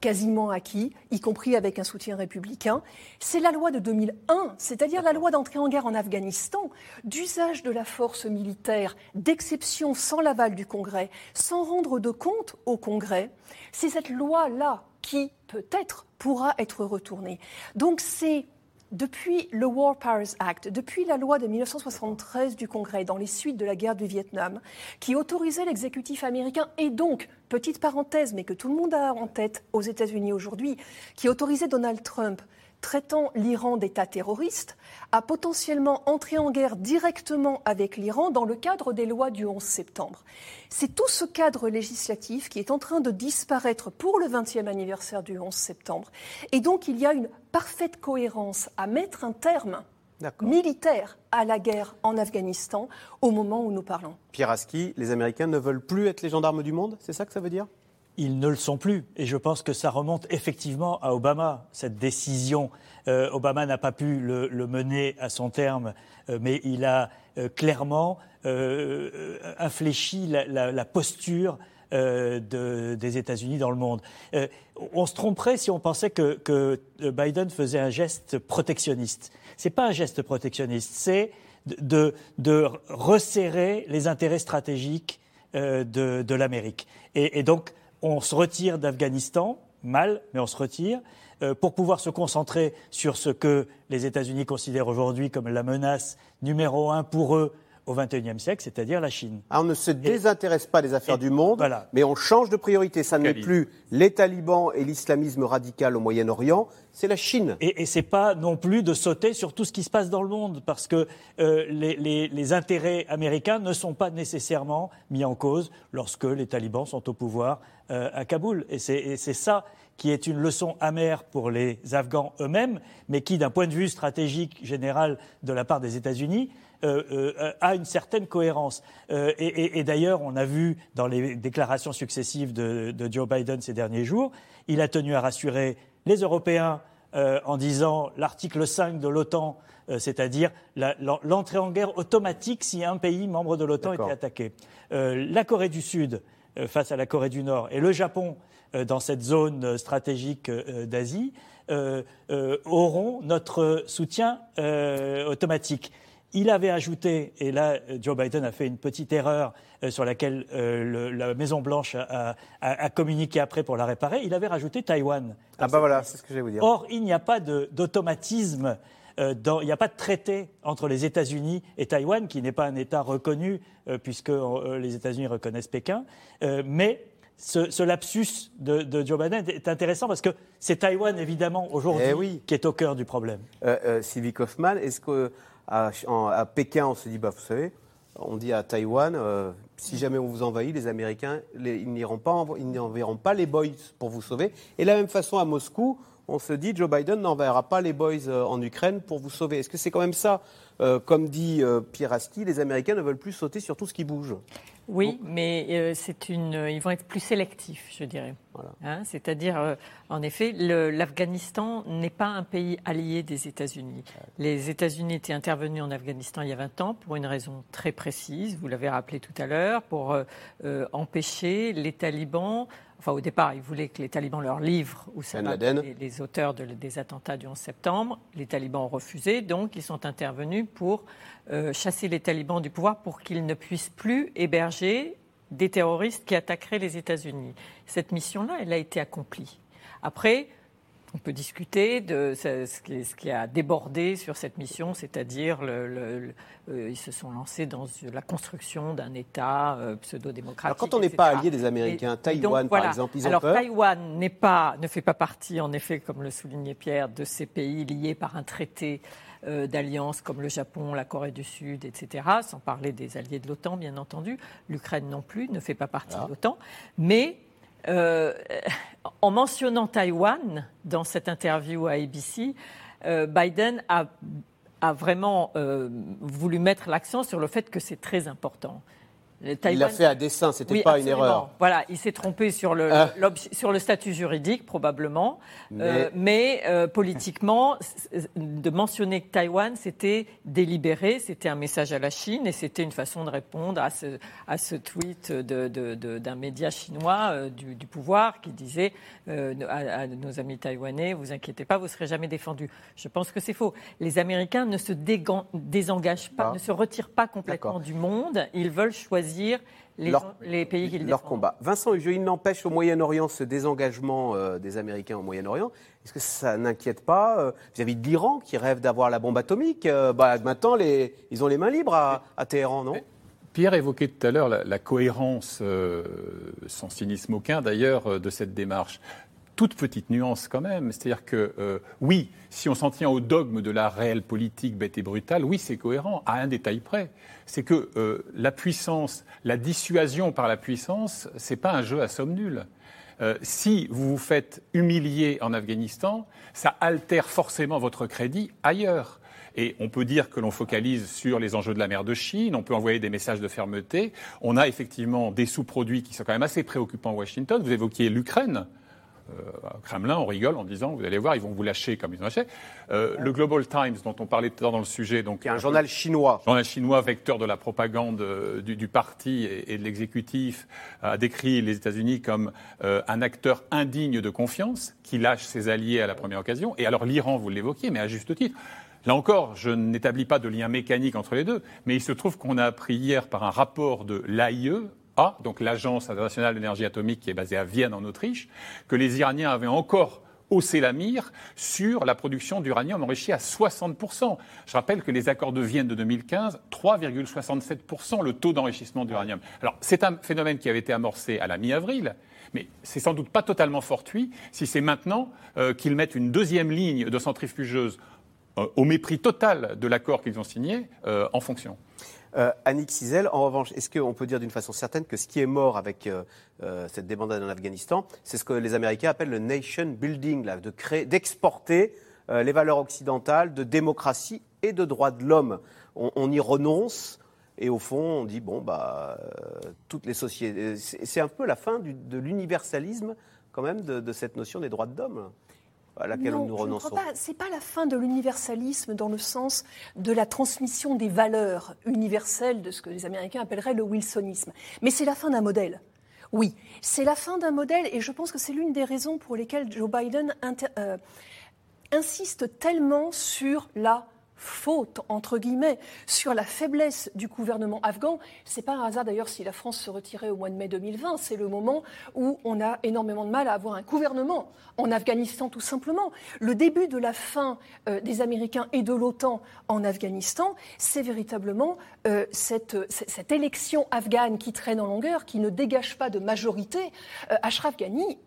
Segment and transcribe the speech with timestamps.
[0.00, 2.82] quasiment acquis, y compris avec un soutien républicain.
[3.18, 6.70] C'est la loi de 2001, c'est-à-dire la loi d'entrée en guerre en Afghanistan,
[7.04, 12.76] d'usage de la force militaire, d'exception sans l'aval du Congrès, sans rendre de compte au
[12.76, 13.30] Congrès.
[13.72, 17.38] C'est cette loi-là qui, peut-être, pourra être retournée.
[17.74, 18.46] Donc c'est
[18.92, 23.56] depuis le War Powers Act, depuis la loi de 1973 du Congrès, dans les suites
[23.56, 24.60] de la guerre du Vietnam,
[24.98, 29.26] qui autorisait l'exécutif américain et donc, petite parenthèse, mais que tout le monde a en
[29.26, 30.76] tête aux États-Unis aujourd'hui,
[31.16, 32.42] qui autorisait Donald Trump
[32.80, 34.76] traitant l'Iran d'État terroriste,
[35.12, 39.62] a potentiellement entré en guerre directement avec l'Iran dans le cadre des lois du 11
[39.62, 40.24] septembre.
[40.68, 45.22] C'est tout ce cadre législatif qui est en train de disparaître pour le 20e anniversaire
[45.22, 46.10] du 11 septembre.
[46.52, 49.82] Et donc il y a une parfaite cohérence à mettre un terme
[50.42, 52.88] militaire à la guerre en Afghanistan
[53.22, 54.16] au moment où nous parlons.
[54.32, 57.32] Pierre Aski, les Américains ne veulent plus être les gendarmes du monde, c'est ça que
[57.32, 57.66] ça veut dire?
[58.20, 59.06] Ils ne le sont plus.
[59.16, 62.70] Et je pense que ça remonte effectivement à Obama, cette décision.
[63.08, 65.94] Euh, Obama n'a pas pu le, mener à son terme,
[66.28, 67.08] euh, mais il a
[67.38, 68.18] euh, clairement
[69.58, 71.58] infléchi la, posture
[71.92, 74.00] des États-Unis dans le monde.
[74.94, 79.30] on se tromperait si on pensait que, Biden faisait un geste protectionniste.
[79.58, 81.32] Ce n'est pas un geste protectionniste, c'est
[81.66, 82.14] de,
[82.88, 85.20] resserrer les intérêts stratégiques
[85.52, 86.86] de, l'Amérique.
[87.14, 91.00] Et, donc, on se retire d'Afghanistan, mal, mais on se retire,
[91.42, 96.18] euh, pour pouvoir se concentrer sur ce que les États-Unis considèrent aujourd'hui comme la menace
[96.42, 97.52] numéro un pour eux
[97.86, 99.40] au XXIe siècle, c'est-à-dire la Chine.
[99.50, 103.02] Ah, on ne se désintéresse pas des affaires du monde, mais on change de priorité.
[103.02, 107.56] Ça n'est plus les talibans et l'islamisme radical au Moyen-Orient, c'est la Chine.
[107.60, 110.22] Et, et c'est pas non plus de sauter sur tout ce qui se passe dans
[110.22, 111.08] le monde, parce que
[111.40, 117.08] euh, les, intérêts américains ne sont pas nécessairement mis en cause lorsque les talibans sont
[117.08, 117.60] au pouvoir
[117.90, 118.66] euh, à Kaboul.
[118.68, 119.64] Et c'est ça
[119.96, 122.80] qui est une leçon amère pour les Afghans eux-mêmes,
[123.10, 126.48] mais qui, d'un point de vue stratégique général de la part des États-Unis,
[126.82, 128.82] euh, euh, a une certaine cohérence.
[129.10, 134.06] Euh, et, d'ailleurs, on a vu dans les déclarations successives de, Joe Biden ces derniers
[134.06, 134.32] jours,
[134.68, 135.76] il a tenu à rassurer
[136.06, 136.80] les Européens
[137.12, 139.58] en disant l'article 5 de l'OTAN,
[139.98, 144.52] c'est-à-dire l'entrée en guerre automatique si un pays membre de l'OTAN était attaqué.
[144.90, 146.22] la Corée du Sud
[146.66, 148.36] face à la Corée du Nord et le Japon
[148.86, 151.32] dans cette zone stratégique d'Asie
[151.68, 154.40] auront notre soutien
[155.26, 155.92] automatique.
[156.32, 160.46] Il avait ajouté, et là Joe Biden a fait une petite erreur euh, sur laquelle
[160.52, 165.34] euh, la Maison Blanche a, communiqué après pour la réparer, il avait rajouté Taïwan.
[165.58, 166.62] Ah bah voilà, c'est ce que je vais vous dire.
[166.62, 168.76] Or, il n'y a pas d'automatisme.
[169.18, 172.66] Euh, il n'y a pas de traité entre les États-Unis et Taïwan, qui n'est pas
[172.66, 173.60] un État reconnu,
[174.02, 176.04] puisque les États-Unis reconnaissent Pékin.
[176.64, 177.04] mais
[177.36, 180.30] ce, lapsus de, Joe Biden est intéressant parce que
[180.60, 183.40] c'est Taïwan, évidemment, aujourd'hui, eh qui est au cœur du problème.
[184.02, 185.32] Sylvie Kaufmann, est-ce que
[185.70, 187.72] à, Pékin, on se dit, bah, vous savez,
[188.18, 192.44] on dit à Taïwan, euh, si jamais on vous envahit, les Américains, ils n'iront pas,
[192.58, 193.66] ils n'enverront pas les boys
[193.98, 194.52] pour vous sauver.
[194.78, 195.98] Et de la même façon, à Moscou,
[196.30, 199.58] on se dit, Joe Biden n'enverra pas les boys euh, en Ukraine pour vous sauver.
[199.58, 200.42] Est-ce que c'est quand même ça
[200.80, 201.62] euh, Comme dit
[201.92, 204.34] Pierre Asti, les Américains ne veulent plus sauter sur tout ce qui bouge?
[204.92, 208.34] Oui, mais euh, c'est une, euh, ils vont être plus sélectifs, je dirais.
[208.82, 209.76] Hein, c'est-à-dire, euh,
[210.08, 214.02] en effet, l'Afghanistan n'est pas un pays allié des États-Unis.
[214.38, 217.92] Les États-Unis étaient intervenus en Afghanistan il y a 20 ans pour une raison très
[217.92, 220.16] précise, vous l'avez rappelé tout à l'heure, pour
[220.92, 222.66] empêcher les talibans
[223.00, 227.38] Enfin, au départ, ils voulaient que les talibans leur livrent les, les auteurs des attentats
[227.38, 228.20] du 11 septembre.
[228.34, 231.04] Les talibans ont refusé, donc ils sont intervenus pour
[231.50, 235.16] euh, chasser les talibans du pouvoir pour qu'ils ne puissent plus héberger
[235.50, 237.54] des terroristes qui attaqueraient les États-Unis.
[237.86, 239.60] Cette mission-là, elle a été accomplie.
[240.02, 240.48] Après,
[241.14, 246.32] on peut discuter de ce qui, a débordé sur cette mission, c'est-à-dire le,
[246.68, 250.78] euh, ils se sont lancés dans la construction d'un État euh, pseudo-démocratique.
[250.78, 254.28] quand on n'est pas allié des Américains, Taïwan par exemple, ils ont Alors Taïwan n'est
[254.28, 258.14] pas, ne fait pas partie, en effet, comme le soulignait Pierre, de ces pays liés
[258.14, 259.00] par un traité
[259.46, 263.48] euh, d'alliances comme le Japon, la Corée du Sud, etc., sans parler des alliés de
[263.48, 264.38] l'OTAN, bien entendu.
[264.68, 266.58] L'Ukraine non plus ne fait pas partie de l'OTAN.
[266.98, 267.38] Mais
[267.88, 268.32] euh,
[269.22, 272.54] en mentionnant Taïwan dans cette interview à ABC,
[273.06, 274.06] euh, Biden a,
[274.94, 275.88] vraiment euh,
[276.20, 278.82] voulu mettre l'accent sur le fait que c'est très important.
[279.42, 281.50] Il l'a fait à dessein, c'était n'était pas une erreur.
[281.58, 283.12] Voilà, il s'est trompé sur le, ah.
[283.52, 285.38] sur le statut juridique, probablement.
[285.70, 287.76] Mais, euh, euh, politiquement,
[288.36, 292.92] de mentionner que Taïwan, c'était délibéré, c'était un message à la Chine et c'était une
[292.92, 298.50] façon de répondre à ce, à ce tweet d'un média chinois euh, du, pouvoir qui
[298.50, 298.92] disait
[299.26, 302.70] à, nos amis taïwanais, vous inquiétez pas, vous serez jamais défendus.
[302.94, 303.74] Je pense que c'est faux.
[303.98, 306.54] Les Américains ne se désengagent pas, ah.
[306.54, 308.46] ne se retirent pas complètement du monde.
[308.54, 309.29] Ils veulent choisir
[310.00, 310.12] les,
[310.42, 311.56] les pays qu'ils Leur combat.
[311.60, 315.70] Vincent il n'empêche au Moyen-Orient ce désengagement euh, des Américains au Moyen-Orient.
[316.04, 319.86] Est-ce que ça n'inquiète pas euh, vis-à-vis de l'Iran qui rêve d'avoir la bombe atomique
[319.86, 322.94] euh, bah, Maintenant, les, ils ont les mains libres à, Téhéran, non?
[323.52, 325.60] Pierre évoquait tout à l'heure la, cohérence,
[326.68, 329.00] sans cynisme aucun d'ailleurs, de cette démarche
[329.60, 330.90] toute petite nuance quand même.
[330.90, 335.02] C'est-à-dire que, oui, si on s'en tient au dogme de la réelle politique bête et
[335.02, 337.10] brutale, oui, c'est cohérent, à un détail près
[337.50, 342.06] c'est que euh, la puissance, la dissuasion par la puissance, c'est pas un jeu à
[342.06, 342.66] somme nulle.
[343.20, 349.20] Euh, si vous vous faites humilier en Afghanistan, ça altère forcément votre crédit ailleurs.
[349.56, 352.54] Et on peut dire que l'on focalise sur les enjeux de la mer de Chine,
[352.54, 354.12] on peut envoyer des messages de fermeté.
[354.42, 357.60] On a effectivement des sous-produits qui sont quand même assez préoccupants à Washington.
[357.60, 358.66] Vous évoquiez l'Ukraine.
[359.38, 362.20] Euh, Kremlin, on rigole en disant, vous allez voir, ils vont vous lâcher comme ils
[362.20, 362.42] ont lâché.
[362.90, 365.58] Euh, le Global Times, dont on parlait tout à l'heure dans le sujet, donc un
[365.58, 370.66] journal chinois, journal chinois vecteur de la propagande euh, du, parti et, de l'exécutif,
[371.02, 372.52] a décrit les États-Unis comme
[372.82, 376.74] un acteur indigne de confiance qui lâche ses alliés à la première occasion.
[376.78, 378.56] Et alors l'Iran, vous l'évoquiez, mais à juste titre.
[379.06, 382.36] Là encore, je n'établis pas de lien mécanique entre les deux, mais il se trouve
[382.36, 384.72] qu'on a appris hier par un rapport de l'AIE,
[385.42, 388.48] donc l'Agence internationale d'énergie atomique qui est basée à Vienne en Autriche,
[388.88, 394.36] que les Iraniens avaient encore haussé la mire sur la production d'uranium enrichi à 60%.
[394.66, 399.38] Je rappelle que les accords de Vienne de 2015, 3,67% le taux d'enrichissement d'uranium.
[399.62, 402.16] Alors c'est un phénomène qui avait été amorcé à la mi-avril,
[402.52, 406.70] mais c'est sans doute pas totalement fortuit si c'est maintenant euh, qu'ils mettent une deuxième
[406.70, 407.98] ligne de centrifugeuse
[408.58, 411.76] euh, au mépris total de l'accord qu'ils ont signé euh, en fonction.
[412.36, 415.40] Euh, Annick Cizel, en revanche, est-ce qu'on peut dire d'une façon certaine que ce qui
[415.40, 416.22] est mort avec euh,
[416.62, 420.56] euh, cette débandade en Afghanistan, c'est ce que les Américains appellent le nation building, là,
[420.58, 421.94] de créer, d'exporter
[422.28, 425.58] les valeurs occidentales de démocratie et de droits de l'homme
[425.96, 427.18] on, y renonce
[427.58, 429.18] et au fond, on dit bon bah
[429.88, 430.76] toutes les sociétés.
[430.76, 433.16] C'est un peu la fin de l'universalisme
[433.50, 435.30] quand même de, cette notion des droits de l'homme
[436.00, 436.94] à laquelle nous renonçons.
[437.14, 439.64] Ce n'est pas la fin de l'universalisme dans le sens
[439.96, 444.52] de la transmission des valeurs universelles de ce que les Américains appelleraient le wilsonisme.
[444.82, 445.80] Mais c'est la fin d'un modèle.
[446.32, 449.36] Oui, c'est la fin d'un modèle et je pense que c'est l'une des raisons pour
[449.36, 450.34] lesquelles Joe Biden
[450.78, 450.96] euh,
[451.92, 454.06] insiste tellement sur la
[454.40, 458.18] faute, entre guillemets, sur la faiblesse du gouvernement afghan.
[458.44, 461.18] C'est pas un hasard d'ailleurs si la France se retirait au mois de mai 2020.
[461.18, 461.82] C'est le moment
[462.14, 466.10] où on a énormément de mal à avoir un gouvernement en Afghanistan, tout simplement.
[466.40, 471.76] Le début de la fin euh, des Américains et de l'OTAN en Afghanistan, c'est véritablement
[472.06, 476.92] euh, cette, cette, élection afghane qui traîne en longueur, qui ne dégage pas de majorité.
[477.30, 478.18] Euh, Ashraf Ghani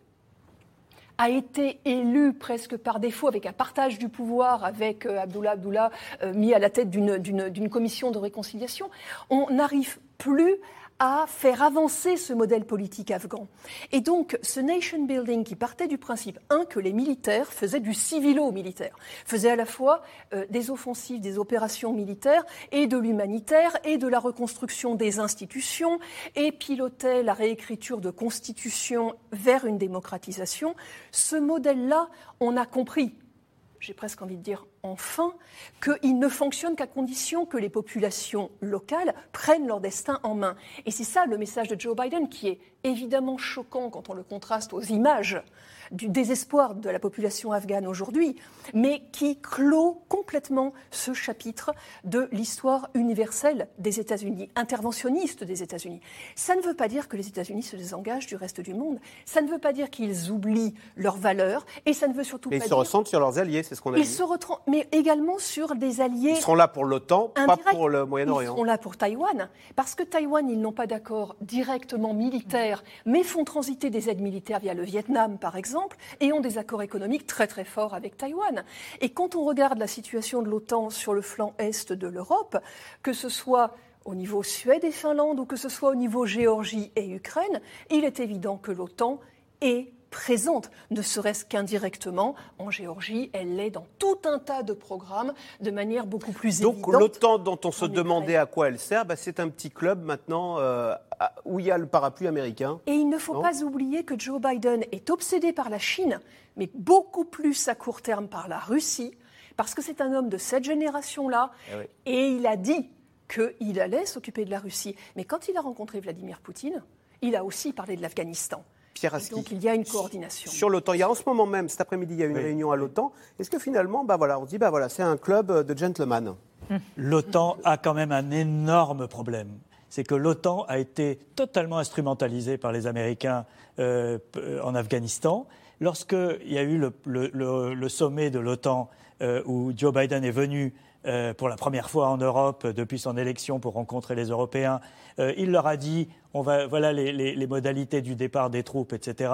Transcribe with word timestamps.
a 1.18 1.30
été 1.30 1.80
élu 1.86 2.34
presque 2.34 2.78
par 2.78 2.99
défaut 2.99 3.28
avec 3.28 3.45
un 3.45 3.53
partage 3.53 3.99
du 3.99 4.09
pouvoir 4.09 4.64
avec 4.64 5.05
euh, 5.05 5.20
Abdullah 5.20 5.51
Abdullah 5.51 5.91
euh, 6.22 6.34
mis 6.34 6.53
à 6.53 6.59
la 6.59 6.70
tête 6.70 6.89
d'une 6.89 7.70
commission 7.70 8.11
de 8.11 8.18
réconciliation, 8.18 8.89
on 9.30 9.49
n'arrive 9.49 9.99
plus 10.18 10.55
à 11.00 11.26
faire 11.28 11.62
avancer 11.62 12.18
ce 12.18 12.34
modèle 12.34 12.66
politique 12.66 13.12
afghan. 13.12 13.48
Et 13.91 14.02
donc, 14.02 14.38
ce 14.41 14.60
nation 14.60 15.06
building 15.06 15.44
qui 15.44 15.56
partait 15.56 15.88
du 15.88 15.98
principe, 15.98 16.39
un, 16.50 16.66
que 16.66 16.80
les 16.80 16.94
militaires 16.94 17.52
faisaient 17.52 17.80
du 17.80 17.94
civilo-militaire, 17.94 18.96
faisaient 19.26 19.52
à 19.52 19.56
la 19.56 19.66
fois 19.66 20.02
euh, 20.34 20.46
des 20.50 20.70
offensives, 20.70 21.20
des 21.20 21.38
opérations 21.38 21.94
militaires, 21.94 22.46
et 22.72 22.88
de 22.88 22.98
l'humanitaire, 22.98 23.78
et 23.84 23.98
de 23.98 24.08
la 24.08 24.20
reconstruction 24.20 24.96
des 24.96 25.20
institutions, 25.20 26.00
et 26.36 26.52
pilotaient 26.52 27.24
la 27.24 27.34
réécriture 27.34 28.00
de 28.00 28.10
constitutions 28.10 29.16
vers 29.32 29.66
une 29.66 29.78
démocratisation. 29.78 30.76
Ce 31.12 31.36
modèle-là, 31.36 32.10
on 32.39 32.58
a 32.58 32.66
compris 32.66 33.14
j'ai 33.84 33.94
presque 33.94 34.22
envie 34.22 34.38
de 34.38 34.41
dire 34.41 34.66
enfin, 34.84 35.34
qu'il 35.82 36.20
ne 36.20 36.28
fonctionne 36.28 36.76
qu'à 36.76 36.88
condition 36.88 37.46
que 37.46 37.58
les 37.58 37.70
populations 37.70 38.52
locales 38.60 39.16
prennent 39.32 39.66
leur 39.66 39.80
destin 39.80 40.20
en 40.24 40.36
main. 40.36 40.56
Et 40.86 40.92
c'est 40.92 41.06
ça 41.06 41.26
le 41.26 41.38
message 41.38 41.70
de 41.70 41.80
Joe 41.80 41.96
Biden 41.96 42.28
qui 42.28 42.50
est 42.50 42.60
évidemment 42.84 43.38
choquant 43.38 43.90
quand 43.90 44.10
on 44.10 44.14
le 44.14 44.24
contraste 44.24 44.74
aux 44.74 44.82
images 44.82 45.42
du 45.92 46.10
désespoir 46.10 46.76
de 46.76 46.90
la 46.90 47.00
population 47.00 47.52
afghane 47.52 47.88
aujourd'hui, 47.88 48.36
mais 48.74 49.04
qui 49.12 49.40
clôt 49.40 50.02
complètement 50.10 50.74
ce 50.92 51.14
chapitre 51.14 51.72
de 52.04 52.28
l'histoire 52.32 52.90
universelle 52.94 53.68
des 53.78 54.00
États-Unis, 54.00 54.50
interventionniste 54.56 55.44
des 55.44 55.64
États-Unis. 55.64 56.02
Ça 56.36 56.56
ne 56.56 56.62
veut 56.62 56.74
pas 56.74 56.88
dire 56.88 57.08
que 57.08 57.16
les 57.16 57.28
États-Unis 57.28 57.64
se 57.64 57.76
désengagent 57.76 58.28
du 58.28 58.36
reste 58.36 58.60
du 58.60 58.74
monde, 58.74 59.00
ça 59.26 59.42
ne 59.42 59.50
veut 59.50 59.60
pas 59.60 59.72
dire 59.72 59.90
qu'ils 59.90 60.32
oublient 60.32 60.74
leurs 60.96 61.18
valeurs, 61.18 61.66
et 61.86 61.94
ça 61.94 62.08
ne 62.08 62.14
veut 62.14 62.24
surtout 62.24 62.50
pas 62.50 62.58
dire... 62.58 62.66
Ils 62.66 62.70
se 62.70 62.74
ressentent 62.74 63.08
sur 63.08 63.20
leurs 63.20 63.38
alliés, 63.38 63.64
c'est 63.64 63.76
ce 63.76 63.82
qu'on 63.82 63.94
a 63.94 63.98
ils 63.98 64.04
dit. 64.04 64.10
Se 64.10 64.24
mais 64.74 64.88
également 64.91 65.38
sur 65.38 65.76
des 65.76 66.01
alliés... 66.01 66.32
Ils 66.32 66.38
seront 66.38 66.55
là 66.55 66.67
pour 66.67 66.84
l'OTAN, 66.86 67.28
pas 67.28 67.57
pour 67.57 67.89
le 67.89 68.05
Moyen-Orient. 68.05 68.41
Ils 68.41 68.47
seront 68.47 68.63
là 68.63 68.80
pour 68.80 68.97
Taïwan, 68.97 69.47
parce 69.76 69.93
que 69.93 70.01
Taïwan, 70.01 70.49
ils 70.49 70.59
n'ont 70.59 70.71
pas 70.71 70.88
d'accord 70.88 71.36
directement 71.41 72.15
militaire, 72.15 72.84
mais 73.05 73.21
font 73.21 73.43
transiter 73.43 73.91
des 73.91 74.09
aides 74.09 74.19
militaires 74.19 74.59
via 74.59 74.74
le 74.74 74.82
Vietnam, 74.82 75.38
par 75.38 75.57
exemple, 75.57 75.95
et 76.21 76.34
ont 76.34 76.39
des 76.39 76.57
accords 76.57 76.82
économiques 76.82 77.28
très 77.28 77.45
très 77.45 77.65
forts 77.65 77.93
avec 77.93 78.17
Taïwan. 78.17 78.63
Et 78.99 79.09
quand 79.09 79.36
on 79.36 79.43
regarde 79.43 79.78
la 79.78 79.86
situation 79.86 80.41
de 80.41 80.49
l'OTAN 80.49 80.89
sur 80.89 81.13
le 81.13 81.21
flanc 81.21 81.53
est 81.59 81.93
de 81.93 82.07
l'Europe, 82.07 82.57
que 83.03 83.13
ce 83.13 83.30
soit 83.30 83.76
au 84.05 84.15
niveau 84.15 84.41
Suède 84.41 84.84
et 84.84 84.91
Finlande 84.91 85.39
ou 85.39 85.45
que 85.45 85.55
ce 85.55 85.69
soit 85.69 85.91
au 85.91 85.95
niveau 85.95 86.26
Géorgie 86.26 86.91
et 86.95 87.07
Ukraine, 87.07 87.61
il 87.91 88.05
est 88.05 88.19
évident 88.19 88.57
que 88.57 88.71
l'OTAN 88.71 89.19
est 89.61 89.93
présente, 90.14 90.70
ne 90.91 91.01
serait-ce 91.01 91.43
qu'indirectement. 91.43 92.36
En 92.59 92.70
Géorgie, 92.70 93.32
elle 93.34 93.55
l'est 93.55 93.72
dans 93.72 93.88
tout 93.97 94.20
un 94.26 94.38
tas 94.38 94.61
de 94.61 94.74
programmes 94.74 95.34
de 95.59 95.72
manière 95.72 96.05
beaucoup 96.05 96.32
plus 96.32 96.61
Donc, 96.61 96.76
évidente. 96.76 96.91
Donc 96.91 97.01
l'OTAN 97.01 97.38
dont 97.39 97.59
on 97.66 97.72
se 97.72 97.86
demandait 97.86 98.38
à 98.38 98.45
quoi 98.45 98.68
elle 98.68 98.78
sert, 98.78 99.05
bah, 99.05 99.16
c'est 99.16 99.39
un 99.39 99.49
petit 99.49 99.72
club 99.72 100.03
maintenant 100.03 100.59
euh, 100.59 100.93
où 101.45 101.59
il 101.59 101.66
y 101.66 101.72
a 101.72 101.80
le 101.80 101.88
parapluie 101.88 102.28
américain. 102.28 102.80
Et 102.86 102.91
il 102.91 103.09
ne 103.09 103.18
faut 103.18 103.41
pas 103.41 103.64
oublier 103.64 104.03
que 104.03 104.18
Joe 104.18 104.39
Biden 104.39 104.84
est 104.91 105.09
obsédé 105.09 105.51
par 105.51 105.72
la 105.72 105.80
Chine, 105.80 106.20
mais 106.57 106.70
beaucoup 106.76 107.26
plus 107.26 107.68
à 107.68 107.74
court 107.74 108.03
terme 108.03 108.28
par 108.28 108.47
la 108.47 108.59
Russie, 108.59 109.18
parce 109.57 109.74
que 109.74 109.82
c'est 109.82 109.99
un 109.99 110.14
homme 110.14 110.30
de 110.30 110.38
cette 110.38 110.64
génération-là, 110.64 111.51
eh 112.05 112.11
et 112.11 112.28
il 112.28 112.45
a 112.45 112.55
dit 112.55 112.88
qu'il 113.28 113.80
allait 113.80 114.05
s'occuper 114.05 114.45
de 114.45 114.51
la 114.51 114.59
Russie. 114.59 114.95
Mais 115.16 115.26
quand 115.26 115.47
il 115.47 115.57
a 115.57 115.61
rencontré 115.61 115.99
Vladimir 115.99 116.39
Poutine, 116.39 116.84
il 117.24 117.36
a 117.36 117.43
aussi 117.43 117.74
parlé 117.74 117.95
de 117.95 118.01
l'Afghanistan. 118.03 118.64
Pierre 118.94 119.18
Donc 119.32 119.52
il 119.52 119.62
y 119.64 119.70
a 119.70 119.76
une 119.76 119.86
coordination. 119.86 120.52
Sur 120.52 120.70
l'OTAN, 120.70 120.94
il 120.94 121.00
y 121.00 121.04
a 121.04 121.10
en 121.10 121.16
ce 121.16 121.24
moment 121.26 121.46
même, 121.46 121.70
cet 121.70 121.82
après-midi, 121.82 122.14
il 122.14 122.20
y 122.20 122.24
a 122.24 122.28
une 122.28 122.38
réunion 122.38 122.72
à 122.72 122.76
l'OTAN. 122.76 123.12
Est-ce 123.39 123.50
que 123.50 123.60
finalement, 123.60 124.04
bah 124.04 124.18
voilà, 124.18 124.39
on 124.39 124.46
se 124.46 124.50
dit, 124.52 124.58
bah 124.58 124.70
voilà, 124.70 124.89
c'est 124.89 125.04
un 125.04 125.18
club 125.18 125.66
de 125.66 125.78
gentlemen 125.78 126.36
L'OTAN 126.96 127.58
a 127.64 127.78
quand 127.78 127.94
même 127.94 128.12
un 128.12 128.32
énorme 128.32 129.08
problème. 129.08 129.50
C'est 129.89 130.04
que 130.04 130.16
l'OTAN 130.16 130.66
a 130.68 130.80
été 130.80 131.20
totalement 131.36 131.78
instrumentalisée 131.78 132.58
par 132.58 132.72
les 132.72 132.88
Américains 132.88 133.46
euh, 133.80 134.18
en 134.64 134.74
Afghanistan. 134.74 135.48
Lorsqu'il 135.82 136.52
y 136.52 136.58
a 136.58 136.64
eu 136.64 136.78
le, 136.78 136.94
le, 137.06 137.30
le, 137.34 137.74
le 137.74 137.89
sommet 137.89 138.30
de 138.30 138.39
l'OTAN 138.39 138.89
euh, 139.22 139.44
où 139.46 139.72
Joe 139.76 139.94
Biden 139.94 140.24
est 140.24 140.32
venu 140.32 140.74
euh, 141.06 141.34
pour 141.34 141.50
la 141.50 141.58
première 141.58 141.89
fois 141.89 142.08
en 142.08 142.18
Europe 142.18 142.66
depuis 142.66 142.98
son 142.98 143.18
élection 143.18 143.60
pour 143.60 143.74
rencontrer 143.74 144.16
les 144.16 144.28
Européens, 144.28 144.80
euh, 145.20 145.34
il 145.38 145.52
leur 145.52 145.68
a 145.68 145.76
dit 145.76 146.08
on 146.34 146.42
va, 146.42 146.68
voilà 146.68 146.94
les, 146.94 147.12
les, 147.12 147.36
les, 147.36 147.48
modalités 147.48 148.02
du 148.02 148.16
départ 148.16 148.50
des 148.50 148.64
troupes, 148.64 148.94
etc. 148.94 149.32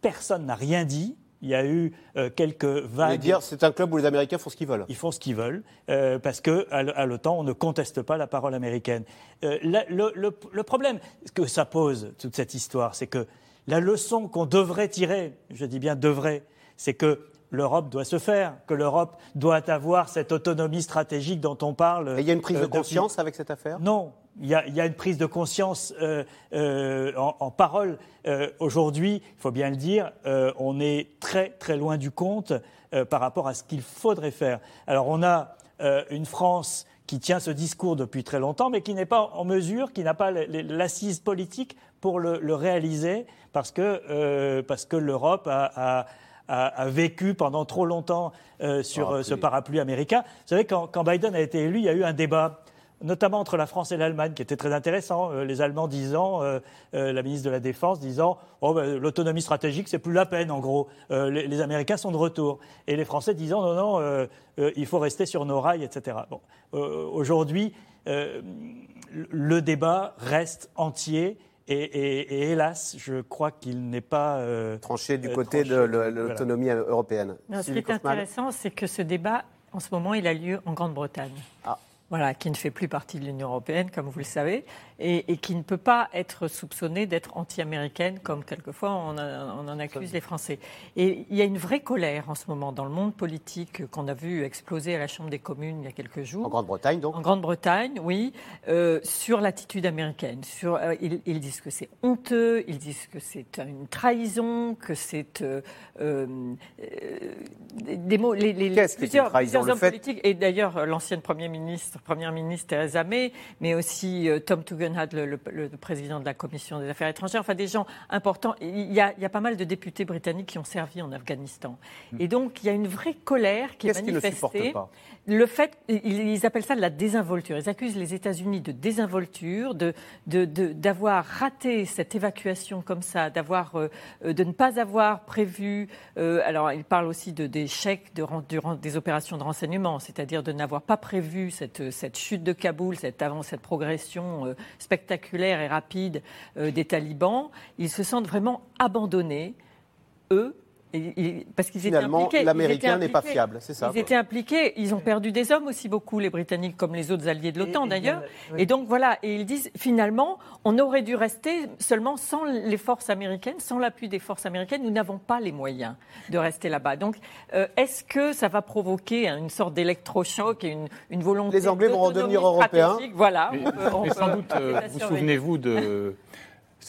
Personne 0.00 0.46
n'a 0.46 0.54
rien 0.54 0.84
dit. 0.84 1.16
Il 1.40 1.48
y 1.48 1.54
a 1.54 1.64
eu 1.64 1.92
euh, 2.16 2.30
quelques 2.30 2.64
vagues. 2.64 3.20
dire 3.20 3.42
c'est 3.42 3.62
un 3.62 3.70
club 3.70 3.92
où 3.92 3.96
les 3.96 4.06
Américains 4.06 4.38
font 4.38 4.50
ce 4.50 4.56
qu'ils 4.56 4.66
veulent. 4.66 4.84
Ils 4.88 4.96
font 4.96 5.12
ce 5.12 5.20
qu'ils 5.20 5.36
veulent 5.36 5.62
euh, 5.88 6.18
parce 6.18 6.40
que 6.40 6.66
à 6.72 7.06
l'OTAN 7.06 7.38
on 7.38 7.44
ne 7.44 7.52
conteste 7.52 8.02
pas 8.02 8.16
la 8.16 8.26
parole 8.26 8.54
américaine. 8.54 9.04
Euh, 9.44 9.56
la, 9.62 9.84
le, 9.88 10.10
le, 10.16 10.36
le, 10.50 10.62
problème 10.64 10.98
que 11.34 11.46
ça 11.46 11.64
pose 11.64 12.12
toute 12.18 12.34
cette 12.34 12.54
histoire, 12.54 12.96
c'est 12.96 13.06
que 13.06 13.28
la 13.68 13.78
leçon 13.78 14.26
qu'on 14.26 14.46
devrait 14.46 14.88
tirer, 14.88 15.38
je 15.50 15.64
dis 15.64 15.78
bien 15.78 15.94
devrait, 15.94 16.42
c'est 16.76 16.94
que 16.94 17.20
l'Europe 17.50 17.88
doit 17.88 18.04
se 18.04 18.18
faire, 18.18 18.54
que 18.66 18.74
l'Europe 18.74 19.16
doit 19.34 19.70
avoir 19.70 20.08
cette 20.08 20.32
autonomie 20.32 20.82
stratégique 20.82 21.40
dont 21.40 21.58
on 21.62 21.74
parle. 21.74 22.18
Et 22.18 22.22
il 22.22 22.26
y 22.26 22.30
a 22.30 22.34
une 22.34 22.40
prise 22.40 22.60
de 22.60 22.66
conscience 22.66 23.12
depuis... 23.12 23.20
avec 23.20 23.34
cette 23.34 23.50
affaire? 23.50 23.78
Non, 23.80 24.12
il 24.40 24.46
y, 24.46 24.54
a, 24.54 24.66
il 24.66 24.74
y, 24.74 24.80
a, 24.80 24.86
une 24.86 24.94
prise 24.94 25.18
de 25.18 25.26
conscience 25.26 25.92
euh, 26.00 26.24
euh, 26.52 27.12
en, 27.16 27.36
en, 27.40 27.50
parole. 27.50 27.98
Euh, 28.26 28.50
Aujourd'hui, 28.58 29.22
il 29.24 29.40
faut 29.40 29.50
bien 29.50 29.70
le 29.70 29.76
dire, 29.76 30.12
on 30.58 30.80
est 30.80 31.18
très 31.20 31.50
très 31.50 31.76
loin 31.76 31.96
du 31.96 32.10
compte 32.10 32.52
par 33.10 33.20
rapport 33.20 33.48
à 33.48 33.54
ce 33.54 33.62
qu'il 33.64 33.82
faudrait 33.82 34.30
faire. 34.30 34.60
Alors 34.86 35.08
on 35.08 35.22
a 35.22 35.56
une 36.10 36.26
France 36.26 36.86
qui 37.06 37.20
tient 37.20 37.40
ce 37.40 37.50
discours 37.50 37.96
depuis 37.96 38.24
très 38.24 38.38
longtemps, 38.38 38.70
mais 38.70 38.82
qui 38.82 38.94
n'est 38.94 39.06
pas 39.06 39.30
en 39.34 39.44
mesure, 39.44 39.92
qui 39.92 40.02
n'a 40.02 40.14
pas 40.14 40.30
l'assise 40.30 41.20
politique 41.20 41.76
pour 42.00 42.20
le, 42.20 42.38
le, 42.40 42.54
réaliser, 42.54 43.26
parce 43.52 43.72
que, 43.72 44.60
parce 44.62 44.84
que 44.84 44.96
l'Europe 44.96 45.46
a, 45.46 45.72
a 46.00 46.06
a, 46.48 46.66
a, 46.66 46.86
vécu 46.86 47.34
pendant 47.34 47.64
trop 47.64 47.84
longtemps 47.84 48.32
euh, 48.62 48.82
sur 48.82 49.10
euh, 49.10 49.22
ce 49.22 49.34
parapluie 49.34 49.80
américain. 49.80 50.22
Vous 50.26 50.48
savez, 50.48 50.64
quand, 50.64 50.86
quand, 50.86 51.04
Biden 51.04 51.34
a 51.34 51.40
été 51.40 51.60
élu, 51.60 51.78
il 51.78 51.84
y 51.84 51.88
a 51.88 51.92
eu 51.92 52.04
un 52.04 52.14
débat, 52.14 52.62
notamment 53.02 53.38
entre 53.40 53.56
la 53.56 53.66
France 53.66 53.92
et 53.92 53.96
l'Allemagne, 53.96 54.32
qui 54.34 54.42
était 54.42 54.56
très 54.56 54.72
intéressant. 54.72 55.32
Euh, 55.32 55.44
les 55.44 55.60
Allemands 55.60 55.88
disant, 55.88 56.40
la 56.92 57.22
ministre 57.22 57.46
de 57.46 57.50
la 57.50 57.60
Défense 57.60 58.00
disant, 58.00 58.38
oh, 58.60 58.74
ben, 58.74 58.98
l'autonomie 58.98 59.42
stratégique, 59.42 59.88
c'est 59.88 59.98
plus 59.98 60.12
la 60.12 60.26
peine, 60.26 60.50
en 60.50 60.60
gros. 60.60 60.88
Les, 61.10 61.46
les, 61.46 61.60
Américains 61.60 61.96
sont 61.96 62.10
de 62.10 62.16
retour. 62.16 62.58
Et 62.86 62.96
les 62.96 63.04
Français 63.04 63.34
disant, 63.34 63.62
non, 63.62 64.00
non, 64.00 64.28
il 64.76 64.86
faut 64.86 64.98
rester 64.98 65.26
sur 65.26 65.44
nos 65.44 65.60
rails, 65.60 65.84
etc. 65.84 66.18
Bon, 66.30 66.40
Aujourd'hui, 66.72 67.72
le 69.12 69.62
débat 69.62 70.14
reste 70.18 70.70
entier. 70.76 71.38
Et, 71.70 71.74
et, 71.74 72.20
et, 72.20 72.50
hélas, 72.52 72.96
je 72.98 73.20
crois 73.20 73.50
qu'il 73.50 73.90
n'est 73.90 74.00
pas 74.00 74.38
euh, 74.38 74.78
tranché 74.78 75.18
du 75.18 75.28
côté 75.28 75.62
tranché, 75.62 75.68
de 75.68 75.76
l'autonomie 76.08 76.64
voilà. 76.64 76.80
européenne. 76.80 77.36
Non, 77.50 77.62
ce 77.62 77.72
qui 77.72 77.78
est 77.78 77.90
intéressant, 77.90 78.50
c'est 78.52 78.70
que 78.70 78.86
ce 78.86 79.02
débat, 79.02 79.44
en 79.72 79.78
ce 79.78 79.88
moment, 79.92 80.14
il 80.14 80.26
a 80.26 80.32
lieu 80.32 80.60
en 80.64 80.72
Grande-Bretagne. 80.72 81.38
Ah. 81.66 81.78
Voilà, 82.10 82.32
qui 82.32 82.50
ne 82.50 82.56
fait 82.56 82.70
plus 82.70 82.88
partie 82.88 83.20
de 83.20 83.26
l'Union 83.26 83.48
européenne, 83.48 83.90
comme 83.90 84.08
vous 84.08 84.18
le 84.18 84.24
savez, 84.24 84.64
et, 84.98 85.30
et, 85.30 85.36
qui 85.36 85.54
ne 85.54 85.62
peut 85.62 85.76
pas 85.76 86.08
être 86.14 86.48
soupçonnée 86.48 87.04
d'être 87.06 87.36
anti-américaine, 87.36 88.18
comme 88.20 88.44
quelquefois 88.44 88.92
on, 88.92 89.18
a, 89.18 89.44
on, 89.54 89.68
en 89.68 89.78
accuse 89.78 90.12
les 90.14 90.22
Français. 90.22 90.58
Et 90.96 91.26
il 91.28 91.36
y 91.36 91.42
a 91.42 91.44
une 91.44 91.58
vraie 91.58 91.80
colère 91.80 92.30
en 92.30 92.34
ce 92.34 92.46
moment 92.48 92.72
dans 92.72 92.84
le 92.84 92.90
monde 92.90 93.14
politique 93.14 93.86
qu'on 93.90 94.08
a 94.08 94.14
vu 94.14 94.42
exploser 94.42 94.94
à 94.94 94.98
la 94.98 95.06
Chambre 95.06 95.28
des 95.28 95.38
communes 95.38 95.82
il 95.82 95.84
y 95.84 95.88
a 95.88 95.92
quelques 95.92 96.22
jours. 96.22 96.46
En 96.46 96.48
Grande-Bretagne, 96.48 97.00
donc 97.00 97.14
En 97.14 97.20
Grande-Bretagne, 97.20 98.00
oui, 98.02 98.32
euh, 98.68 99.00
sur 99.04 99.42
l'attitude 99.42 99.84
américaine. 99.84 100.42
Sur, 100.44 100.76
euh, 100.76 100.94
ils, 101.02 101.20
ils, 101.26 101.40
disent 101.40 101.60
que 101.60 101.70
c'est 101.70 101.90
honteux, 102.02 102.64
ils 102.68 102.78
disent 102.78 103.06
que 103.12 103.20
c'est 103.20 103.58
une 103.58 103.86
trahison, 103.86 104.74
que 104.74 104.94
c'est 104.94 105.42
euh, 105.42 105.60
des 107.82 108.18
mots. 108.18 108.32
Les, 108.32 108.54
les, 108.54 108.72
Qu'est-ce 108.72 108.96
plusieurs, 108.96 109.30
qu 109.30 109.36
plusieurs 109.36 109.64
le 109.64 109.72
hommes 109.72 109.78
fait... 109.78 109.90
politiques, 109.90 110.20
et 110.24 110.32
d'ailleurs 110.32 110.86
l'ancienne 110.86 111.20
Premier 111.20 111.48
ministre, 111.48 111.97
Première 112.04 112.32
ministre 112.32 112.68
Theresa 112.68 113.04
May, 113.04 113.32
mais 113.60 113.74
aussi 113.74 114.28
Tom 114.46 114.64
Tugendhat, 114.64 115.06
le, 115.12 115.26
le, 115.26 115.38
le, 115.50 115.68
président 115.68 116.20
de 116.20 116.24
la 116.24 116.34
Commission 116.34 116.80
des 116.80 116.88
Affaires 116.88 117.08
étrangères, 117.08 117.40
enfin 117.40 117.54
des 117.54 117.66
gens 117.66 117.86
importants. 118.10 118.54
Il 118.60 118.92
y, 118.92 119.00
a, 119.00 119.12
il 119.16 119.22
y 119.22 119.26
a 119.26 119.28
pas 119.28 119.40
mal 119.40 119.56
de 119.56 119.64
députés 119.64 120.04
britanniques 120.04 120.46
qui 120.46 120.58
ont 120.58 120.64
servi 120.64 121.02
en 121.02 121.12
Afghanistan. 121.12 121.78
Et 122.18 122.28
donc 122.28 122.62
il 122.62 122.66
y 122.66 122.68
a 122.70 122.72
une 122.72 122.88
vraie 122.88 123.14
colère 123.14 123.76
qui 123.76 123.88
est 123.88 123.94
manifestée. 123.94 124.72
Le 125.28 125.44
fait, 125.44 125.76
ils 125.88 126.46
appellent 126.46 126.64
ça 126.64 126.74
de 126.74 126.80
la 126.80 126.88
désinvolture. 126.88 127.58
Ils 127.58 127.68
accusent 127.68 127.98
les 127.98 128.14
États-Unis 128.14 128.62
de 128.62 128.72
désinvolture, 128.72 129.74
de, 129.74 129.92
d'avoir 130.26 131.22
raté 131.22 131.84
cette 131.84 132.14
évacuation 132.14 132.80
comme 132.80 133.02
ça, 133.02 133.28
d'avoir, 133.28 133.76
euh, 133.76 133.90
de 134.24 134.42
ne 134.42 134.52
pas 134.52 134.80
avoir 134.80 135.26
prévu. 135.26 135.88
Euh, 136.16 136.40
alors, 136.46 136.72
ils 136.72 136.82
parlent 136.82 137.06
aussi 137.06 137.34
d'échecs 137.34 138.14
de, 138.14 138.24
durant 138.48 138.74
des 138.74 138.96
opérations 138.96 139.36
de 139.36 139.42
renseignement, 139.42 139.98
c'est-à-dire 139.98 140.42
de 140.42 140.52
n'avoir 140.52 140.80
pas 140.80 140.96
prévu 140.96 141.50
cette, 141.50 141.90
cette 141.90 142.16
chute 142.16 142.42
de 142.42 142.54
Kaboul, 142.54 142.96
cette, 142.96 143.20
avant, 143.20 143.42
cette 143.42 143.60
progression 143.60 144.46
euh, 144.46 144.54
spectaculaire 144.78 145.60
et 145.60 145.68
rapide 145.68 146.22
euh, 146.56 146.70
des 146.70 146.86
talibans. 146.86 147.50
Ils 147.76 147.90
se 147.90 148.02
sentent 148.02 148.26
vraiment 148.26 148.62
abandonnés, 148.78 149.54
eux, 150.30 150.56
et, 150.94 151.46
parce 151.54 151.70
qu'ils 151.70 151.86
étaient 151.86 151.96
Finalement, 151.96 152.28
l'américain 152.44 152.98
n'est 152.98 153.08
pas 153.08 153.22
fiable, 153.22 153.58
c'est 153.60 153.74
ça. 153.74 153.90
Ils 153.94 154.00
étaient 154.00 154.14
impliqués. 154.14 154.72
Ils 154.80 154.94
ont 154.94 155.00
perdu 155.00 155.32
des 155.32 155.52
hommes 155.52 155.66
aussi 155.66 155.88
beaucoup, 155.88 156.18
les 156.18 156.30
Britanniques, 156.30 156.76
comme 156.76 156.94
les 156.94 157.10
autres 157.10 157.28
alliés 157.28 157.52
de 157.52 157.58
l'OTAN 157.58 157.86
d'ailleurs. 157.86 158.22
Oui. 158.52 158.62
Et 158.62 158.66
donc 158.66 158.86
voilà. 158.86 159.18
Et 159.22 159.34
ils 159.34 159.44
disent 159.44 159.70
finalement, 159.76 160.38
on 160.64 160.78
aurait 160.78 161.02
dû 161.02 161.14
rester 161.14 161.66
seulement 161.78 162.16
sans 162.16 162.44
les 162.44 162.76
forces 162.76 163.10
américaines, 163.10 163.58
sans 163.60 163.78
l'appui 163.78 164.08
des 164.08 164.18
forces 164.18 164.46
américaines. 164.46 164.82
Nous 164.82 164.90
n'avons 164.90 165.18
pas 165.18 165.40
les 165.40 165.52
moyens 165.52 165.94
de 166.30 166.38
rester 166.38 166.68
là-bas. 166.68 166.96
Donc, 166.96 167.16
euh, 167.54 167.66
est-ce 167.76 168.04
que 168.04 168.32
ça 168.32 168.48
va 168.48 168.62
provoquer 168.62 169.28
une 169.28 169.50
sorte 169.50 169.74
d'électrochoc 169.74 170.64
et 170.64 170.68
une, 170.68 170.88
une, 171.10 171.22
volonté 171.22 171.58
Les 171.58 171.68
Anglais 171.68 171.88
vont 171.88 172.00
redevenir 172.00 172.46
européens. 172.46 172.96
Voilà. 173.14 173.50
Mais, 173.52 173.60
mais 174.04 174.10
sans 174.10 174.34
doute, 174.34 174.52
euh, 174.54 174.80
vous 174.90 175.00
souvenez-vous 175.00 175.58
de 175.58 176.16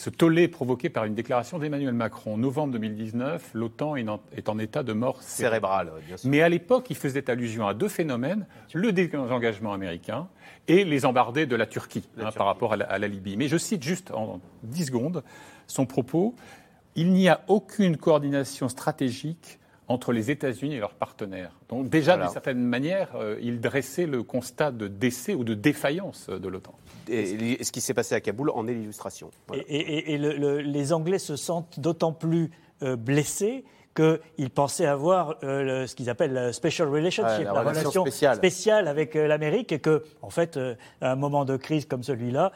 ce 0.00 0.08
tollé 0.08 0.48
provoqué 0.48 0.88
par 0.88 1.04
une 1.04 1.14
déclaration 1.14 1.58
d'Emmanuel 1.58 1.92
Macron. 1.92 2.32
En 2.32 2.38
novembre 2.38 2.72
2019, 2.72 3.50
l'OTAN 3.52 3.96
est 3.96 4.48
en 4.48 4.58
état 4.58 4.82
de 4.82 4.94
mort 4.94 5.22
cérébrale. 5.22 5.92
Mais 6.24 6.40
à 6.40 6.48
l'époque, 6.48 6.86
il 6.88 6.96
faisait 6.96 7.28
allusion 7.28 7.66
à 7.66 7.74
deux 7.74 7.88
phénomènes, 7.88 8.46
le 8.72 8.92
désengagement 8.92 9.74
américain 9.74 10.28
et 10.68 10.84
les 10.84 11.04
embardés 11.04 11.44
de 11.44 11.54
la 11.54 11.66
Turquie, 11.66 12.08
la 12.16 12.22
hein, 12.22 12.24
Turquie. 12.24 12.38
par 12.38 12.46
rapport 12.46 12.72
à 12.72 12.76
la, 12.78 12.86
à 12.86 12.98
la, 12.98 13.08
Libye. 13.08 13.36
Mais 13.36 13.48
je 13.48 13.58
cite 13.58 13.82
juste 13.82 14.10
en 14.12 14.40
10 14.62 14.86
secondes 14.86 15.22
son 15.66 15.84
propos. 15.84 16.34
Il 16.94 17.12
n'y 17.12 17.28
a 17.28 17.42
aucune 17.48 17.98
coordination 17.98 18.70
stratégique 18.70 19.58
entre 19.90 20.12
les 20.12 20.30
États-Unis 20.30 20.76
et 20.76 20.78
leurs 20.78 20.94
partenaires. 20.94 21.50
Donc 21.68 21.88
déjà, 21.88 22.12
voilà. 22.12 22.26
d'une 22.26 22.32
certaine 22.32 22.60
manière, 22.60 23.08
euh, 23.16 23.36
il 23.42 23.60
dressait 23.60 24.06
le 24.06 24.22
constat 24.22 24.70
de 24.70 24.86
décès 24.86 25.34
ou 25.34 25.42
de 25.42 25.54
défaillance 25.54 26.30
de 26.30 26.48
l'OTAN. 26.48 26.74
Et, 27.08 27.60
et, 27.60 27.64
ce 27.64 27.72
qui 27.72 27.80
s'est 27.80 27.92
passé 27.92 28.14
à 28.14 28.20
Kaboul 28.20 28.50
en 28.50 28.68
est 28.68 28.74
l'illustration. 28.74 29.30
Voilà. 29.48 29.64
Et, 29.68 29.80
et, 29.80 30.12
et 30.14 30.18
le, 30.18 30.34
le, 30.36 30.60
les 30.60 30.92
Anglais 30.92 31.18
se 31.18 31.34
sentent 31.34 31.80
d'autant 31.80 32.12
plus 32.12 32.52
euh, 32.84 32.94
blessés 32.94 33.64
qu'ils 33.94 34.50
pensaient 34.50 34.86
avoir 34.86 35.36
euh, 35.42 35.80
le, 35.80 35.86
ce 35.86 35.96
qu'ils 35.96 36.10
appellent 36.10 36.32
la 36.32 36.52
special 36.52 36.88
relationship, 36.88 37.38
ouais, 37.38 37.44
la, 37.44 37.52
la, 37.52 37.60
relation, 37.60 37.80
relation 37.80 38.02
spéciale, 38.02 38.36
spéciale 38.36 38.88
avec 38.88 39.16
euh, 39.16 39.26
l'Amérique, 39.26 39.72
et 39.72 39.80
que, 39.80 40.04
en 40.22 40.30
fait, 40.30 40.56
euh, 40.56 40.74
à 41.00 41.12
un 41.12 41.16
moment 41.16 41.44
de 41.44 41.56
crise 41.56 41.86
comme 41.86 42.02
celui-là, 42.02 42.52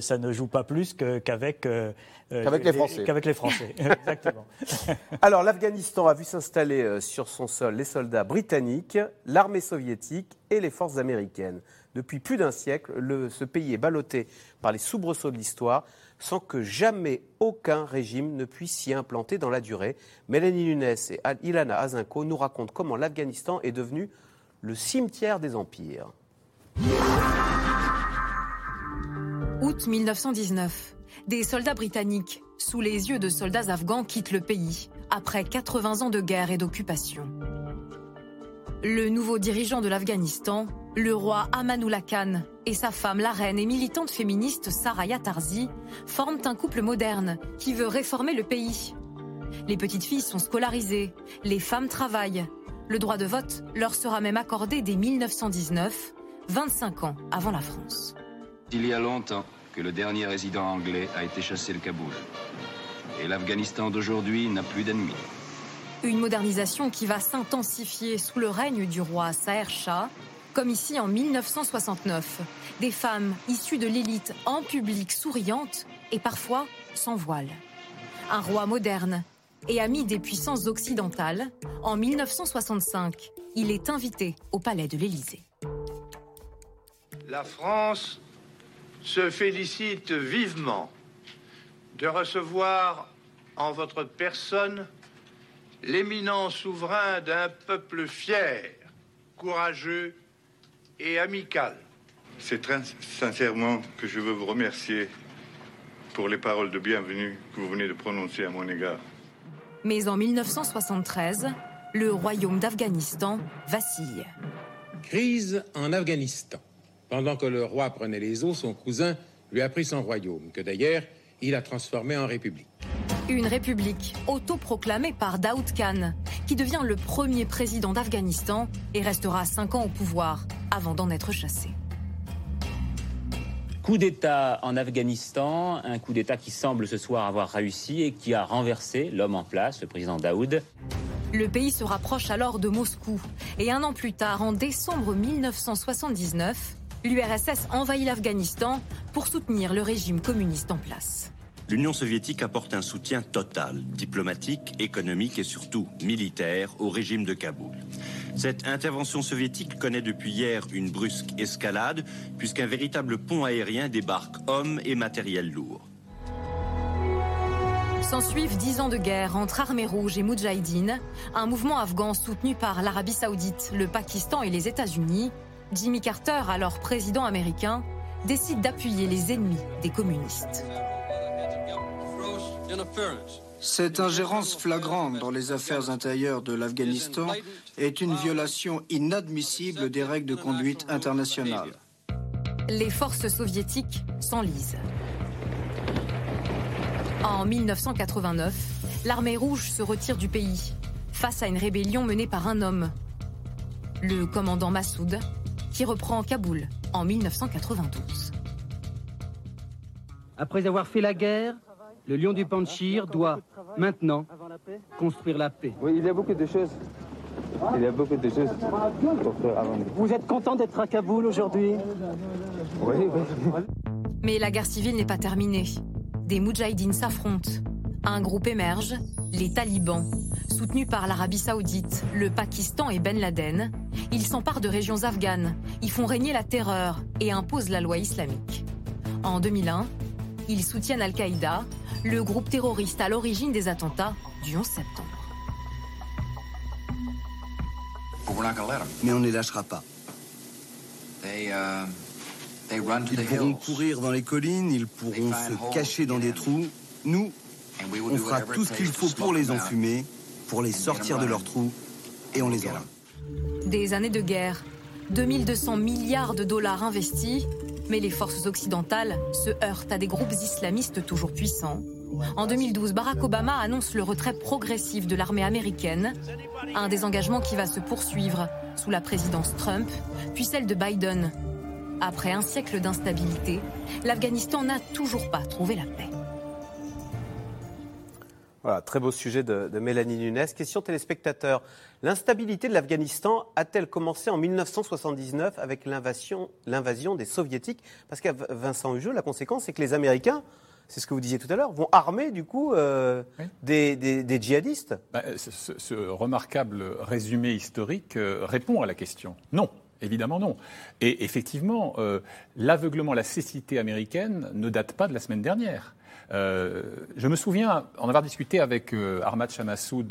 ça 0.00 0.18
ne 0.18 0.32
joue 0.32 0.48
pas 0.48 0.64
plus 0.64 0.94
qu'avec 0.94 1.60
qu'avec 1.62 2.64
les, 2.64 2.72
les, 2.72 2.72
Français. 2.72 3.04
Qu'avec 3.04 3.24
les 3.24 3.34
Français, 3.34 3.74
exactement. 3.78 4.46
Alors, 5.22 5.42
l'Afghanistan 5.42 6.06
a 6.06 6.14
vu 6.14 6.24
s'installer 6.24 7.00
sur 7.00 7.28
son 7.28 7.46
sol 7.46 7.74
les 7.74 7.84
soldats 7.84 8.24
britanniques, 8.24 8.98
l'armée 9.26 9.60
soviétique 9.60 10.32
et 10.50 10.60
les 10.60 10.70
forces 10.70 10.96
américaines. 10.98 11.60
Depuis 11.94 12.20
plus 12.20 12.38
d'un 12.38 12.50
siècle, 12.50 12.92
ce 13.30 13.44
pays 13.44 13.74
est 13.74 13.78
ballotté 13.78 14.26
par 14.62 14.72
les 14.72 14.78
soubresauts 14.78 15.30
de 15.30 15.36
l'histoire 15.36 15.84
sans 16.22 16.38
que 16.38 16.62
jamais 16.62 17.20
aucun 17.40 17.84
régime 17.84 18.36
ne 18.36 18.44
puisse 18.44 18.70
s'y 18.70 18.94
implanter 18.94 19.38
dans 19.38 19.50
la 19.50 19.60
durée. 19.60 19.96
Mélanie 20.28 20.64
Nunes 20.64 20.84
et 20.84 21.20
Ilana 21.42 21.76
Azinko 21.80 22.24
nous 22.24 22.36
racontent 22.36 22.72
comment 22.72 22.96
l'Afghanistan 22.96 23.60
est 23.62 23.72
devenu 23.72 24.08
le 24.60 24.76
cimetière 24.76 25.40
des 25.40 25.56
empires. 25.56 26.12
Août 29.62 29.86
1919. 29.88 30.94
Des 31.26 31.42
soldats 31.42 31.74
britanniques, 31.74 32.40
sous 32.56 32.80
les 32.80 33.08
yeux 33.08 33.18
de 33.18 33.28
soldats 33.28 33.72
afghans, 33.72 34.04
quittent 34.04 34.30
le 34.30 34.40
pays, 34.40 34.90
après 35.10 35.42
80 35.42 36.02
ans 36.02 36.10
de 36.10 36.20
guerre 36.20 36.52
et 36.52 36.56
d'occupation. 36.56 37.26
Le 38.84 39.08
nouveau 39.08 39.38
dirigeant 39.38 39.80
de 39.80 39.86
l'Afghanistan, 39.86 40.66
le 40.96 41.14
roi 41.14 41.48
Amanullah 41.52 42.00
Khan, 42.00 42.42
et 42.66 42.74
sa 42.74 42.90
femme, 42.90 43.20
la 43.20 43.30
reine 43.30 43.60
et 43.60 43.64
militante 43.64 44.10
féministe 44.10 44.70
Saraya 44.70 45.20
Tarzi, 45.20 45.68
forment 46.04 46.40
un 46.46 46.56
couple 46.56 46.82
moderne 46.82 47.38
qui 47.60 47.74
veut 47.74 47.86
réformer 47.86 48.34
le 48.34 48.42
pays. 48.42 48.96
Les 49.68 49.76
petites 49.76 50.02
filles 50.02 50.20
sont 50.20 50.40
scolarisées, 50.40 51.14
les 51.44 51.60
femmes 51.60 51.86
travaillent. 51.86 52.44
Le 52.88 52.98
droit 52.98 53.18
de 53.18 53.24
vote 53.24 53.62
leur 53.76 53.94
sera 53.94 54.20
même 54.20 54.36
accordé 54.36 54.82
dès 54.82 54.96
1919, 54.96 56.14
25 56.48 57.04
ans 57.04 57.16
avant 57.30 57.52
la 57.52 57.60
France. 57.60 58.16
Il 58.72 58.84
y 58.84 58.92
a 58.92 58.98
longtemps 58.98 59.44
que 59.76 59.80
le 59.80 59.92
dernier 59.92 60.26
résident 60.26 60.64
anglais 60.64 61.08
a 61.14 61.22
été 61.22 61.40
chassé 61.40 61.72
de 61.72 61.78
Kaboul. 61.78 62.12
Et 63.22 63.28
l'Afghanistan 63.28 63.90
d'aujourd'hui 63.90 64.48
n'a 64.48 64.64
plus 64.64 64.82
d'ennemis. 64.82 65.14
Une 66.04 66.18
modernisation 66.18 66.90
qui 66.90 67.06
va 67.06 67.20
s'intensifier 67.20 68.18
sous 68.18 68.40
le 68.40 68.48
règne 68.48 68.86
du 68.86 69.00
roi 69.00 69.32
Saher 69.32 69.68
Shah, 69.68 70.08
comme 70.52 70.68
ici 70.68 70.98
en 70.98 71.06
1969. 71.06 72.40
Des 72.80 72.90
femmes 72.90 73.36
issues 73.48 73.78
de 73.78 73.86
l'élite 73.86 74.34
en 74.44 74.62
public 74.62 75.12
souriantes 75.12 75.86
et 76.10 76.18
parfois 76.18 76.66
sans 76.94 77.14
voile. 77.14 77.48
Un 78.32 78.40
roi 78.40 78.66
moderne 78.66 79.22
et 79.68 79.80
ami 79.80 80.04
des 80.04 80.18
puissances 80.18 80.66
occidentales, 80.66 81.52
en 81.84 81.96
1965, 81.96 83.30
il 83.54 83.70
est 83.70 83.88
invité 83.88 84.34
au 84.50 84.58
palais 84.58 84.88
de 84.88 84.96
l'Élysée. 84.96 85.44
La 87.28 87.44
France 87.44 88.20
se 89.02 89.30
félicite 89.30 90.10
vivement 90.10 90.90
de 91.96 92.08
recevoir 92.08 93.08
en 93.56 93.70
votre 93.70 94.02
personne 94.02 94.88
l'éminent 95.82 96.50
souverain 96.50 97.20
d'un 97.20 97.48
peuple 97.66 98.06
fier, 98.06 98.70
courageux 99.36 100.14
et 100.98 101.18
amical. 101.18 101.76
C'est 102.38 102.60
très 102.60 102.80
sincèrement 103.00 103.82
que 103.98 104.06
je 104.06 104.20
veux 104.20 104.32
vous 104.32 104.46
remercier 104.46 105.08
pour 106.14 106.28
les 106.28 106.38
paroles 106.38 106.70
de 106.70 106.78
bienvenue 106.78 107.38
que 107.54 107.60
vous 107.60 107.68
venez 107.68 107.88
de 107.88 107.92
prononcer 107.92 108.44
à 108.44 108.50
mon 108.50 108.68
égard. 108.68 109.00
Mais 109.84 110.08
en 110.08 110.16
1973, 110.16 111.48
le 111.94 112.12
royaume 112.12 112.58
d'Afghanistan 112.58 113.38
vacille. 113.68 114.24
Crise 115.02 115.64
en 115.74 115.92
Afghanistan. 115.92 116.58
Pendant 117.08 117.36
que 117.36 117.46
le 117.46 117.64
roi 117.64 117.90
prenait 117.90 118.20
les 118.20 118.44
eaux, 118.44 118.54
son 118.54 118.74
cousin 118.74 119.16
lui 119.50 119.60
a 119.60 119.68
pris 119.68 119.84
son 119.84 120.02
royaume, 120.02 120.50
que 120.52 120.60
d'ailleurs 120.60 121.02
il 121.42 121.54
a 121.54 121.62
transformé 121.62 122.16
en 122.16 122.26
république. 122.26 122.66
Une 123.32 123.46
république 123.46 124.14
autoproclamée 124.26 125.14
par 125.14 125.38
Daoud 125.38 125.64
Khan, 125.74 126.12
qui 126.46 126.54
devient 126.54 126.80
le 126.82 126.96
premier 126.96 127.46
président 127.46 127.94
d'Afghanistan 127.94 128.68
et 128.92 129.00
restera 129.00 129.46
cinq 129.46 129.74
ans 129.74 129.84
au 129.84 129.88
pouvoir 129.88 130.44
avant 130.70 130.92
d'en 130.92 131.08
être 131.08 131.32
chassé. 131.32 131.70
Coup 133.82 133.96
d'État 133.96 134.58
en 134.62 134.76
Afghanistan, 134.76 135.80
un 135.82 135.98
coup 135.98 136.12
d'État 136.12 136.36
qui 136.36 136.50
semble 136.50 136.86
ce 136.86 136.98
soir 136.98 137.24
avoir 137.24 137.48
réussi 137.48 138.02
et 138.02 138.12
qui 138.12 138.34
a 138.34 138.44
renversé 138.44 139.08
l'homme 139.10 139.34
en 139.34 139.44
place, 139.44 139.80
le 139.80 139.86
président 139.86 140.18
Daoud. 140.18 140.62
Le 141.32 141.48
pays 141.48 141.72
se 141.72 141.84
rapproche 141.84 142.30
alors 142.30 142.58
de 142.58 142.68
Moscou. 142.68 143.18
Et 143.58 143.72
un 143.72 143.82
an 143.82 143.94
plus 143.94 144.12
tard, 144.12 144.42
en 144.42 144.52
décembre 144.52 145.14
1979, 145.14 146.76
l'URSS 147.02 147.68
envahit 147.72 148.04
l'Afghanistan 148.04 148.82
pour 149.14 149.26
soutenir 149.26 149.72
le 149.72 149.80
régime 149.80 150.20
communiste 150.20 150.70
en 150.70 150.76
place. 150.76 151.31
L'Union 151.72 151.94
soviétique 151.94 152.42
apporte 152.42 152.74
un 152.74 152.82
soutien 152.82 153.22
total, 153.22 153.82
diplomatique, 153.82 154.74
économique 154.78 155.38
et 155.38 155.42
surtout 155.42 155.88
militaire 156.02 156.78
au 156.80 156.90
régime 156.90 157.24
de 157.24 157.32
Kaboul. 157.32 157.74
Cette 158.36 158.66
intervention 158.66 159.22
soviétique 159.22 159.78
connaît 159.78 160.02
depuis 160.02 160.32
hier 160.32 160.66
une 160.70 160.90
brusque 160.90 161.30
escalade, 161.38 162.04
puisqu'un 162.36 162.66
véritable 162.66 163.16
pont 163.16 163.46
aérien 163.46 163.88
débarque 163.88 164.36
hommes 164.48 164.82
et 164.84 164.94
matériel 164.94 165.50
lourd. 165.50 165.88
S'ensuivent 168.02 168.58
dix 168.58 168.80
ans 168.80 168.90
de 168.90 168.98
guerre 168.98 169.36
entre 169.36 169.60
Armée 169.60 169.86
Rouge 169.86 170.18
et 170.18 170.22
Moudjahidine, 170.22 171.00
un 171.34 171.46
mouvement 171.46 171.78
afghan 171.78 172.12
soutenu 172.12 172.54
par 172.54 172.82
l'Arabie 172.82 173.14
Saoudite, 173.14 173.72
le 173.74 173.86
Pakistan 173.86 174.42
et 174.42 174.50
les 174.50 174.68
États-Unis, 174.68 175.30
Jimmy 175.72 176.02
Carter, 176.02 176.42
alors 176.50 176.80
président 176.80 177.24
américain, 177.24 177.82
décide 178.26 178.60
d'appuyer 178.60 179.06
les 179.06 179.32
ennemis 179.32 179.56
des 179.82 179.88
communistes. 179.88 180.66
Cette 183.60 184.00
ingérence 184.00 184.56
flagrante 184.56 185.18
dans 185.18 185.30
les 185.30 185.52
affaires 185.52 185.90
intérieures 185.90 186.42
de 186.42 186.52
l'Afghanistan 186.52 187.28
est 187.78 188.00
une 188.00 188.14
violation 188.14 188.82
inadmissible 188.90 189.90
des 189.90 190.02
règles 190.02 190.26
de 190.26 190.34
conduite 190.34 190.86
internationales. 190.88 191.72
Les 192.68 192.90
forces 192.90 193.28
soviétiques 193.28 194.02
s'enlisent. 194.20 194.78
En 197.24 197.44
1989, 197.44 198.52
l'armée 199.04 199.36
rouge 199.36 199.70
se 199.70 199.82
retire 199.82 200.16
du 200.16 200.28
pays 200.28 200.74
face 201.12 201.42
à 201.42 201.46
une 201.46 201.58
rébellion 201.58 202.02
menée 202.02 202.26
par 202.26 202.48
un 202.48 202.62
homme, 202.62 202.90
le 204.02 204.26
commandant 204.26 204.70
Massoud, 204.70 205.20
qui 205.72 205.84
reprend 205.84 206.22
Kaboul 206.22 206.68
en 206.92 207.04
1992. 207.04 208.32
Après 210.36 210.66
avoir 210.66 210.88
fait 210.88 211.00
la 211.00 211.14
guerre, 211.14 211.54
le 212.06 212.16
lion 212.16 212.32
du 212.32 212.44
Panchir 212.44 213.06
doit 213.06 213.40
maintenant 213.76 214.26
construire 214.98 215.38
la 215.38 215.50
paix. 215.50 215.72
Oui, 215.80 215.94
il 215.96 216.04
y 216.04 216.08
a 216.08 216.14
beaucoup 216.14 216.34
de 216.34 216.46
choses. 216.46 216.70
Il 217.76 217.82
y 217.82 217.86
a 217.86 217.92
beaucoup 217.92 218.16
de 218.16 218.28
choses 218.28 218.50
pour 219.22 219.34
faire 219.34 219.58
avant. 219.58 219.76
Vous 219.94 220.12
êtes 220.12 220.26
content 220.26 220.56
d'être 220.56 220.78
à 220.80 220.86
Kaboul 220.86 221.26
aujourd'hui? 221.26 221.74
Oui, 222.80 222.94
oui. 222.98 223.62
Mais 224.22 224.38
la 224.38 224.50
guerre 224.50 224.66
civile 224.66 224.96
n'est 224.96 225.04
pas 225.04 225.18
terminée. 225.18 225.64
Des 226.24 226.40
Moudjahidines 226.40 226.92
s'affrontent. 226.92 227.50
Un 228.04 228.20
groupe 228.20 228.48
émerge, 228.48 228.94
les 229.32 229.52
talibans, 229.52 230.10
soutenus 230.48 230.88
par 230.88 231.06
l'Arabie 231.06 231.38
saoudite, 231.38 232.04
le 232.14 232.30
Pakistan 232.30 232.90
et 232.90 232.98
Ben 232.98 233.18
Laden, 233.18 233.70
ils 234.10 234.26
s'emparent 234.26 234.60
de 234.60 234.68
régions 234.68 235.04
afghanes, 235.04 235.54
ils 235.82 235.90
font 235.90 236.06
régner 236.06 236.32
la 236.32 236.42
terreur 236.42 237.00
et 237.20 237.30
imposent 237.30 237.70
la 237.70 237.80
loi 237.80 237.98
islamique. 237.98 238.64
En 239.22 239.38
2001, 239.38 239.86
ils 240.48 240.64
soutiennent 240.64 241.00
Al-Qaïda, 241.00 241.62
le 242.04 242.22
groupe 242.22 242.50
terroriste 242.50 243.00
à 243.00 243.08
l'origine 243.08 243.52
des 243.52 243.68
attentats 243.68 244.14
du 244.42 244.56
11 244.56 244.66
septembre. 244.66 245.08
Mais 249.02 249.12
on 249.12 249.20
ne 249.20 249.26
les 249.26 249.32
lâchera 249.32 249.62
pas. 249.62 249.82
Ils 251.24 252.82
pourront 253.26 253.54
courir 253.54 254.00
dans 254.00 254.10
les 254.10 254.22
collines, 254.22 254.72
ils 254.72 254.86
pourront 254.86 255.32
se 255.32 255.74
cacher 255.74 256.06
dans 256.06 256.18
des 256.18 256.32
trous. 256.32 256.66
Nous, 257.04 257.32
on 257.94 258.16
fera 258.16 258.40
tout 258.40 258.64
ce 258.64 258.72
qu'il 258.72 258.86
faut 258.86 259.08
pour 259.08 259.32
les 259.32 259.50
enfumer, 259.50 260.04
pour 260.48 260.62
les 260.62 260.72
sortir 260.72 261.18
de 261.18 261.26
leurs 261.26 261.44
trous, 261.44 261.72
et 262.34 262.42
on 262.42 262.48
les 262.48 262.66
aura. 262.66 262.82
Des 263.66 263.94
années 263.94 264.10
de 264.10 264.20
guerre, 264.20 264.64
2200 265.10 265.76
milliards 265.76 266.34
de 266.34 266.44
dollars 266.44 266.82
investis, 266.82 267.44
mais 267.92 268.00
les 268.00 268.08
forces 268.08 268.46
occidentales 268.46 269.18
se 269.34 269.50
heurtent 269.62 269.92
à 269.92 269.98
des 269.98 270.06
groupes 270.06 270.32
islamistes 270.32 271.04
toujours 271.04 271.30
puissants. 271.30 271.82
En 272.38 272.46
2012, 272.46 272.94
Barack 272.94 273.22
Obama 273.22 273.52
annonce 273.58 273.94
le 273.94 274.02
retrait 274.02 274.32
progressif 274.32 275.06
de 275.06 275.14
l'armée 275.14 275.44
américaine, 275.44 276.14
un 276.74 276.88
désengagement 276.88 277.42
qui 277.42 277.54
va 277.54 277.66
se 277.66 277.80
poursuivre 277.80 278.48
sous 278.76 278.88
la 278.88 279.02
présidence 279.02 279.54
Trump, 279.56 279.90
puis 280.34 280.46
celle 280.46 280.64
de 280.64 280.74
Biden. 280.74 281.32
Après 282.00 282.32
un 282.32 282.40
siècle 282.40 282.80
d'instabilité, 282.80 283.60
l'Afghanistan 284.04 284.62
n'a 284.62 284.80
toujours 284.94 285.30
pas 285.30 285.44
trouvé 285.44 285.76
la 285.76 285.84
paix. 285.84 286.08
Voilà, 288.62 288.80
très 288.80 289.00
beau 289.00 289.10
sujet 289.10 289.42
de, 289.42 289.68
Mélanie 289.78 290.16
Nunes. 290.16 290.46
Question 290.56 290.80
téléspectateur. 290.80 291.62
L'instabilité 292.02 292.68
de 292.68 292.74
l'Afghanistan 292.74 293.46
a-t-elle 293.54 293.86
commencé 293.86 294.28
en 294.28 294.36
1979 294.36 295.58
avec 295.58 295.86
l'invasion 295.86 296.48
des 297.14 297.24
Soviétiques? 297.24 297.84
Parce 298.08 298.20
qu'à 298.20 298.32
Vincent 298.50 298.96
Hugeux, 298.96 299.12
la 299.12 299.22
conséquence, 299.22 299.64
c'est 299.64 299.72
que 299.72 299.80
les 299.80 299.94
Américains, 299.94 300.42
c'est 300.88 300.98
ce 300.98 301.06
que 301.06 301.14
vous 301.14 301.20
disiez 301.20 301.38
tout 301.38 301.46
à 301.48 301.54
l'heure, 301.54 301.70
vont 301.72 301.88
armer 301.92 302.32
du 302.32 302.42
coup 302.42 302.74
euh, 302.74 303.22
des, 303.62 304.40
djihadistes. 304.40 304.96
Bah, 305.12 305.22
ce, 305.36 305.94
remarquable 306.08 306.82
résumé 307.00 307.52
historique 307.52 308.16
euh, 308.16 308.44
répond 308.46 308.82
à 308.82 308.86
la 308.86 308.94
question. 308.94 309.36
Non, 309.52 309.70
Évidemment 310.02 310.40
non. 310.40 310.56
Et 311.00 311.22
effectivement, 311.24 311.94
euh, 311.98 312.18
l'aveuglement, 312.56 313.14
la 313.14 313.22
cécité 313.22 313.78
américaine 313.78 314.50
ne 314.52 314.68
date 314.68 314.94
pas 314.94 315.06
de 315.06 315.14
la 315.14 315.20
semaine 315.20 315.42
dernière. 315.42 315.94
Euh, 316.32 316.82
je 317.16 317.28
me 317.28 317.36
souviens 317.36 317.86
en 317.98 318.08
avoir 318.08 318.22
discuté 318.22 318.60
avec 318.60 318.94
euh, 318.94 319.20
Ahmad 319.24 319.50
Chamassoud 319.50 320.06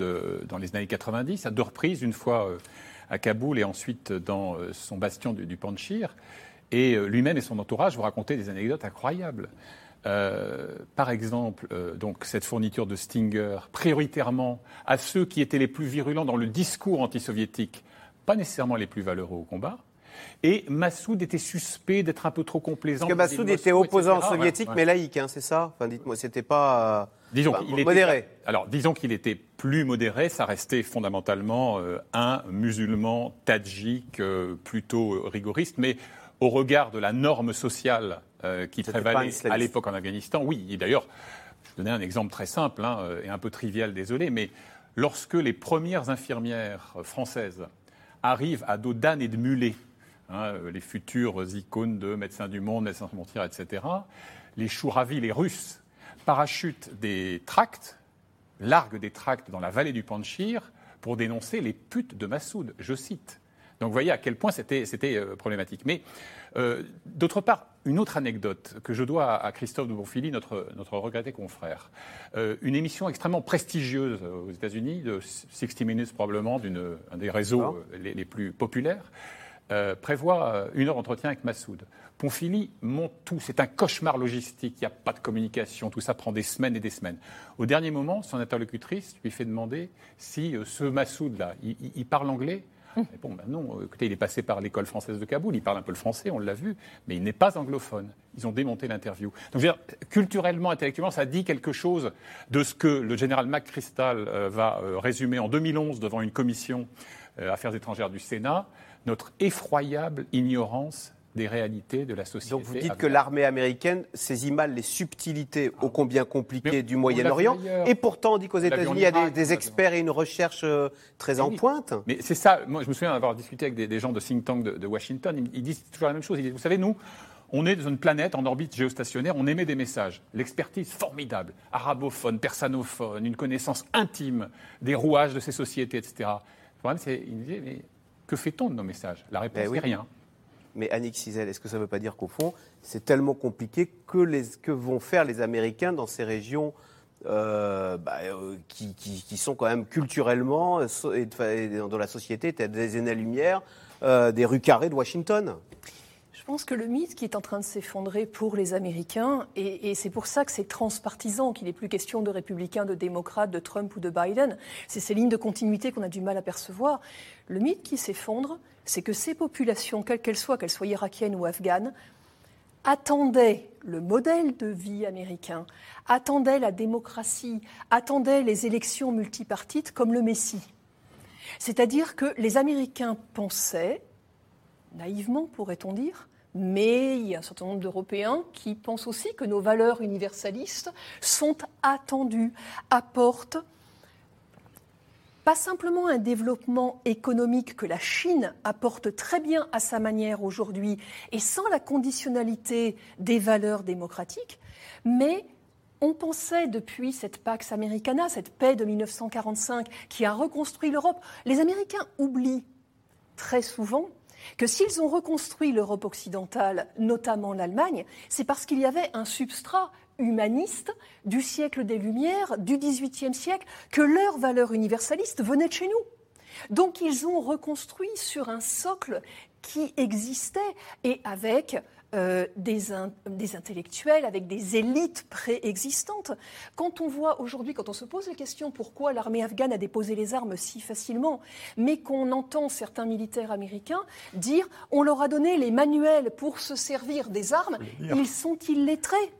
dans 0.47 0.57
les 0.57 0.75
années 0.75 0.87
90, 0.87 1.45
à 1.45 1.51
deux 1.51 1.63
reprises, 1.63 2.01
une 2.01 2.13
fois 2.13 2.49
à 3.09 3.17
Kaboul 3.17 3.59
et 3.59 3.63
ensuite 3.63 4.13
dans 4.13 4.57
son 4.71 4.97
bastion 4.97 5.33
du, 5.33 5.45
du 5.45 5.57
Panchir. 5.57 6.15
Et 6.71 6.95
lui-même 6.95 7.37
et 7.37 7.41
son 7.41 7.59
entourage 7.59 7.95
vous 7.95 8.03
racontaient 8.03 8.37
des 8.37 8.49
anecdotes 8.49 8.85
incroyables. 8.85 9.49
par 10.03 11.09
exemple, 11.09 11.67
donc 11.97 12.23
cette 12.23 12.45
fourniture 12.45 12.85
de 12.85 12.95
Stinger, 12.95 13.59
prioritairement 13.73 14.61
à 14.85 14.97
ceux 14.97 15.25
qui 15.25 15.41
étaient 15.41 15.57
les 15.57 15.67
plus 15.67 15.87
virulents 15.87 16.23
dans 16.23 16.37
le 16.37 16.47
discours 16.47 17.01
antisoviétique, 17.01 17.83
pas 18.25 18.37
nécessairement 18.37 18.77
les 18.77 18.87
plus 18.87 19.01
valeureux 19.01 19.39
au 19.39 19.43
combat. 19.43 19.79
Et 20.43 20.65
Massoud 20.69 21.21
était 21.21 21.37
suspect 21.37 22.03
d'être 22.03 22.25
un 22.25 22.31
peu 22.31 22.43
trop 22.43 22.59
complaisant. 22.59 23.07
Parce 23.07 23.11
que 23.11 23.17
Massoud 23.17 23.49
était 23.49 23.71
opposant 23.71 24.21
soviétique, 24.21 24.69
mais 24.75 24.85
laïque, 24.85 25.17
hein, 25.17 25.27
c'est 25.27 25.41
ça 25.41 25.73
Enfin, 25.75 25.87
dites-moi, 25.87 26.15
c'était 26.15 26.41
pas. 26.41 27.01
Euh, 27.01 27.05
disons 27.33 27.53
qu'il 27.53 27.85
modéré. 27.85 28.27
alors, 28.45 28.67
disons 28.67 28.93
qu'il 28.93 29.11
était 29.11 29.35
plus 29.35 29.85
modéré, 29.85 30.29
ça 30.29 30.45
restait 30.45 30.83
fondamentalement 30.83 31.79
euh, 31.79 31.99
un 32.13 32.43
musulman 32.49 33.35
tadjik 33.45 34.19
euh, 34.19 34.55
plutôt 34.63 35.21
rigoriste, 35.29 35.77
mais 35.77 35.97
au 36.39 36.49
regard 36.49 36.91
de 36.91 36.99
la 36.99 37.13
norme 37.13 37.53
sociale 37.53 38.21
qui 38.71 38.81
prévalait 38.81 39.29
à 39.45 39.55
l'époque 39.59 39.85
en 39.85 39.93
Afghanistan, 39.93 40.41
oui. 40.43 40.65
Et 40.71 40.77
d'ailleurs, 40.77 41.05
je 41.63 41.75
donner 41.77 41.91
un 41.91 42.01
exemple 42.01 42.31
très 42.31 42.47
simple 42.47 42.83
hein, 42.83 42.97
et 43.23 43.29
un 43.29 43.37
peu 43.37 43.51
trivial, 43.51 43.93
désolé, 43.93 44.31
mais 44.31 44.49
lorsque 44.95 45.35
les 45.35 45.53
premières 45.53 46.09
infirmières 46.09 46.95
françaises 47.03 47.67
arrivent 48.23 48.65
à 48.67 48.77
dos 48.77 48.93
d'âne 48.93 49.21
et 49.21 49.27
de 49.27 49.37
mulet, 49.37 49.75
hein, 50.31 50.53
les 50.71 50.81
futures 50.81 51.43
icônes 51.55 51.99
de 51.99 52.15
Médecins 52.15 52.47
du 52.47 52.59
Monde, 52.59 52.85
Médecins 52.85 53.07
sans 53.07 53.15
frontières, 53.15 53.43
etc., 53.43 53.83
les 54.57 54.67
chouravis, 54.67 55.21
les 55.21 55.31
Russes, 55.31 55.81
parachutent 56.25 56.89
des 56.99 57.41
tracts, 57.45 57.97
larguent 58.59 58.99
des 58.99 59.11
tracts 59.11 59.49
dans 59.49 59.59
la 59.59 59.69
vallée 59.69 59.93
du 59.93 60.03
Panchir 60.03 60.71
pour 61.01 61.17
dénoncer 61.17 61.61
les 61.61 61.73
putes 61.73 62.17
de 62.17 62.25
Massoud, 62.27 62.75
je 62.79 62.95
cite. 62.95 63.41
Donc 63.81 63.87
vous 63.87 63.93
voyez 63.93 64.11
à 64.11 64.19
quel 64.19 64.35
point 64.35 64.51
c'était 64.51 64.85
euh, 65.15 65.35
problématique. 65.35 65.81
Mais 65.85 66.03
euh, 66.55 66.83
d'autre 67.07 67.41
part, 67.41 67.65
une 67.83 67.97
autre 67.97 68.15
anecdote 68.15 68.75
que 68.83 68.93
je 68.93 69.03
dois 69.03 69.43
à 69.43 69.51
Christophe 69.51 69.87
de 69.87 69.93
Bonfili, 69.93 70.29
notre, 70.29 70.67
notre 70.77 70.97
regretté 70.97 71.31
confrère. 71.31 71.89
Euh, 72.37 72.57
une 72.61 72.75
émission 72.75 73.09
extrêmement 73.09 73.41
prestigieuse 73.41 74.21
aux 74.21 74.51
États-Unis, 74.51 75.01
de 75.01 75.19
60 75.19 75.81
Minutes 75.81 76.13
probablement, 76.13 76.59
d'un 76.59 77.17
des 77.17 77.31
réseaux 77.31 77.83
les, 77.99 78.25
plus 78.25 78.51
populaires, 78.51 79.11
prévoit 80.01 80.67
une 80.73 80.87
heure 80.87 80.95
d'entretien 80.95 81.29
avec 81.29 81.43
Massoud. 81.43 81.85
Bonfili 82.19 82.69
monte 82.81 83.13
tout, 83.25 83.39
c'est 83.39 83.59
un 83.59 83.65
cauchemar 83.65 84.17
logistique, 84.17 84.75
il 84.77 84.81
n'y 84.81 84.87
a 84.87 84.91
pas 84.91 85.13
de 85.13 85.19
communication, 85.19 85.89
tout 85.89 86.01
ça 86.01 86.13
prend 86.13 86.31
des 86.31 86.43
semaines 86.43 86.75
et 86.75 86.79
des 86.79 86.89
semaines. 86.89 87.17
Au 87.57 87.65
dernier 87.65 87.89
moment, 87.89 88.21
son 88.21 88.37
interlocutrice 88.37 89.15
lui 89.23 89.31
fait 89.31 89.45
demander 89.45 89.89
si 90.17 90.55
ce 90.65 90.83
Massoud-là, 90.83 91.55
il 91.63 92.05
parle 92.05 92.29
anglais 92.29 92.63
bon, 93.21 93.33
ben 93.33 93.43
non, 93.47 93.79
euh, 93.79 93.85
écoutez, 93.85 94.05
il 94.05 94.11
est 94.11 94.17
passé 94.17 94.41
par 94.41 94.61
l'école 94.61 94.85
française 94.85 95.19
de 95.19 95.25
Kaboul, 95.25 95.55
il 95.55 95.61
parle 95.61 95.77
un 95.77 95.81
peu 95.81 95.91
le 95.91 95.97
français, 95.97 96.29
on 96.31 96.39
l'a 96.39 96.53
vu, 96.53 96.75
mais 97.07 97.15
il 97.15 97.23
n'est 97.23 97.33
pas 97.33 97.57
anglophone. 97.57 98.09
Ils 98.37 98.47
ont 98.47 98.51
démonté 98.51 98.87
l'interview. 98.87 99.31
Donc, 99.51 99.63
culturellement, 100.09 100.71
intellectuellement, 100.71 101.11
ça 101.11 101.25
dit 101.25 101.43
quelque 101.43 101.73
chose 101.73 102.11
de 102.49 102.63
ce 102.63 102.73
que 102.73 102.87
le 102.87 103.17
général 103.17 103.45
McChrystal 103.47 104.27
euh, 104.27 104.49
va 104.49 104.79
euh, 104.83 104.99
résumer 104.99 105.39
en 105.39 105.49
2011 105.49 105.99
devant 105.99 106.21
une 106.21 106.31
commission 106.31 106.87
Affaires 107.37 107.75
étrangères 107.75 108.09
du 108.09 108.19
Sénat, 108.19 108.67
notre 109.05 109.31
effroyable 109.39 110.25
ignorance 110.31 111.13
des 111.35 111.47
réalités 111.47 112.05
de 112.05 112.13
la 112.13 112.25
société. 112.25 112.51
Donc 112.51 112.63
vous 112.63 112.77
dites 112.77 112.97
que 112.97 113.07
l'armée 113.07 113.45
américaine 113.45 114.03
saisit 114.13 114.51
mal 114.51 114.73
les 114.73 114.81
subtilités 114.81 115.71
ô 115.81 115.89
combien 115.89 116.25
compliquées 116.25 116.83
du 116.83 116.97
Moyen-Orient, 116.97 117.57
et 117.85 117.95
pourtant 117.95 118.33
on 118.33 118.37
dit 118.37 118.47
qu'aux 118.47 118.59
États-Unis 118.59 118.93
il 118.95 119.01
y 119.01 119.05
a 119.05 119.29
des, 119.29 119.53
experts 119.53 119.93
et 119.93 119.99
une 119.99 120.09
recherche 120.09 120.61
euh, 120.63 120.89
très 121.17 121.39
en 121.39 121.51
pointe. 121.51 121.93
Mais 122.05 122.17
c'est 122.21 122.35
ça, 122.35 122.61
moi 122.67 122.83
je 122.83 122.89
me 122.89 122.93
souviens 122.93 123.13
d'avoir 123.13 123.35
discuté 123.35 123.65
avec 123.65 123.75
des, 123.75 123.99
gens 123.99 124.11
de 124.11 124.19
think 124.19 124.45
tank 124.45 124.63
de, 124.63 124.87
Washington, 124.87 125.47
ils, 125.53 125.63
disent 125.63 125.83
toujours 125.91 126.07
la 126.07 126.13
même 126.13 126.23
chose, 126.23 126.39
ils 126.39 126.43
disent, 126.43 126.51
vous 126.51 126.59
savez, 126.59 126.77
nous, 126.77 126.97
on 127.53 127.65
est 127.65 127.75
dans 127.75 127.87
une 127.87 127.97
planète 127.97 128.35
en 128.35 128.45
orbite 128.45 128.75
géostationnaire, 128.75 129.35
on 129.35 129.47
émet 129.47 129.65
des 129.65 129.75
messages. 129.75 130.21
L'expertise 130.33 130.91
formidable, 130.91 131.53
arabophone, 131.71 132.39
persanophone, 132.39 133.25
une 133.25 133.35
connaissance 133.35 133.85
intime 133.93 134.49
des 134.81 134.95
rouages 134.95 135.33
de 135.33 135.39
ces 135.39 135.51
sociétés, 135.51 135.97
etc. 135.97 136.29
Le 136.81 136.89
problème, 136.89 136.97
c'est, 136.97 137.23
ils 137.27 137.43
disaient, 137.43 137.61
mais 137.63 137.81
que 138.25 138.35
fait-on 138.35 138.69
de 138.69 138.73
nos 138.73 138.83
messages? 138.83 139.23
La 139.29 139.39
réponse 139.41 139.69
ben 139.69 139.75
est 139.75 139.79
rien. 139.79 140.07
Mais 140.73 140.89
Annick 140.89 141.15
Cizel, 141.15 141.47
est-ce 141.47 141.59
que 141.59 141.69
ça 141.69 141.77
ne 141.77 141.81
veut 141.81 141.87
pas 141.87 141.99
dire 141.99 142.15
qu'au 142.15 142.27
fond, 142.27 142.55
c'est 142.81 143.05
tellement 143.05 143.35
compliqué 143.35 143.87
que, 144.07 144.17
les, 144.17 144.43
que 144.61 144.71
vont 144.71 144.99
faire 144.99 145.25
les 145.25 145.41
Américains 145.41 145.93
dans 145.93 146.07
ces 146.07 146.23
régions 146.23 146.73
euh, 147.27 147.97
bah, 147.97 148.17
euh, 148.23 148.55
qui, 148.67 148.95
qui, 148.95 149.37
sont 149.37 149.53
quand 149.53 149.67
même 149.67 149.85
culturellement 149.85 150.81
et, 150.81 151.27
dans 151.27 151.97
la 151.99 152.07
société 152.07 152.51
des 152.51 152.95
années-lumière 152.95 153.61
euh, 154.01 154.31
des 154.31 154.43
rues 154.43 154.59
carrées 154.59 154.89
de 154.89 154.95
Washington? 154.95 155.53
Je 156.41 156.45
pense 156.47 156.65
que 156.65 156.73
le 156.73 156.87
mythe 156.87 157.13
qui 157.13 157.23
est 157.23 157.35
en 157.35 157.41
train 157.41 157.59
de 157.59 157.63
s'effondrer 157.63 158.25
pour 158.25 158.55
les 158.55 158.73
Américains, 158.73 159.47
et, 159.55 159.93
c'est 159.93 160.09
pour 160.09 160.25
ça 160.25 160.43
que 160.43 160.51
c'est 160.51 160.67
transpartisan, 160.67 161.53
qu'il 161.53 161.65
n'est 161.65 161.71
plus 161.71 161.87
question 161.87 162.23
de 162.23 162.31
républicains, 162.31 162.83
de 162.83 162.95
démocrates, 162.95 163.51
de 163.51 163.59
Trump 163.59 163.95
ou 163.95 163.99
de 163.99 164.09
Biden, 164.09 164.57
c'est 164.87 164.99
ces 164.99 165.13
lignes 165.13 165.29
de 165.29 165.37
continuité 165.37 165.91
qu'on 165.91 166.01
a 166.01 166.07
du 166.07 166.19
mal 166.19 166.35
à 166.37 166.41
percevoir. 166.41 166.99
Le 167.47 167.59
mythe 167.59 167.83
qui 167.83 167.95
s'effondre, 167.95 168.57
c'est 168.85 169.03
que 169.03 169.13
ces 169.13 169.35
populations, 169.35 170.01
quelles 170.01 170.19
qu'elles 170.19 170.35
soient, 170.35 170.57
qu'elles 170.57 170.71
soient 170.71 170.87
irakiennes 170.87 171.35
ou 171.35 171.45
afghanes, 171.45 171.93
attendaient 172.85 173.69
le 173.81 174.01
modèle 174.01 174.57
de 174.57 174.65
vie 174.65 175.05
américain, 175.05 175.67
attendaient 176.07 176.57
la 176.57 176.71
démocratie, 176.71 177.61
attendaient 177.91 178.41
les 178.41 178.65
élections 178.65 179.11
multipartites 179.11 179.91
comme 179.91 180.11
le 180.11 180.23
Messie. 180.23 180.73
C'est-à-dire 181.59 182.15
que 182.15 182.33
les 182.39 182.57
Américains 182.57 183.15
pensaient, 183.35 184.01
naïvement 184.95 185.45
pourrait-on 185.45 185.93
dire, 185.93 186.27
mais 186.53 187.17
il 187.17 187.27
y 187.27 187.35
a 187.35 187.39
un 187.39 187.43
certain 187.43 187.65
nombre 187.65 187.79
d'Européens 187.79 188.43
qui 188.53 188.75
pensent 188.75 189.07
aussi 189.07 189.33
que 189.35 189.45
nos 189.45 189.61
valeurs 189.61 190.01
universalistes 190.01 190.91
sont 191.21 191.57
attendues, 191.81 192.53
apportent 192.89 193.57
pas 195.43 195.55
simplement 195.55 196.07
un 196.07 196.17
développement 196.17 197.01
économique 197.03 197.75
que 197.75 197.85
la 197.85 197.97
Chine 197.97 198.53
apporte 198.63 199.15
très 199.15 199.39
bien 199.39 199.67
à 199.71 199.79
sa 199.79 199.99
manière 199.99 200.43
aujourd'hui 200.43 200.97
et 201.31 201.39
sans 201.39 201.67
la 201.69 201.79
conditionnalité 201.79 202.95
des 203.17 203.39
valeurs 203.39 203.83
démocratiques, 203.83 204.59
mais 205.03 205.45
on 205.99 206.13
pensait 206.13 206.67
depuis 206.67 207.11
cette 207.11 207.37
Pax 207.37 207.71
Americana, 207.71 208.29
cette 208.29 208.51
paix 208.51 208.75
de 208.75 208.85
1945 208.85 209.87
qui 210.09 210.25
a 210.25 210.33
reconstruit 210.33 210.91
l'Europe, 210.91 211.23
les 211.45 211.59
Américains 211.59 212.05
oublient 212.17 212.63
très 213.35 213.61
souvent 213.61 214.09
que 214.57 214.67
s'ils 214.67 215.01
ont 215.01 215.07
reconstruit 215.07 215.71
l'Europe 215.71 216.05
occidentale, 216.05 216.87
notamment 216.97 217.53
l'Allemagne, 217.53 218.05
c'est 218.29 218.43
parce 218.43 218.65
qu'il 218.65 218.79
y 218.79 218.85
avait 218.85 219.09
un 219.13 219.25
substrat 219.25 219.91
humaniste 220.17 220.95
du 221.25 221.41
siècle 221.41 221.83
des 221.83 221.97
Lumières, 221.97 222.57
du 222.57 222.77
XVIIIe 222.77 223.33
siècle, 223.33 223.65
que 223.91 224.01
leurs 224.01 224.37
valeurs 224.37 224.73
universalistes 224.73 225.43
venaient 225.43 225.67
de 225.67 225.73
chez 225.73 225.87
nous. 225.87 226.05
Donc 226.69 227.01
ils 227.01 227.25
ont 227.27 227.39
reconstruit 227.39 228.09
sur 228.15 228.49
un 228.49 228.59
socle 228.59 229.21
qui 229.61 229.93
existait 229.97 230.59
et 231.03 231.21
avec 231.23 231.77
euh, 232.13 232.45
des, 232.57 232.91
intellectuels, 232.91 234.25
avec 234.25 234.45
des 234.47 234.75
élites 234.75 235.25
préexistantes. 235.29 236.33
Quand 236.75 236.99
on 236.99 237.07
voit 237.07 237.39
aujourd'hui, 237.39 237.73
quand 237.73 237.87
on 237.87 237.93
se 237.93 238.03
pose 238.03 238.27
la 238.27 238.35
question 238.35 238.69
pourquoi 238.69 239.13
l'armée 239.13 239.43
afghane 239.43 239.71
a 239.71 239.77
déposé 239.77 240.13
les 240.13 240.33
armes 240.33 240.57
si 240.57 240.81
facilement, 240.81 241.39
mais 241.77 241.99
qu'on 241.99 242.31
entend 242.33 242.67
certains 242.67 243.05
militaires 243.05 243.51
américains 243.51 244.01
dire 244.33 244.67
on 244.91 245.03
leur 245.03 245.21
a 245.21 245.29
donné 245.29 245.57
les 245.57 245.71
manuels 245.71 246.31
pour 246.31 246.59
se 246.59 246.75
servir 246.75 247.29
des 247.29 247.53
armes, 247.53 247.77
ils 248.01 248.27
sont 248.27 248.57
illettrés. 248.67 249.31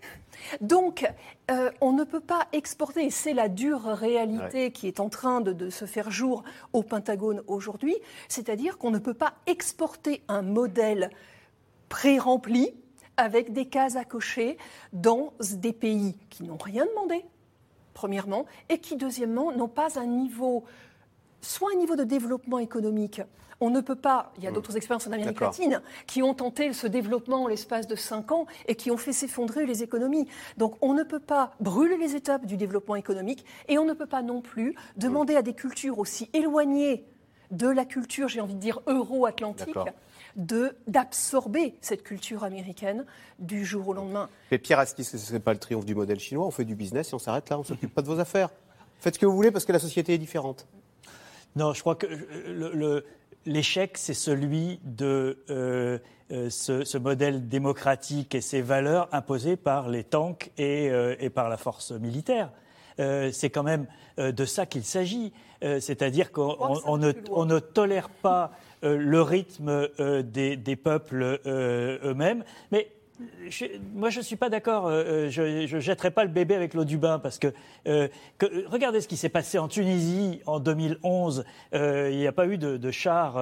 Donc, 0.61 1.05
euh, 1.49 1.72
on 1.82 1.93
ne 1.93 2.03
peut 2.03 2.22
pas 2.22 2.47
exporter, 2.53 3.09
c'est 3.09 3.34
la 3.34 3.49
dure 3.49 3.84
réalité 3.84 4.72
qui 4.72 4.88
est 4.88 4.99
en 4.99 5.09
train 5.09 5.41
de, 5.41 5.69
se 5.69 5.86
faire 5.86 6.09
jour 6.09 6.43
au 6.74 6.84
Pentagone 6.84 7.41
aujourd'hui, 7.47 7.95
c'est-à-dire 8.28 8.78
qu'on 8.78 8.91
ne 8.91 8.99
peut 8.99 9.13
pas 9.13 9.34
exporter 9.45 10.24
un 10.28 10.41
modèle 10.41 11.09
pré-remplis 11.91 12.73
avec 13.17 13.51
des 13.51 13.65
cases 13.65 13.97
à 13.97 14.05
cocher 14.05 14.57
dans 14.93 15.33
des 15.41 15.73
pays 15.73 16.15
qui 16.29 16.43
n'ont 16.43 16.57
rien 16.57 16.85
demandé, 16.85 17.25
premièrement, 17.93 18.45
et 18.69 18.79
qui, 18.79 18.95
deuxièmement, 18.95 19.51
n'ont 19.51 19.67
pas 19.67 19.99
un 19.99 20.05
niveau, 20.05 20.63
soit 21.41 21.69
un 21.75 21.77
niveau 21.77 21.97
de 21.97 22.05
développement 22.05 22.59
économique. 22.59 23.21
On 23.59 23.69
ne 23.69 23.81
peut 23.81 23.97
pas, 23.97 24.31
il 24.37 24.43
y 24.45 24.47
a 24.47 24.51
hmm. 24.51 24.53
d'autres 24.53 24.77
expériences 24.77 25.05
en 25.05 25.11
Amérique 25.11 25.41
latine 25.41 25.81
qui 26.07 26.23
ont 26.23 26.33
tenté 26.33 26.71
ce 26.71 26.87
développement 26.87 27.43
en 27.43 27.47
l'espace 27.47 27.87
de 27.87 27.97
cinq 27.97 28.31
ans 28.31 28.47
et 28.67 28.75
qui 28.75 28.89
ont 28.89 28.97
fait 28.97 29.13
s'effondrer 29.13 29.65
les 29.65 29.83
économies. 29.83 30.27
Donc 30.57 30.77
on 30.81 30.93
ne 30.93 31.03
peut 31.03 31.19
pas 31.19 31.51
brûler 31.59 31.97
les 31.97 32.15
étapes 32.15 32.45
du 32.45 32.55
développement 32.55 32.95
économique 32.95 33.45
et 33.67 33.77
on 33.77 33.85
ne 33.85 33.93
peut 33.93 34.07
pas 34.07 34.23
non 34.23 34.41
plus 34.41 34.75
demander 34.95 35.35
à 35.35 35.41
des 35.41 35.53
cultures 35.53 35.99
aussi 35.99 36.29
éloignées 36.33 37.05
de 37.51 37.67
la 37.67 37.85
culture, 37.85 38.29
j'ai 38.29 38.41
envie 38.41 38.55
de 38.55 38.59
dire, 38.59 38.79
euro-atlantique, 38.87 39.75
d'absorber 40.36 41.75
cette 41.82 42.03
culture 42.03 42.43
américaine 42.43 43.05
du 43.39 43.65
jour 43.65 43.89
au 43.89 43.93
lendemain. 43.93 44.29
Mais 44.51 44.57
Pierre 44.57 44.79
Askis, 44.79 45.03
ce 45.03 45.34
n'est 45.34 45.39
pas 45.39 45.53
le 45.53 45.59
triomphe 45.59 45.86
du 45.86 45.95
modèle 45.95 46.19
chinois 46.19 46.45
On 46.45 46.51
fait 46.51 46.65
du 46.65 46.75
business 46.75 47.11
et 47.11 47.13
on 47.13 47.19
s'arrête 47.19 47.49
là, 47.49 47.57
on 47.57 47.61
ne 47.61 47.65
s'occupe 47.65 47.93
pas 47.93 48.01
de 48.01 48.07
vos 48.07 48.19
affaires. 48.19 48.49
Faites 48.99 49.15
ce 49.15 49.19
que 49.19 49.25
vous 49.25 49.36
voulez 49.36 49.51
parce 49.51 49.65
que 49.65 49.71
la 49.71 49.79
société 49.79 50.13
est 50.13 50.19
différente. 50.19 50.67
Non, 51.55 51.73
je 51.73 51.82
crois 51.82 51.95
que 51.95 52.07
l'échec, 53.45 53.97
c'est 53.97 54.13
celui 54.13 54.79
de 54.84 55.39
euh, 55.49 55.99
euh, 56.32 56.49
ce, 56.49 56.97
modèle 56.97 57.49
démocratique 57.49 58.36
et 58.36 58.41
ses 58.41 58.61
valeurs 58.61 59.09
imposées 59.11 59.57
par 59.57 59.89
les 59.89 60.03
tanks 60.03 60.51
et, 60.57 60.89
euh, 60.89 61.29
par 61.34 61.49
la 61.49 61.57
force 61.57 61.91
militaire. 61.91 62.51
c'est 62.97 63.49
quand 63.49 63.63
même 63.63 63.88
de 64.17 64.45
ça 64.45 64.65
qu'il 64.67 64.84
s'agit. 64.84 65.34
C'est-à-dire 65.61 66.32
qu'on 66.32 66.97
ne, 66.97 67.59
tolère 67.59 68.09
pas 68.09 68.51
le 68.84 69.21
rythme 69.21 69.88
des, 70.23 70.57
des, 70.57 70.75
peuples 70.75 71.39
eux-mêmes. 71.45 72.43
Mais 72.71 72.91
moi, 73.93 74.09
je 74.09 74.19
ne 74.19 74.24
suis 74.24 74.36
pas 74.36 74.49
d'accord. 74.49 74.88
Euh, 74.88 75.03
euh, 75.03 75.30
je 75.30 75.76
ne 75.76 75.80
jetterai 75.80 76.11
pas 76.11 76.24
le 76.24 76.30
bébé 76.30 76.55
avec 76.55 76.74
l'eau 76.74 76.86
du 76.86 76.97
bain 76.97 77.19
parce 77.19 77.39
que, 77.39 77.53
euh, 77.88 78.07
regardez 78.67 79.01
ce 79.01 79.07
qui 79.07 79.17
s'est 79.17 79.30
passé 79.30 79.57
en 79.57 79.67
Tunisie 79.67 80.41
en 80.45 80.59
2011. 80.59 81.45
il 81.74 82.17
n'y 82.17 82.28
a 82.28 82.32
pas 82.32 82.47
eu 82.47 82.57
de, 82.57 82.78
de 82.78 82.91
chars 82.91 83.38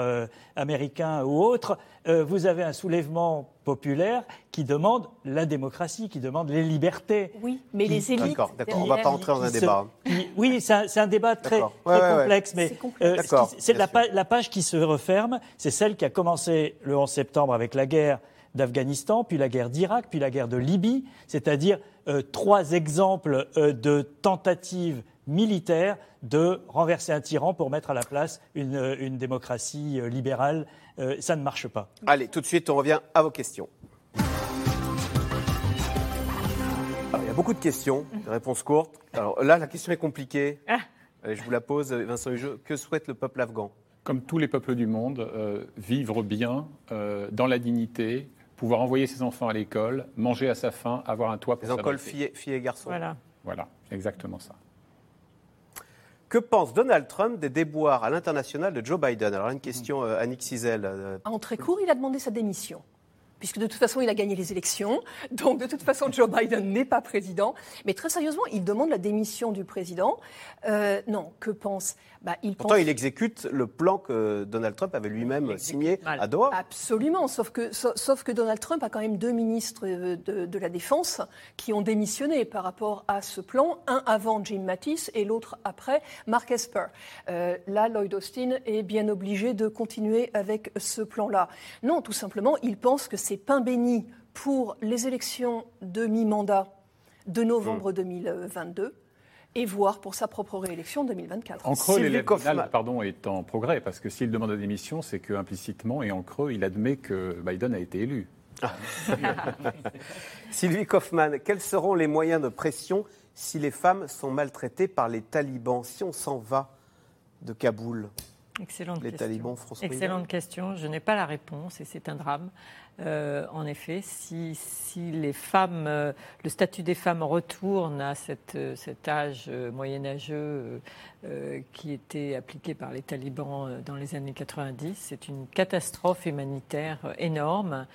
américains 0.55 1.23
ou 1.23 1.41
autres. 1.41 1.77
vous 2.05 2.45
avez 2.45 2.63
un 2.63 2.73
soulèvement 2.73 3.49
populaire 3.63 4.23
qui 4.51 4.63
demande 4.63 5.07
la 5.25 5.45
démocratie, 5.45 6.09
qui 6.09 6.19
demande 6.19 6.49
les 6.49 6.63
libertés. 6.63 7.31
Oui, 7.41 7.61
mais 7.73 7.85
les 7.85 8.11
élites. 8.11 8.29
D'accord, 8.29 8.53
d'accord. 8.57 8.79
On 8.79 8.83
ne 8.83 8.89
va 8.89 8.97
pas 8.97 9.09
entrer 9.09 9.31
dans 9.31 9.43
un 9.43 9.51
débat. 9.51 9.87
oui, 10.37 10.59
c'est 10.61 10.99
un, 10.99 11.07
débat 11.07 11.35
très, 11.35 11.61
complexe, 11.83 12.53
mais 12.55 12.73
c'est 13.57 13.73
la, 13.73 13.87
la 14.11 14.25
page 14.25 14.49
qui 14.49 14.63
se 14.63 14.77
referme. 14.77 15.39
C'est 15.57 15.71
celle 15.71 15.95
qui 15.95 16.05
a 16.05 16.09
commencé 16.09 16.75
le 16.81 16.97
11 16.97 17.09
septembre 17.09 17.53
avec 17.53 17.73
la 17.73 17.85
guerre 17.85 18.19
d'Afghanistan, 18.55 19.23
puis 19.23 19.37
la 19.37 19.49
guerre 19.49 19.69
d'Irak, 19.69 20.07
puis 20.09 20.19
la 20.19 20.31
guerre 20.31 20.47
de 20.47 20.57
Libye, 20.57 21.05
c'est-à-dire 21.27 21.79
euh, 22.07 22.21
trois 22.21 22.71
exemples 22.71 23.47
euh, 23.57 23.73
de 23.73 24.01
tentatives 24.01 25.03
militaires 25.27 25.97
de 26.23 26.61
renverser 26.67 27.11
un 27.11 27.21
tyran 27.21 27.53
pour 27.53 27.69
mettre 27.69 27.91
à 27.91 27.93
la 27.93 28.01
place 28.01 28.41
une, 28.55 28.75
euh, 28.75 29.09
démocratie 29.09 30.01
libérale. 30.09 30.65
ça 31.19 31.35
ne 31.35 31.43
marche 31.43 31.67
pas. 31.67 31.89
Allez, 32.07 32.27
tout 32.27 32.41
de 32.41 32.45
suite, 32.45 32.69
on 32.69 32.75
revient 32.75 32.99
à 33.13 33.21
vos 33.21 33.31
questions. 33.31 33.69
il 34.15 34.21
y 37.25 37.29
a 37.29 37.33
beaucoup 37.33 37.53
de 37.53 37.59
questions, 37.59 38.05
des 38.25 38.31
réponses 38.31 38.63
courtes. 38.63 38.99
Alors 39.13 39.41
là, 39.43 39.57
la 39.57 39.67
question 39.67 39.93
est 39.93 39.97
compliquée. 39.97 40.59
Ah. 40.67 40.79
je 41.23 41.41
vous 41.43 41.51
la 41.51 41.61
pose, 41.61 41.93
Vincent 41.93 42.31
Hugeux. 42.31 42.59
Que 42.65 42.75
souhaite 42.75 43.07
le 43.07 43.13
peuple 43.13 43.39
afghan? 43.41 43.71
Comme 44.03 44.21
tous 44.21 44.39
les 44.39 44.47
peuples 44.47 44.75
du 44.75 44.87
monde, 44.87 45.29
vivre 45.77 46.23
bien, 46.23 46.67
dans 46.89 47.47
la 47.47 47.59
dignité, 47.59 48.29
pouvoir 48.59 48.81
envoyer 48.81 49.07
ses 49.07 49.21
enfants 49.21 49.47
à 49.47 49.53
l'école, 49.53 50.07
manger 50.17 50.49
à 50.49 50.53
sa 50.53 50.71
faim, 50.71 51.01
avoir 51.07 51.31
un 51.31 51.37
toit 51.37 51.57
pour 51.57 51.69
Les 51.69 51.79
écoles 51.79 51.97
filles, 51.97 52.29
filles 52.33 52.55
et 52.55 52.61
garçons. 52.61 52.89
Voilà. 52.89 53.15
Voilà, 53.45 53.69
exactement 53.89 54.37
ça. 54.37 54.53
Que 56.27 56.37
pense 56.37 56.73
Donald 56.73 57.07
Trump 57.07 57.39
des 57.39 57.47
déboires 57.47 58.03
à 58.03 58.09
l'international 58.09 58.73
de 58.73 58.85
Joe 58.85 58.99
Biden? 58.99 59.33
Alors, 59.33 59.47
une 59.47 59.61
question, 59.61 60.03
euh, 60.03 60.19
Annick 60.19 60.43
Cizel. 60.43 60.81
Euh, 60.83 61.19
en 61.23 61.39
très 61.39 61.55
court, 61.55 61.79
il 61.81 61.89
a 61.89 61.95
demandé 61.95 62.19
sa 62.19 62.31
démission 62.31 62.81
puisque 63.39 63.57
de 63.57 63.67
toute 63.67 63.79
façon, 63.79 64.01
il 64.01 64.09
a 64.09 64.13
gagné 64.13 64.35
les 64.35 64.51
élections. 64.51 65.01
Donc, 65.31 65.59
de 65.59 65.65
toute 65.65 65.81
façon, 65.81 66.11
Joe 66.11 66.29
Biden 66.29 66.71
n'est 66.71 66.85
pas 66.85 67.01
président. 67.01 67.55
Mais 67.85 67.93
très 67.93 68.09
sérieusement, 68.09 68.43
il 68.51 68.63
demande 68.63 68.89
la 68.89 68.97
démission 68.97 69.51
du 69.51 69.63
président. 69.63 70.19
Euh, 70.67 71.01
non, 71.07 71.31
que 71.39 71.49
pense 71.49 71.95
bah, 72.21 72.35
il 72.43 72.55
Pourtant, 72.55 72.75
il 72.75 72.89
exécute 72.89 73.47
le 73.49 73.65
plan 73.65 73.97
que 73.97 74.43
Donald 74.43 74.75
Trump 74.75 74.93
avait 74.93 75.07
lui-même 75.07 75.57
signé 75.57 76.01
à 76.05 76.27
Doha. 76.27 76.51
Absolument, 76.53 77.29
sauf 77.29 77.51
que, 77.51 77.71
sauf 77.71 78.23
que 78.23 78.33
Donald 78.33 78.59
Trump 78.59 78.83
a 78.83 78.89
quand 78.89 78.99
même 78.99 79.17
deux 79.17 79.31
ministres 79.31 79.85
euh, 79.85 80.17
de, 80.17 80.59
la 80.59 80.67
Défense 80.67 81.21
qui 81.55 81.71
ont 81.71 81.81
démissionné 81.81 82.43
par 82.43 82.63
rapport 82.63 83.05
à 83.07 83.21
ce 83.21 83.39
plan, 83.39 83.79
un 83.87 84.03
avant 84.05 84.43
Jim 84.43 84.63
Mattis 84.63 85.07
et 85.13 85.23
l'autre 85.23 85.57
après 85.63 86.01
Mark 86.27 86.51
Esper. 86.51 86.87
Euh, 87.29 87.57
là, 87.67 87.87
Lloyd 87.87 88.13
Austin 88.13 88.57
est 88.65 88.83
bien 88.83 89.07
obligé 89.07 89.53
de 89.53 89.69
continuer 89.69 90.29
avec 90.33 90.71
ce 90.77 91.01
plan-là. 91.01 91.47
Non, 91.83 92.01
tout 92.01 92.11
simplement, 92.11 92.57
il 92.63 92.75
pense 92.75 93.07
que 93.07 93.15
c'est 93.15 93.37
pain 93.37 93.61
béni 93.61 94.05
pour 94.33 94.75
les 94.81 95.07
élections 95.07 95.65
de 95.81 96.05
mi-mandat 96.05 96.67
de 97.27 97.43
novembre 97.43 97.93
2022 97.93 98.83
hmm. 98.83 98.91
Et 99.55 99.65
voire 99.65 99.99
pour 99.99 100.15
sa 100.15 100.27
propre 100.27 100.57
réélection 100.57 101.01
en 101.01 101.05
2024. 101.05 101.67
En 101.67 101.73
creux, 101.73 102.23
pardon, 102.71 103.01
est 103.01 103.27
en 103.27 103.43
progrès, 103.43 103.81
parce 103.81 103.99
que 103.99 104.09
s'il 104.09 104.31
demande 104.31 104.51
la 104.51 104.57
démission, 104.57 105.01
c'est 105.01 105.19
que 105.19 105.33
implicitement 105.33 106.03
et 106.03 106.11
en 106.11 106.21
creux, 106.21 106.51
il 106.51 106.63
admet 106.63 106.97
que 106.97 107.41
Biden 107.43 107.73
a 107.73 107.79
été 107.79 107.99
élu. 107.99 108.27
Sylvie 110.51 110.85
Kaufmann, 110.85 111.39
quels 111.39 111.61
seront 111.61 111.95
les 111.95 112.07
moyens 112.07 112.41
de 112.41 112.49
pression 112.49 113.05
si 113.33 113.57
les 113.57 113.71
femmes 113.71 114.07
sont 114.07 114.31
maltraitées 114.31 114.87
par 114.87 115.07
les 115.07 115.21
talibans, 115.21 115.83
si 115.83 116.03
on 116.03 116.11
s'en 116.11 116.37
va 116.37 116.69
de 117.41 117.53
Kaboul? 117.53 118.09
Excellente 118.61 119.01
les 119.01 119.11
question. 119.11 119.27
talibans, 119.27 119.55
François 119.55 119.87
Excellente 119.87 120.27
question. 120.27 120.75
Je 120.75 120.87
n'ai 120.87 120.99
pas 120.99 121.15
la 121.15 121.25
réponse 121.25 121.79
et 121.79 121.85
c'est 121.85 122.09
un 122.09 122.15
drame. 122.15 122.49
Euh, 123.01 123.45
en 123.53 123.65
effet, 123.65 124.01
si, 124.03 124.57
les 124.95 125.31
femmes, 125.31 125.85
euh, 125.87 126.11
le 126.43 126.49
statut 126.49 126.83
des 126.83 126.95
femmes 126.95 127.23
retourne 127.23 128.01
à 128.01 128.13
cette, 128.13 128.55
euh, 128.55 128.75
cet 128.75 129.07
âge 129.07 129.49
moyenâgeux 129.73 130.81
qui 131.73 131.91
était 131.91 132.35
appliqué 132.35 132.73
par 132.73 132.91
les 132.91 133.01
talibans 133.01 133.81
dans 133.85 133.95
les 133.95 134.15
années 134.15 134.31
90, 134.31 134.95
c'est 134.95 135.27
une 135.27 135.47
catastrophe 135.47 136.25
humanitaire 136.25 137.13
énorme. 137.17 137.87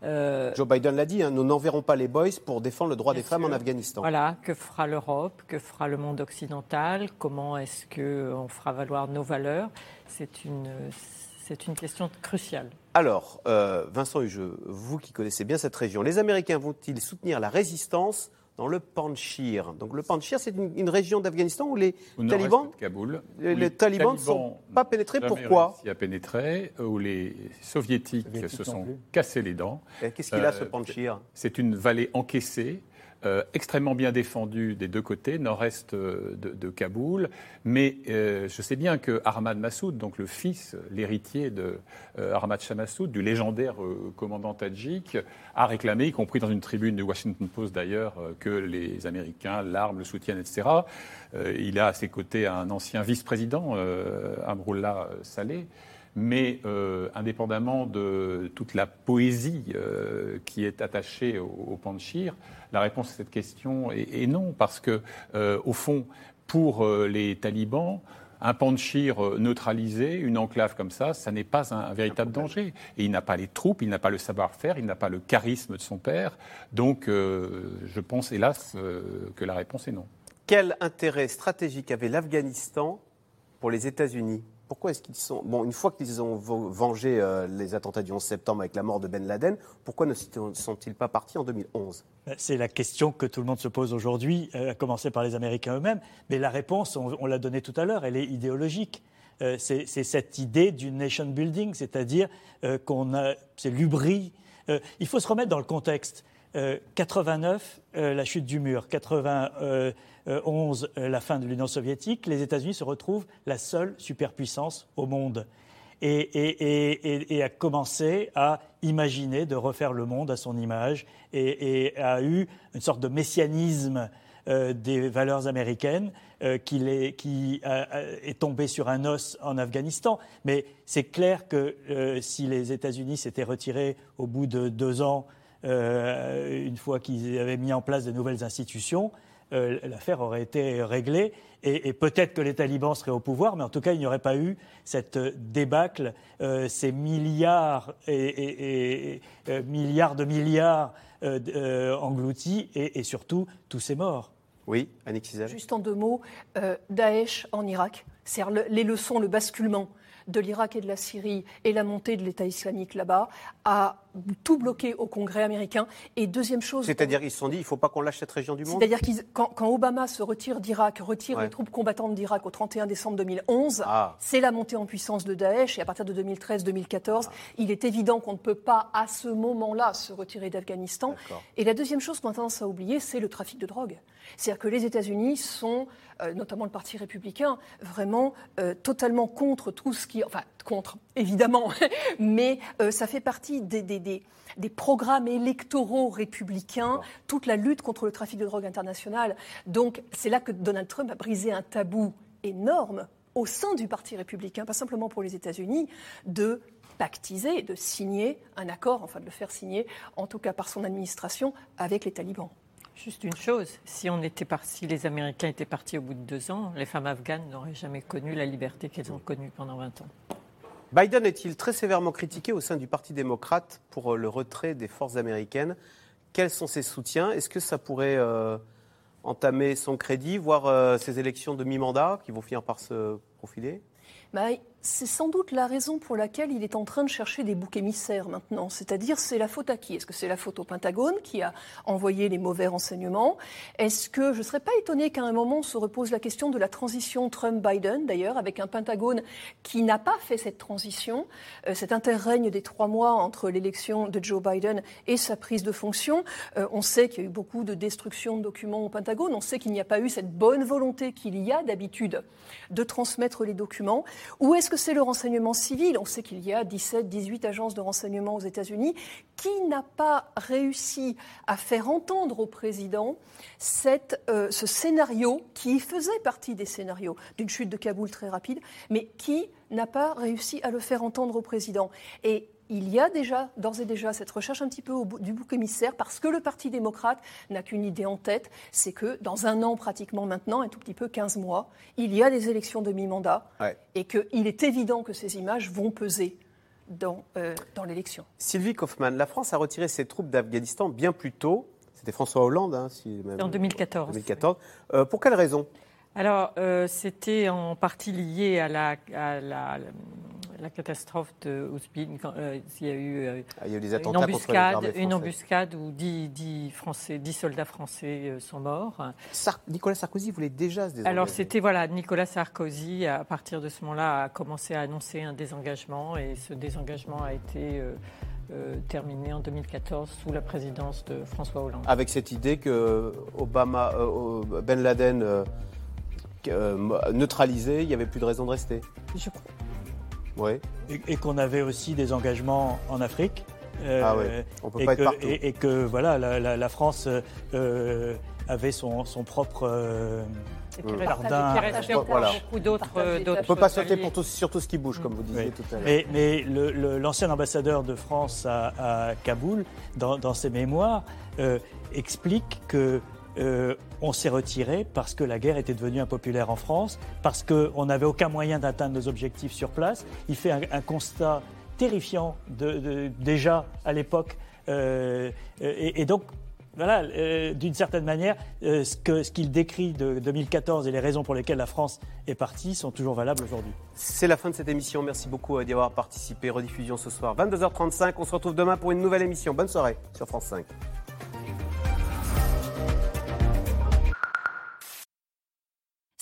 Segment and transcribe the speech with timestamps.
[0.00, 3.24] Joe Biden l'a dit, hein, nous n'enverrons pas les boys pour défendre le droit des
[3.24, 4.00] femmes en Afghanistan.
[4.00, 9.24] Voilà, que fera l'Europe, que fera le monde occidental, comment est-ce qu'on fera valoir nos
[9.24, 9.70] valeurs
[10.06, 10.70] C'est une,
[11.42, 12.70] c'est une question cruciale.
[12.94, 17.48] Alors, euh, Vincent Hugeux, vous qui connaissez bien cette région, les Américains vont-ils soutenir la
[17.48, 21.94] résistance dans le Panchir Donc le Panchir, c'est une, région d'Afghanistan où les
[22.28, 25.20] talibans, Kaboul, les, talibans ne sont pas pénétrés.
[25.20, 25.76] Pourquoi?
[25.84, 29.80] Ils a pénétré, où les soviétiques, se sont cassés les dents.
[30.00, 32.82] Qu'est-ce qu'il a ce euh, Panchir C'est une vallée encaissée
[33.26, 37.30] euh, extrêmement bien défendu des deux côtés, nord-est euh, de, Kaboul.
[37.64, 41.80] Mais euh, je sais bien que Ahmad Massoud, donc le fils, l'héritier de
[42.16, 43.74] Ahmad Shah Massoud, du légendaire
[44.16, 45.18] commandant tadjik,
[45.54, 49.98] a réclamé, y compris dans une tribune du Washington Post d'ailleurs, que les Américains l'arment,
[49.98, 50.68] le soutiennent, etc.
[51.34, 53.76] il a à ses côtés un ancien vice-président,
[54.46, 55.66] Amrullah Saleh
[56.18, 62.34] mais euh, indépendamment de toute la poésie euh, qui est attachée au, Panchir,
[62.72, 65.00] la réponse à cette question est, non, parce que,
[65.34, 66.06] euh, au fond,
[66.46, 68.00] pour les talibans,
[68.40, 72.72] un Panchir neutralisé, une enclave comme ça, ça n'est pas un, véritable danger.
[72.96, 75.18] Et il n'a pas les troupes, il n'a pas le savoir-faire, il n'a pas le
[75.18, 76.38] charisme de son père.
[76.72, 78.76] Donc, je pense, hélas,
[79.36, 80.06] que la réponse est non.
[80.46, 83.02] Quel intérêt stratégique avait l'Afghanistan
[83.60, 84.42] pour les États-Unis?
[84.68, 85.42] Pourquoi est-ce qu'ils sont.
[85.44, 89.00] Bon, une fois qu'ils ont vengé euh, les attentats du 11 septembre avec la mort
[89.00, 93.26] de Ben Laden, pourquoi ne sont-ils pas partis en 2011 ben, C'est la question que
[93.26, 96.00] tout le monde se pose aujourd'hui, euh, à commencer par les Américains eux-mêmes.
[96.28, 99.02] Mais la réponse, on, l'a donnée tout à l'heure, elle est idéologique.
[99.40, 102.28] Euh, c'est cette idée du nation building, c'est-à-dire
[102.84, 103.34] qu'on a.
[103.56, 104.32] C'est l'ubri.
[104.98, 106.24] il faut se remettre dans le contexte.
[106.94, 108.88] 89, la chute du mur.
[108.88, 109.50] 80.
[110.44, 115.06] 11, euh, la fin de l'Union soviétique, les États-Unis se retrouvent la seule superpuissance au
[115.06, 115.46] monde.
[116.00, 122.46] et, a commencé à imaginer de refaire le monde à son image et, a eu
[122.74, 124.08] une sorte de messianisme
[124.48, 130.18] euh, des valeurs américaines euh, qui, est, tombé sur un os en Afghanistan.
[130.44, 135.26] Mais c'est clair que euh, si les États-Unis s'étaient retirés au bout de deux ans,
[135.64, 139.10] une fois qu'ils avaient mis en place de nouvelles institutions,
[139.50, 141.32] l'affaire aurait été réglée
[141.62, 144.20] et, peut-être que les talibans seraient au pouvoir, mais en tout cas, il n'y aurait
[144.20, 146.14] pas eu cette débâcle,
[146.68, 149.20] ces milliards et,
[149.64, 154.32] milliards de milliards engloutis et, surtout tous ces morts.
[154.68, 155.48] Oui, Annick Cizel.
[155.48, 156.20] Juste en deux mots,
[156.58, 159.88] euh, Daesh en Irak, c'est les leçons, le basculement
[160.28, 163.28] de l'Irak et de la Syrie et la montée de l'État islamique là-bas
[163.64, 163.96] a
[164.44, 165.86] tout bloqué au Congrès américain.
[166.16, 166.86] Et deuxième chose.
[166.86, 168.78] C'est-à-dire qu'ils se sont dit il ne faut pas qu'on lâche cette région du monde?
[168.78, 173.16] C'est-à-dire que quand, Obama se retire d'Irak, retire les troupes combattantes d'Irak au 31 décembre
[173.16, 174.16] 2011, ah.
[174.18, 175.78] c'est la montée en puissance de Daesh.
[175.78, 177.32] Et à partir de 2013-2014, ah.
[177.58, 181.14] il est évident qu'on ne peut pas à ce moment-là se retirer d'Afghanistan.
[181.56, 183.98] Et la deuxième chose qu'on a tendance à oublier, c'est le trafic de drogue.
[184.36, 185.86] C'est-à-dire que les États-Unis sont,
[186.22, 190.24] euh, notamment le Parti républicain, vraiment euh, totalement contre tout ce qui.
[190.24, 191.70] Enfin, contre, évidemment,
[192.18, 194.22] mais euh, ça fait partie des, des, des,
[194.56, 199.36] des, programmes électoraux républicains, toute la lutte contre le trafic de drogue international.
[199.66, 202.12] Donc, c'est là que Donald Trump a brisé un tabou
[202.42, 205.88] énorme au sein du Parti républicain, pas simplement pour les États-Unis,
[206.26, 206.60] de
[206.98, 210.84] pactiser, de signer un accord, enfin de le faire signer, en tout cas par son
[210.84, 212.50] administration, avec les talibans.
[213.04, 214.44] Juste une chose, si, on était
[214.82, 218.34] les Américains étaient partis au bout de deux ans, les femmes afghanes n'auraient jamais connu
[218.34, 220.08] la liberté qu'elles ont connue pendant 20 ans.
[220.92, 224.88] Biden est-il très sévèrement critiqué au sein du Parti démocrate pour euh, le retrait des
[224.88, 225.76] forces américaines?
[226.32, 227.30] Quels sont ses soutiens?
[227.30, 228.58] Est-ce que ça pourrait euh,
[229.22, 233.80] entamer son crédit, voire euh, ces élections de mi-mandat qui vont finir par se profiler?
[234.32, 234.48] Bah,
[234.80, 237.76] c'est sans doute la raison pour laquelle il est en train de chercher des boucs
[237.76, 238.68] émissaires maintenant.
[238.68, 239.96] C'est-à-dire, c'est la faute à qui?
[239.96, 241.52] Est-ce que c'est la faute au Pentagone qui a
[241.84, 243.38] envoyé les mauvais renseignements?
[243.78, 246.58] Est-ce que je ne serais pas étonné qu'à un moment se repose la question de
[246.58, 249.22] la transition Trump-Biden, d'ailleurs, avec un Pentagone
[249.64, 251.26] qui n'a pas fait cette transition,
[251.66, 255.72] euh, cet interrègne des trois mois entre l'élection de Joe Biden et sa prise de
[255.72, 256.24] fonction.
[256.56, 259.34] Euh, on sait qu'il y a eu beaucoup de destruction de documents au Pentagone.
[259.34, 262.22] On sait qu'il n'y a pas eu cette bonne volonté qu'il y a d'habitude
[262.70, 264.04] de transmettre les documents.
[264.58, 265.98] Est-ce que c'est le renseignement civil?
[265.98, 268.94] On sait qu'il y a 17, 18 agences de renseignement aux États-Unis.
[269.36, 271.16] Qui n'a pas réussi
[271.46, 273.16] à faire entendre au président
[274.28, 278.60] euh, ce scénario qui faisait partie des scénarios d'une chute de Kaboul très rapide,
[278.90, 281.90] mais qui n'a pas réussi à le faire entendre au président
[282.70, 285.94] il y a déjà, d'ores et déjà, cette recherche un petit peu du bouc émissaire
[285.94, 287.18] parce que le Parti démocrate
[287.50, 290.94] n'a qu'une idée en tête, c'est que dans un an pratiquement maintenant, un tout petit
[290.94, 293.50] peu 15 mois, il y a des élections de mi-mandat
[293.94, 296.38] et qu'il est évident que ces images vont peser
[296.88, 298.24] dans, euh, dans l'élection.
[298.38, 301.68] Sylvie Kaufmann, la France a retiré ses troupes d'Afghanistan bien plus tôt.
[301.94, 304.12] C'était François Hollande, hein, si en 2014.
[304.12, 304.56] 2014.
[304.94, 305.66] Euh, pour quelle raison?
[306.14, 309.78] Alors, euh, c'était en partie lié à la, à la,
[310.60, 313.80] la catastrophe de Ousbin, euh, il y a eu, euh, ah, il y a eu
[313.80, 319.12] des une embuscade, une embuscade où 10, Français, 10 soldats français euh, sont morts.
[319.68, 321.10] Nicolas Sarkozy voulait déjà se désengager.
[321.10, 325.32] Alors c'était voilà, Nicolas Sarkozy à partir de ce moment-là a commencé à annoncer un
[325.32, 327.82] désengagement et ce désengagement a été
[328.88, 331.84] terminé en 2014 sous la présidence de François Hollande.
[331.86, 333.92] Avec cette idée que Obama,
[334.62, 335.44] Ben Laden
[337.12, 338.80] neutralisé, il n'y avait plus de raison de rester.
[339.14, 339.28] Je
[341.08, 343.44] Et, qu'on avait aussi des engagements en Afrique.
[343.84, 344.24] Euh, ah oui,
[344.62, 345.26] on peut pas que, être partout.
[345.26, 347.08] Et, que voilà, la, France
[347.54, 348.14] euh,
[348.48, 350.24] avait son, propre euh,
[351.04, 351.54] jardin.
[352.06, 352.32] Voilà.
[352.32, 352.90] beaucoup d'autres.
[352.96, 355.50] on ne peut pas sauter pour tout, sur tout ce qui bouge, comme vous disiez
[355.50, 356.04] tout à l'heure.
[356.12, 356.44] Mais,
[356.98, 359.64] l'ancien ambassadeur de France à, Kaboul,
[359.96, 361.04] dans, dans, ses mémoires,
[361.92, 363.00] explique que
[363.38, 367.86] euh, on s'est retiré parce que la guerre était devenue impopulaire en France, parce qu'on
[367.86, 370.06] n'avait aucun moyen d'atteindre nos objectifs sur place.
[370.28, 371.42] Il fait un, constat
[371.76, 374.36] terrifiant déjà à l'époque.
[374.68, 375.30] Euh,
[375.60, 376.22] et, donc,
[376.76, 381.58] voilà, euh, d'une certaine manière, ce qu'il décrit de 2014 et les raisons pour lesquelles
[381.58, 383.72] la France est partie sont toujours valables aujourd'hui.
[383.94, 385.02] C'est la fin de cette émission.
[385.02, 386.50] Merci beaucoup d'y avoir participé.
[386.50, 388.14] Rediffusion ce soir, 22h35.
[388.18, 389.54] On se retrouve demain pour une nouvelle émission.
[389.54, 390.64] Bonne soirée sur France 5.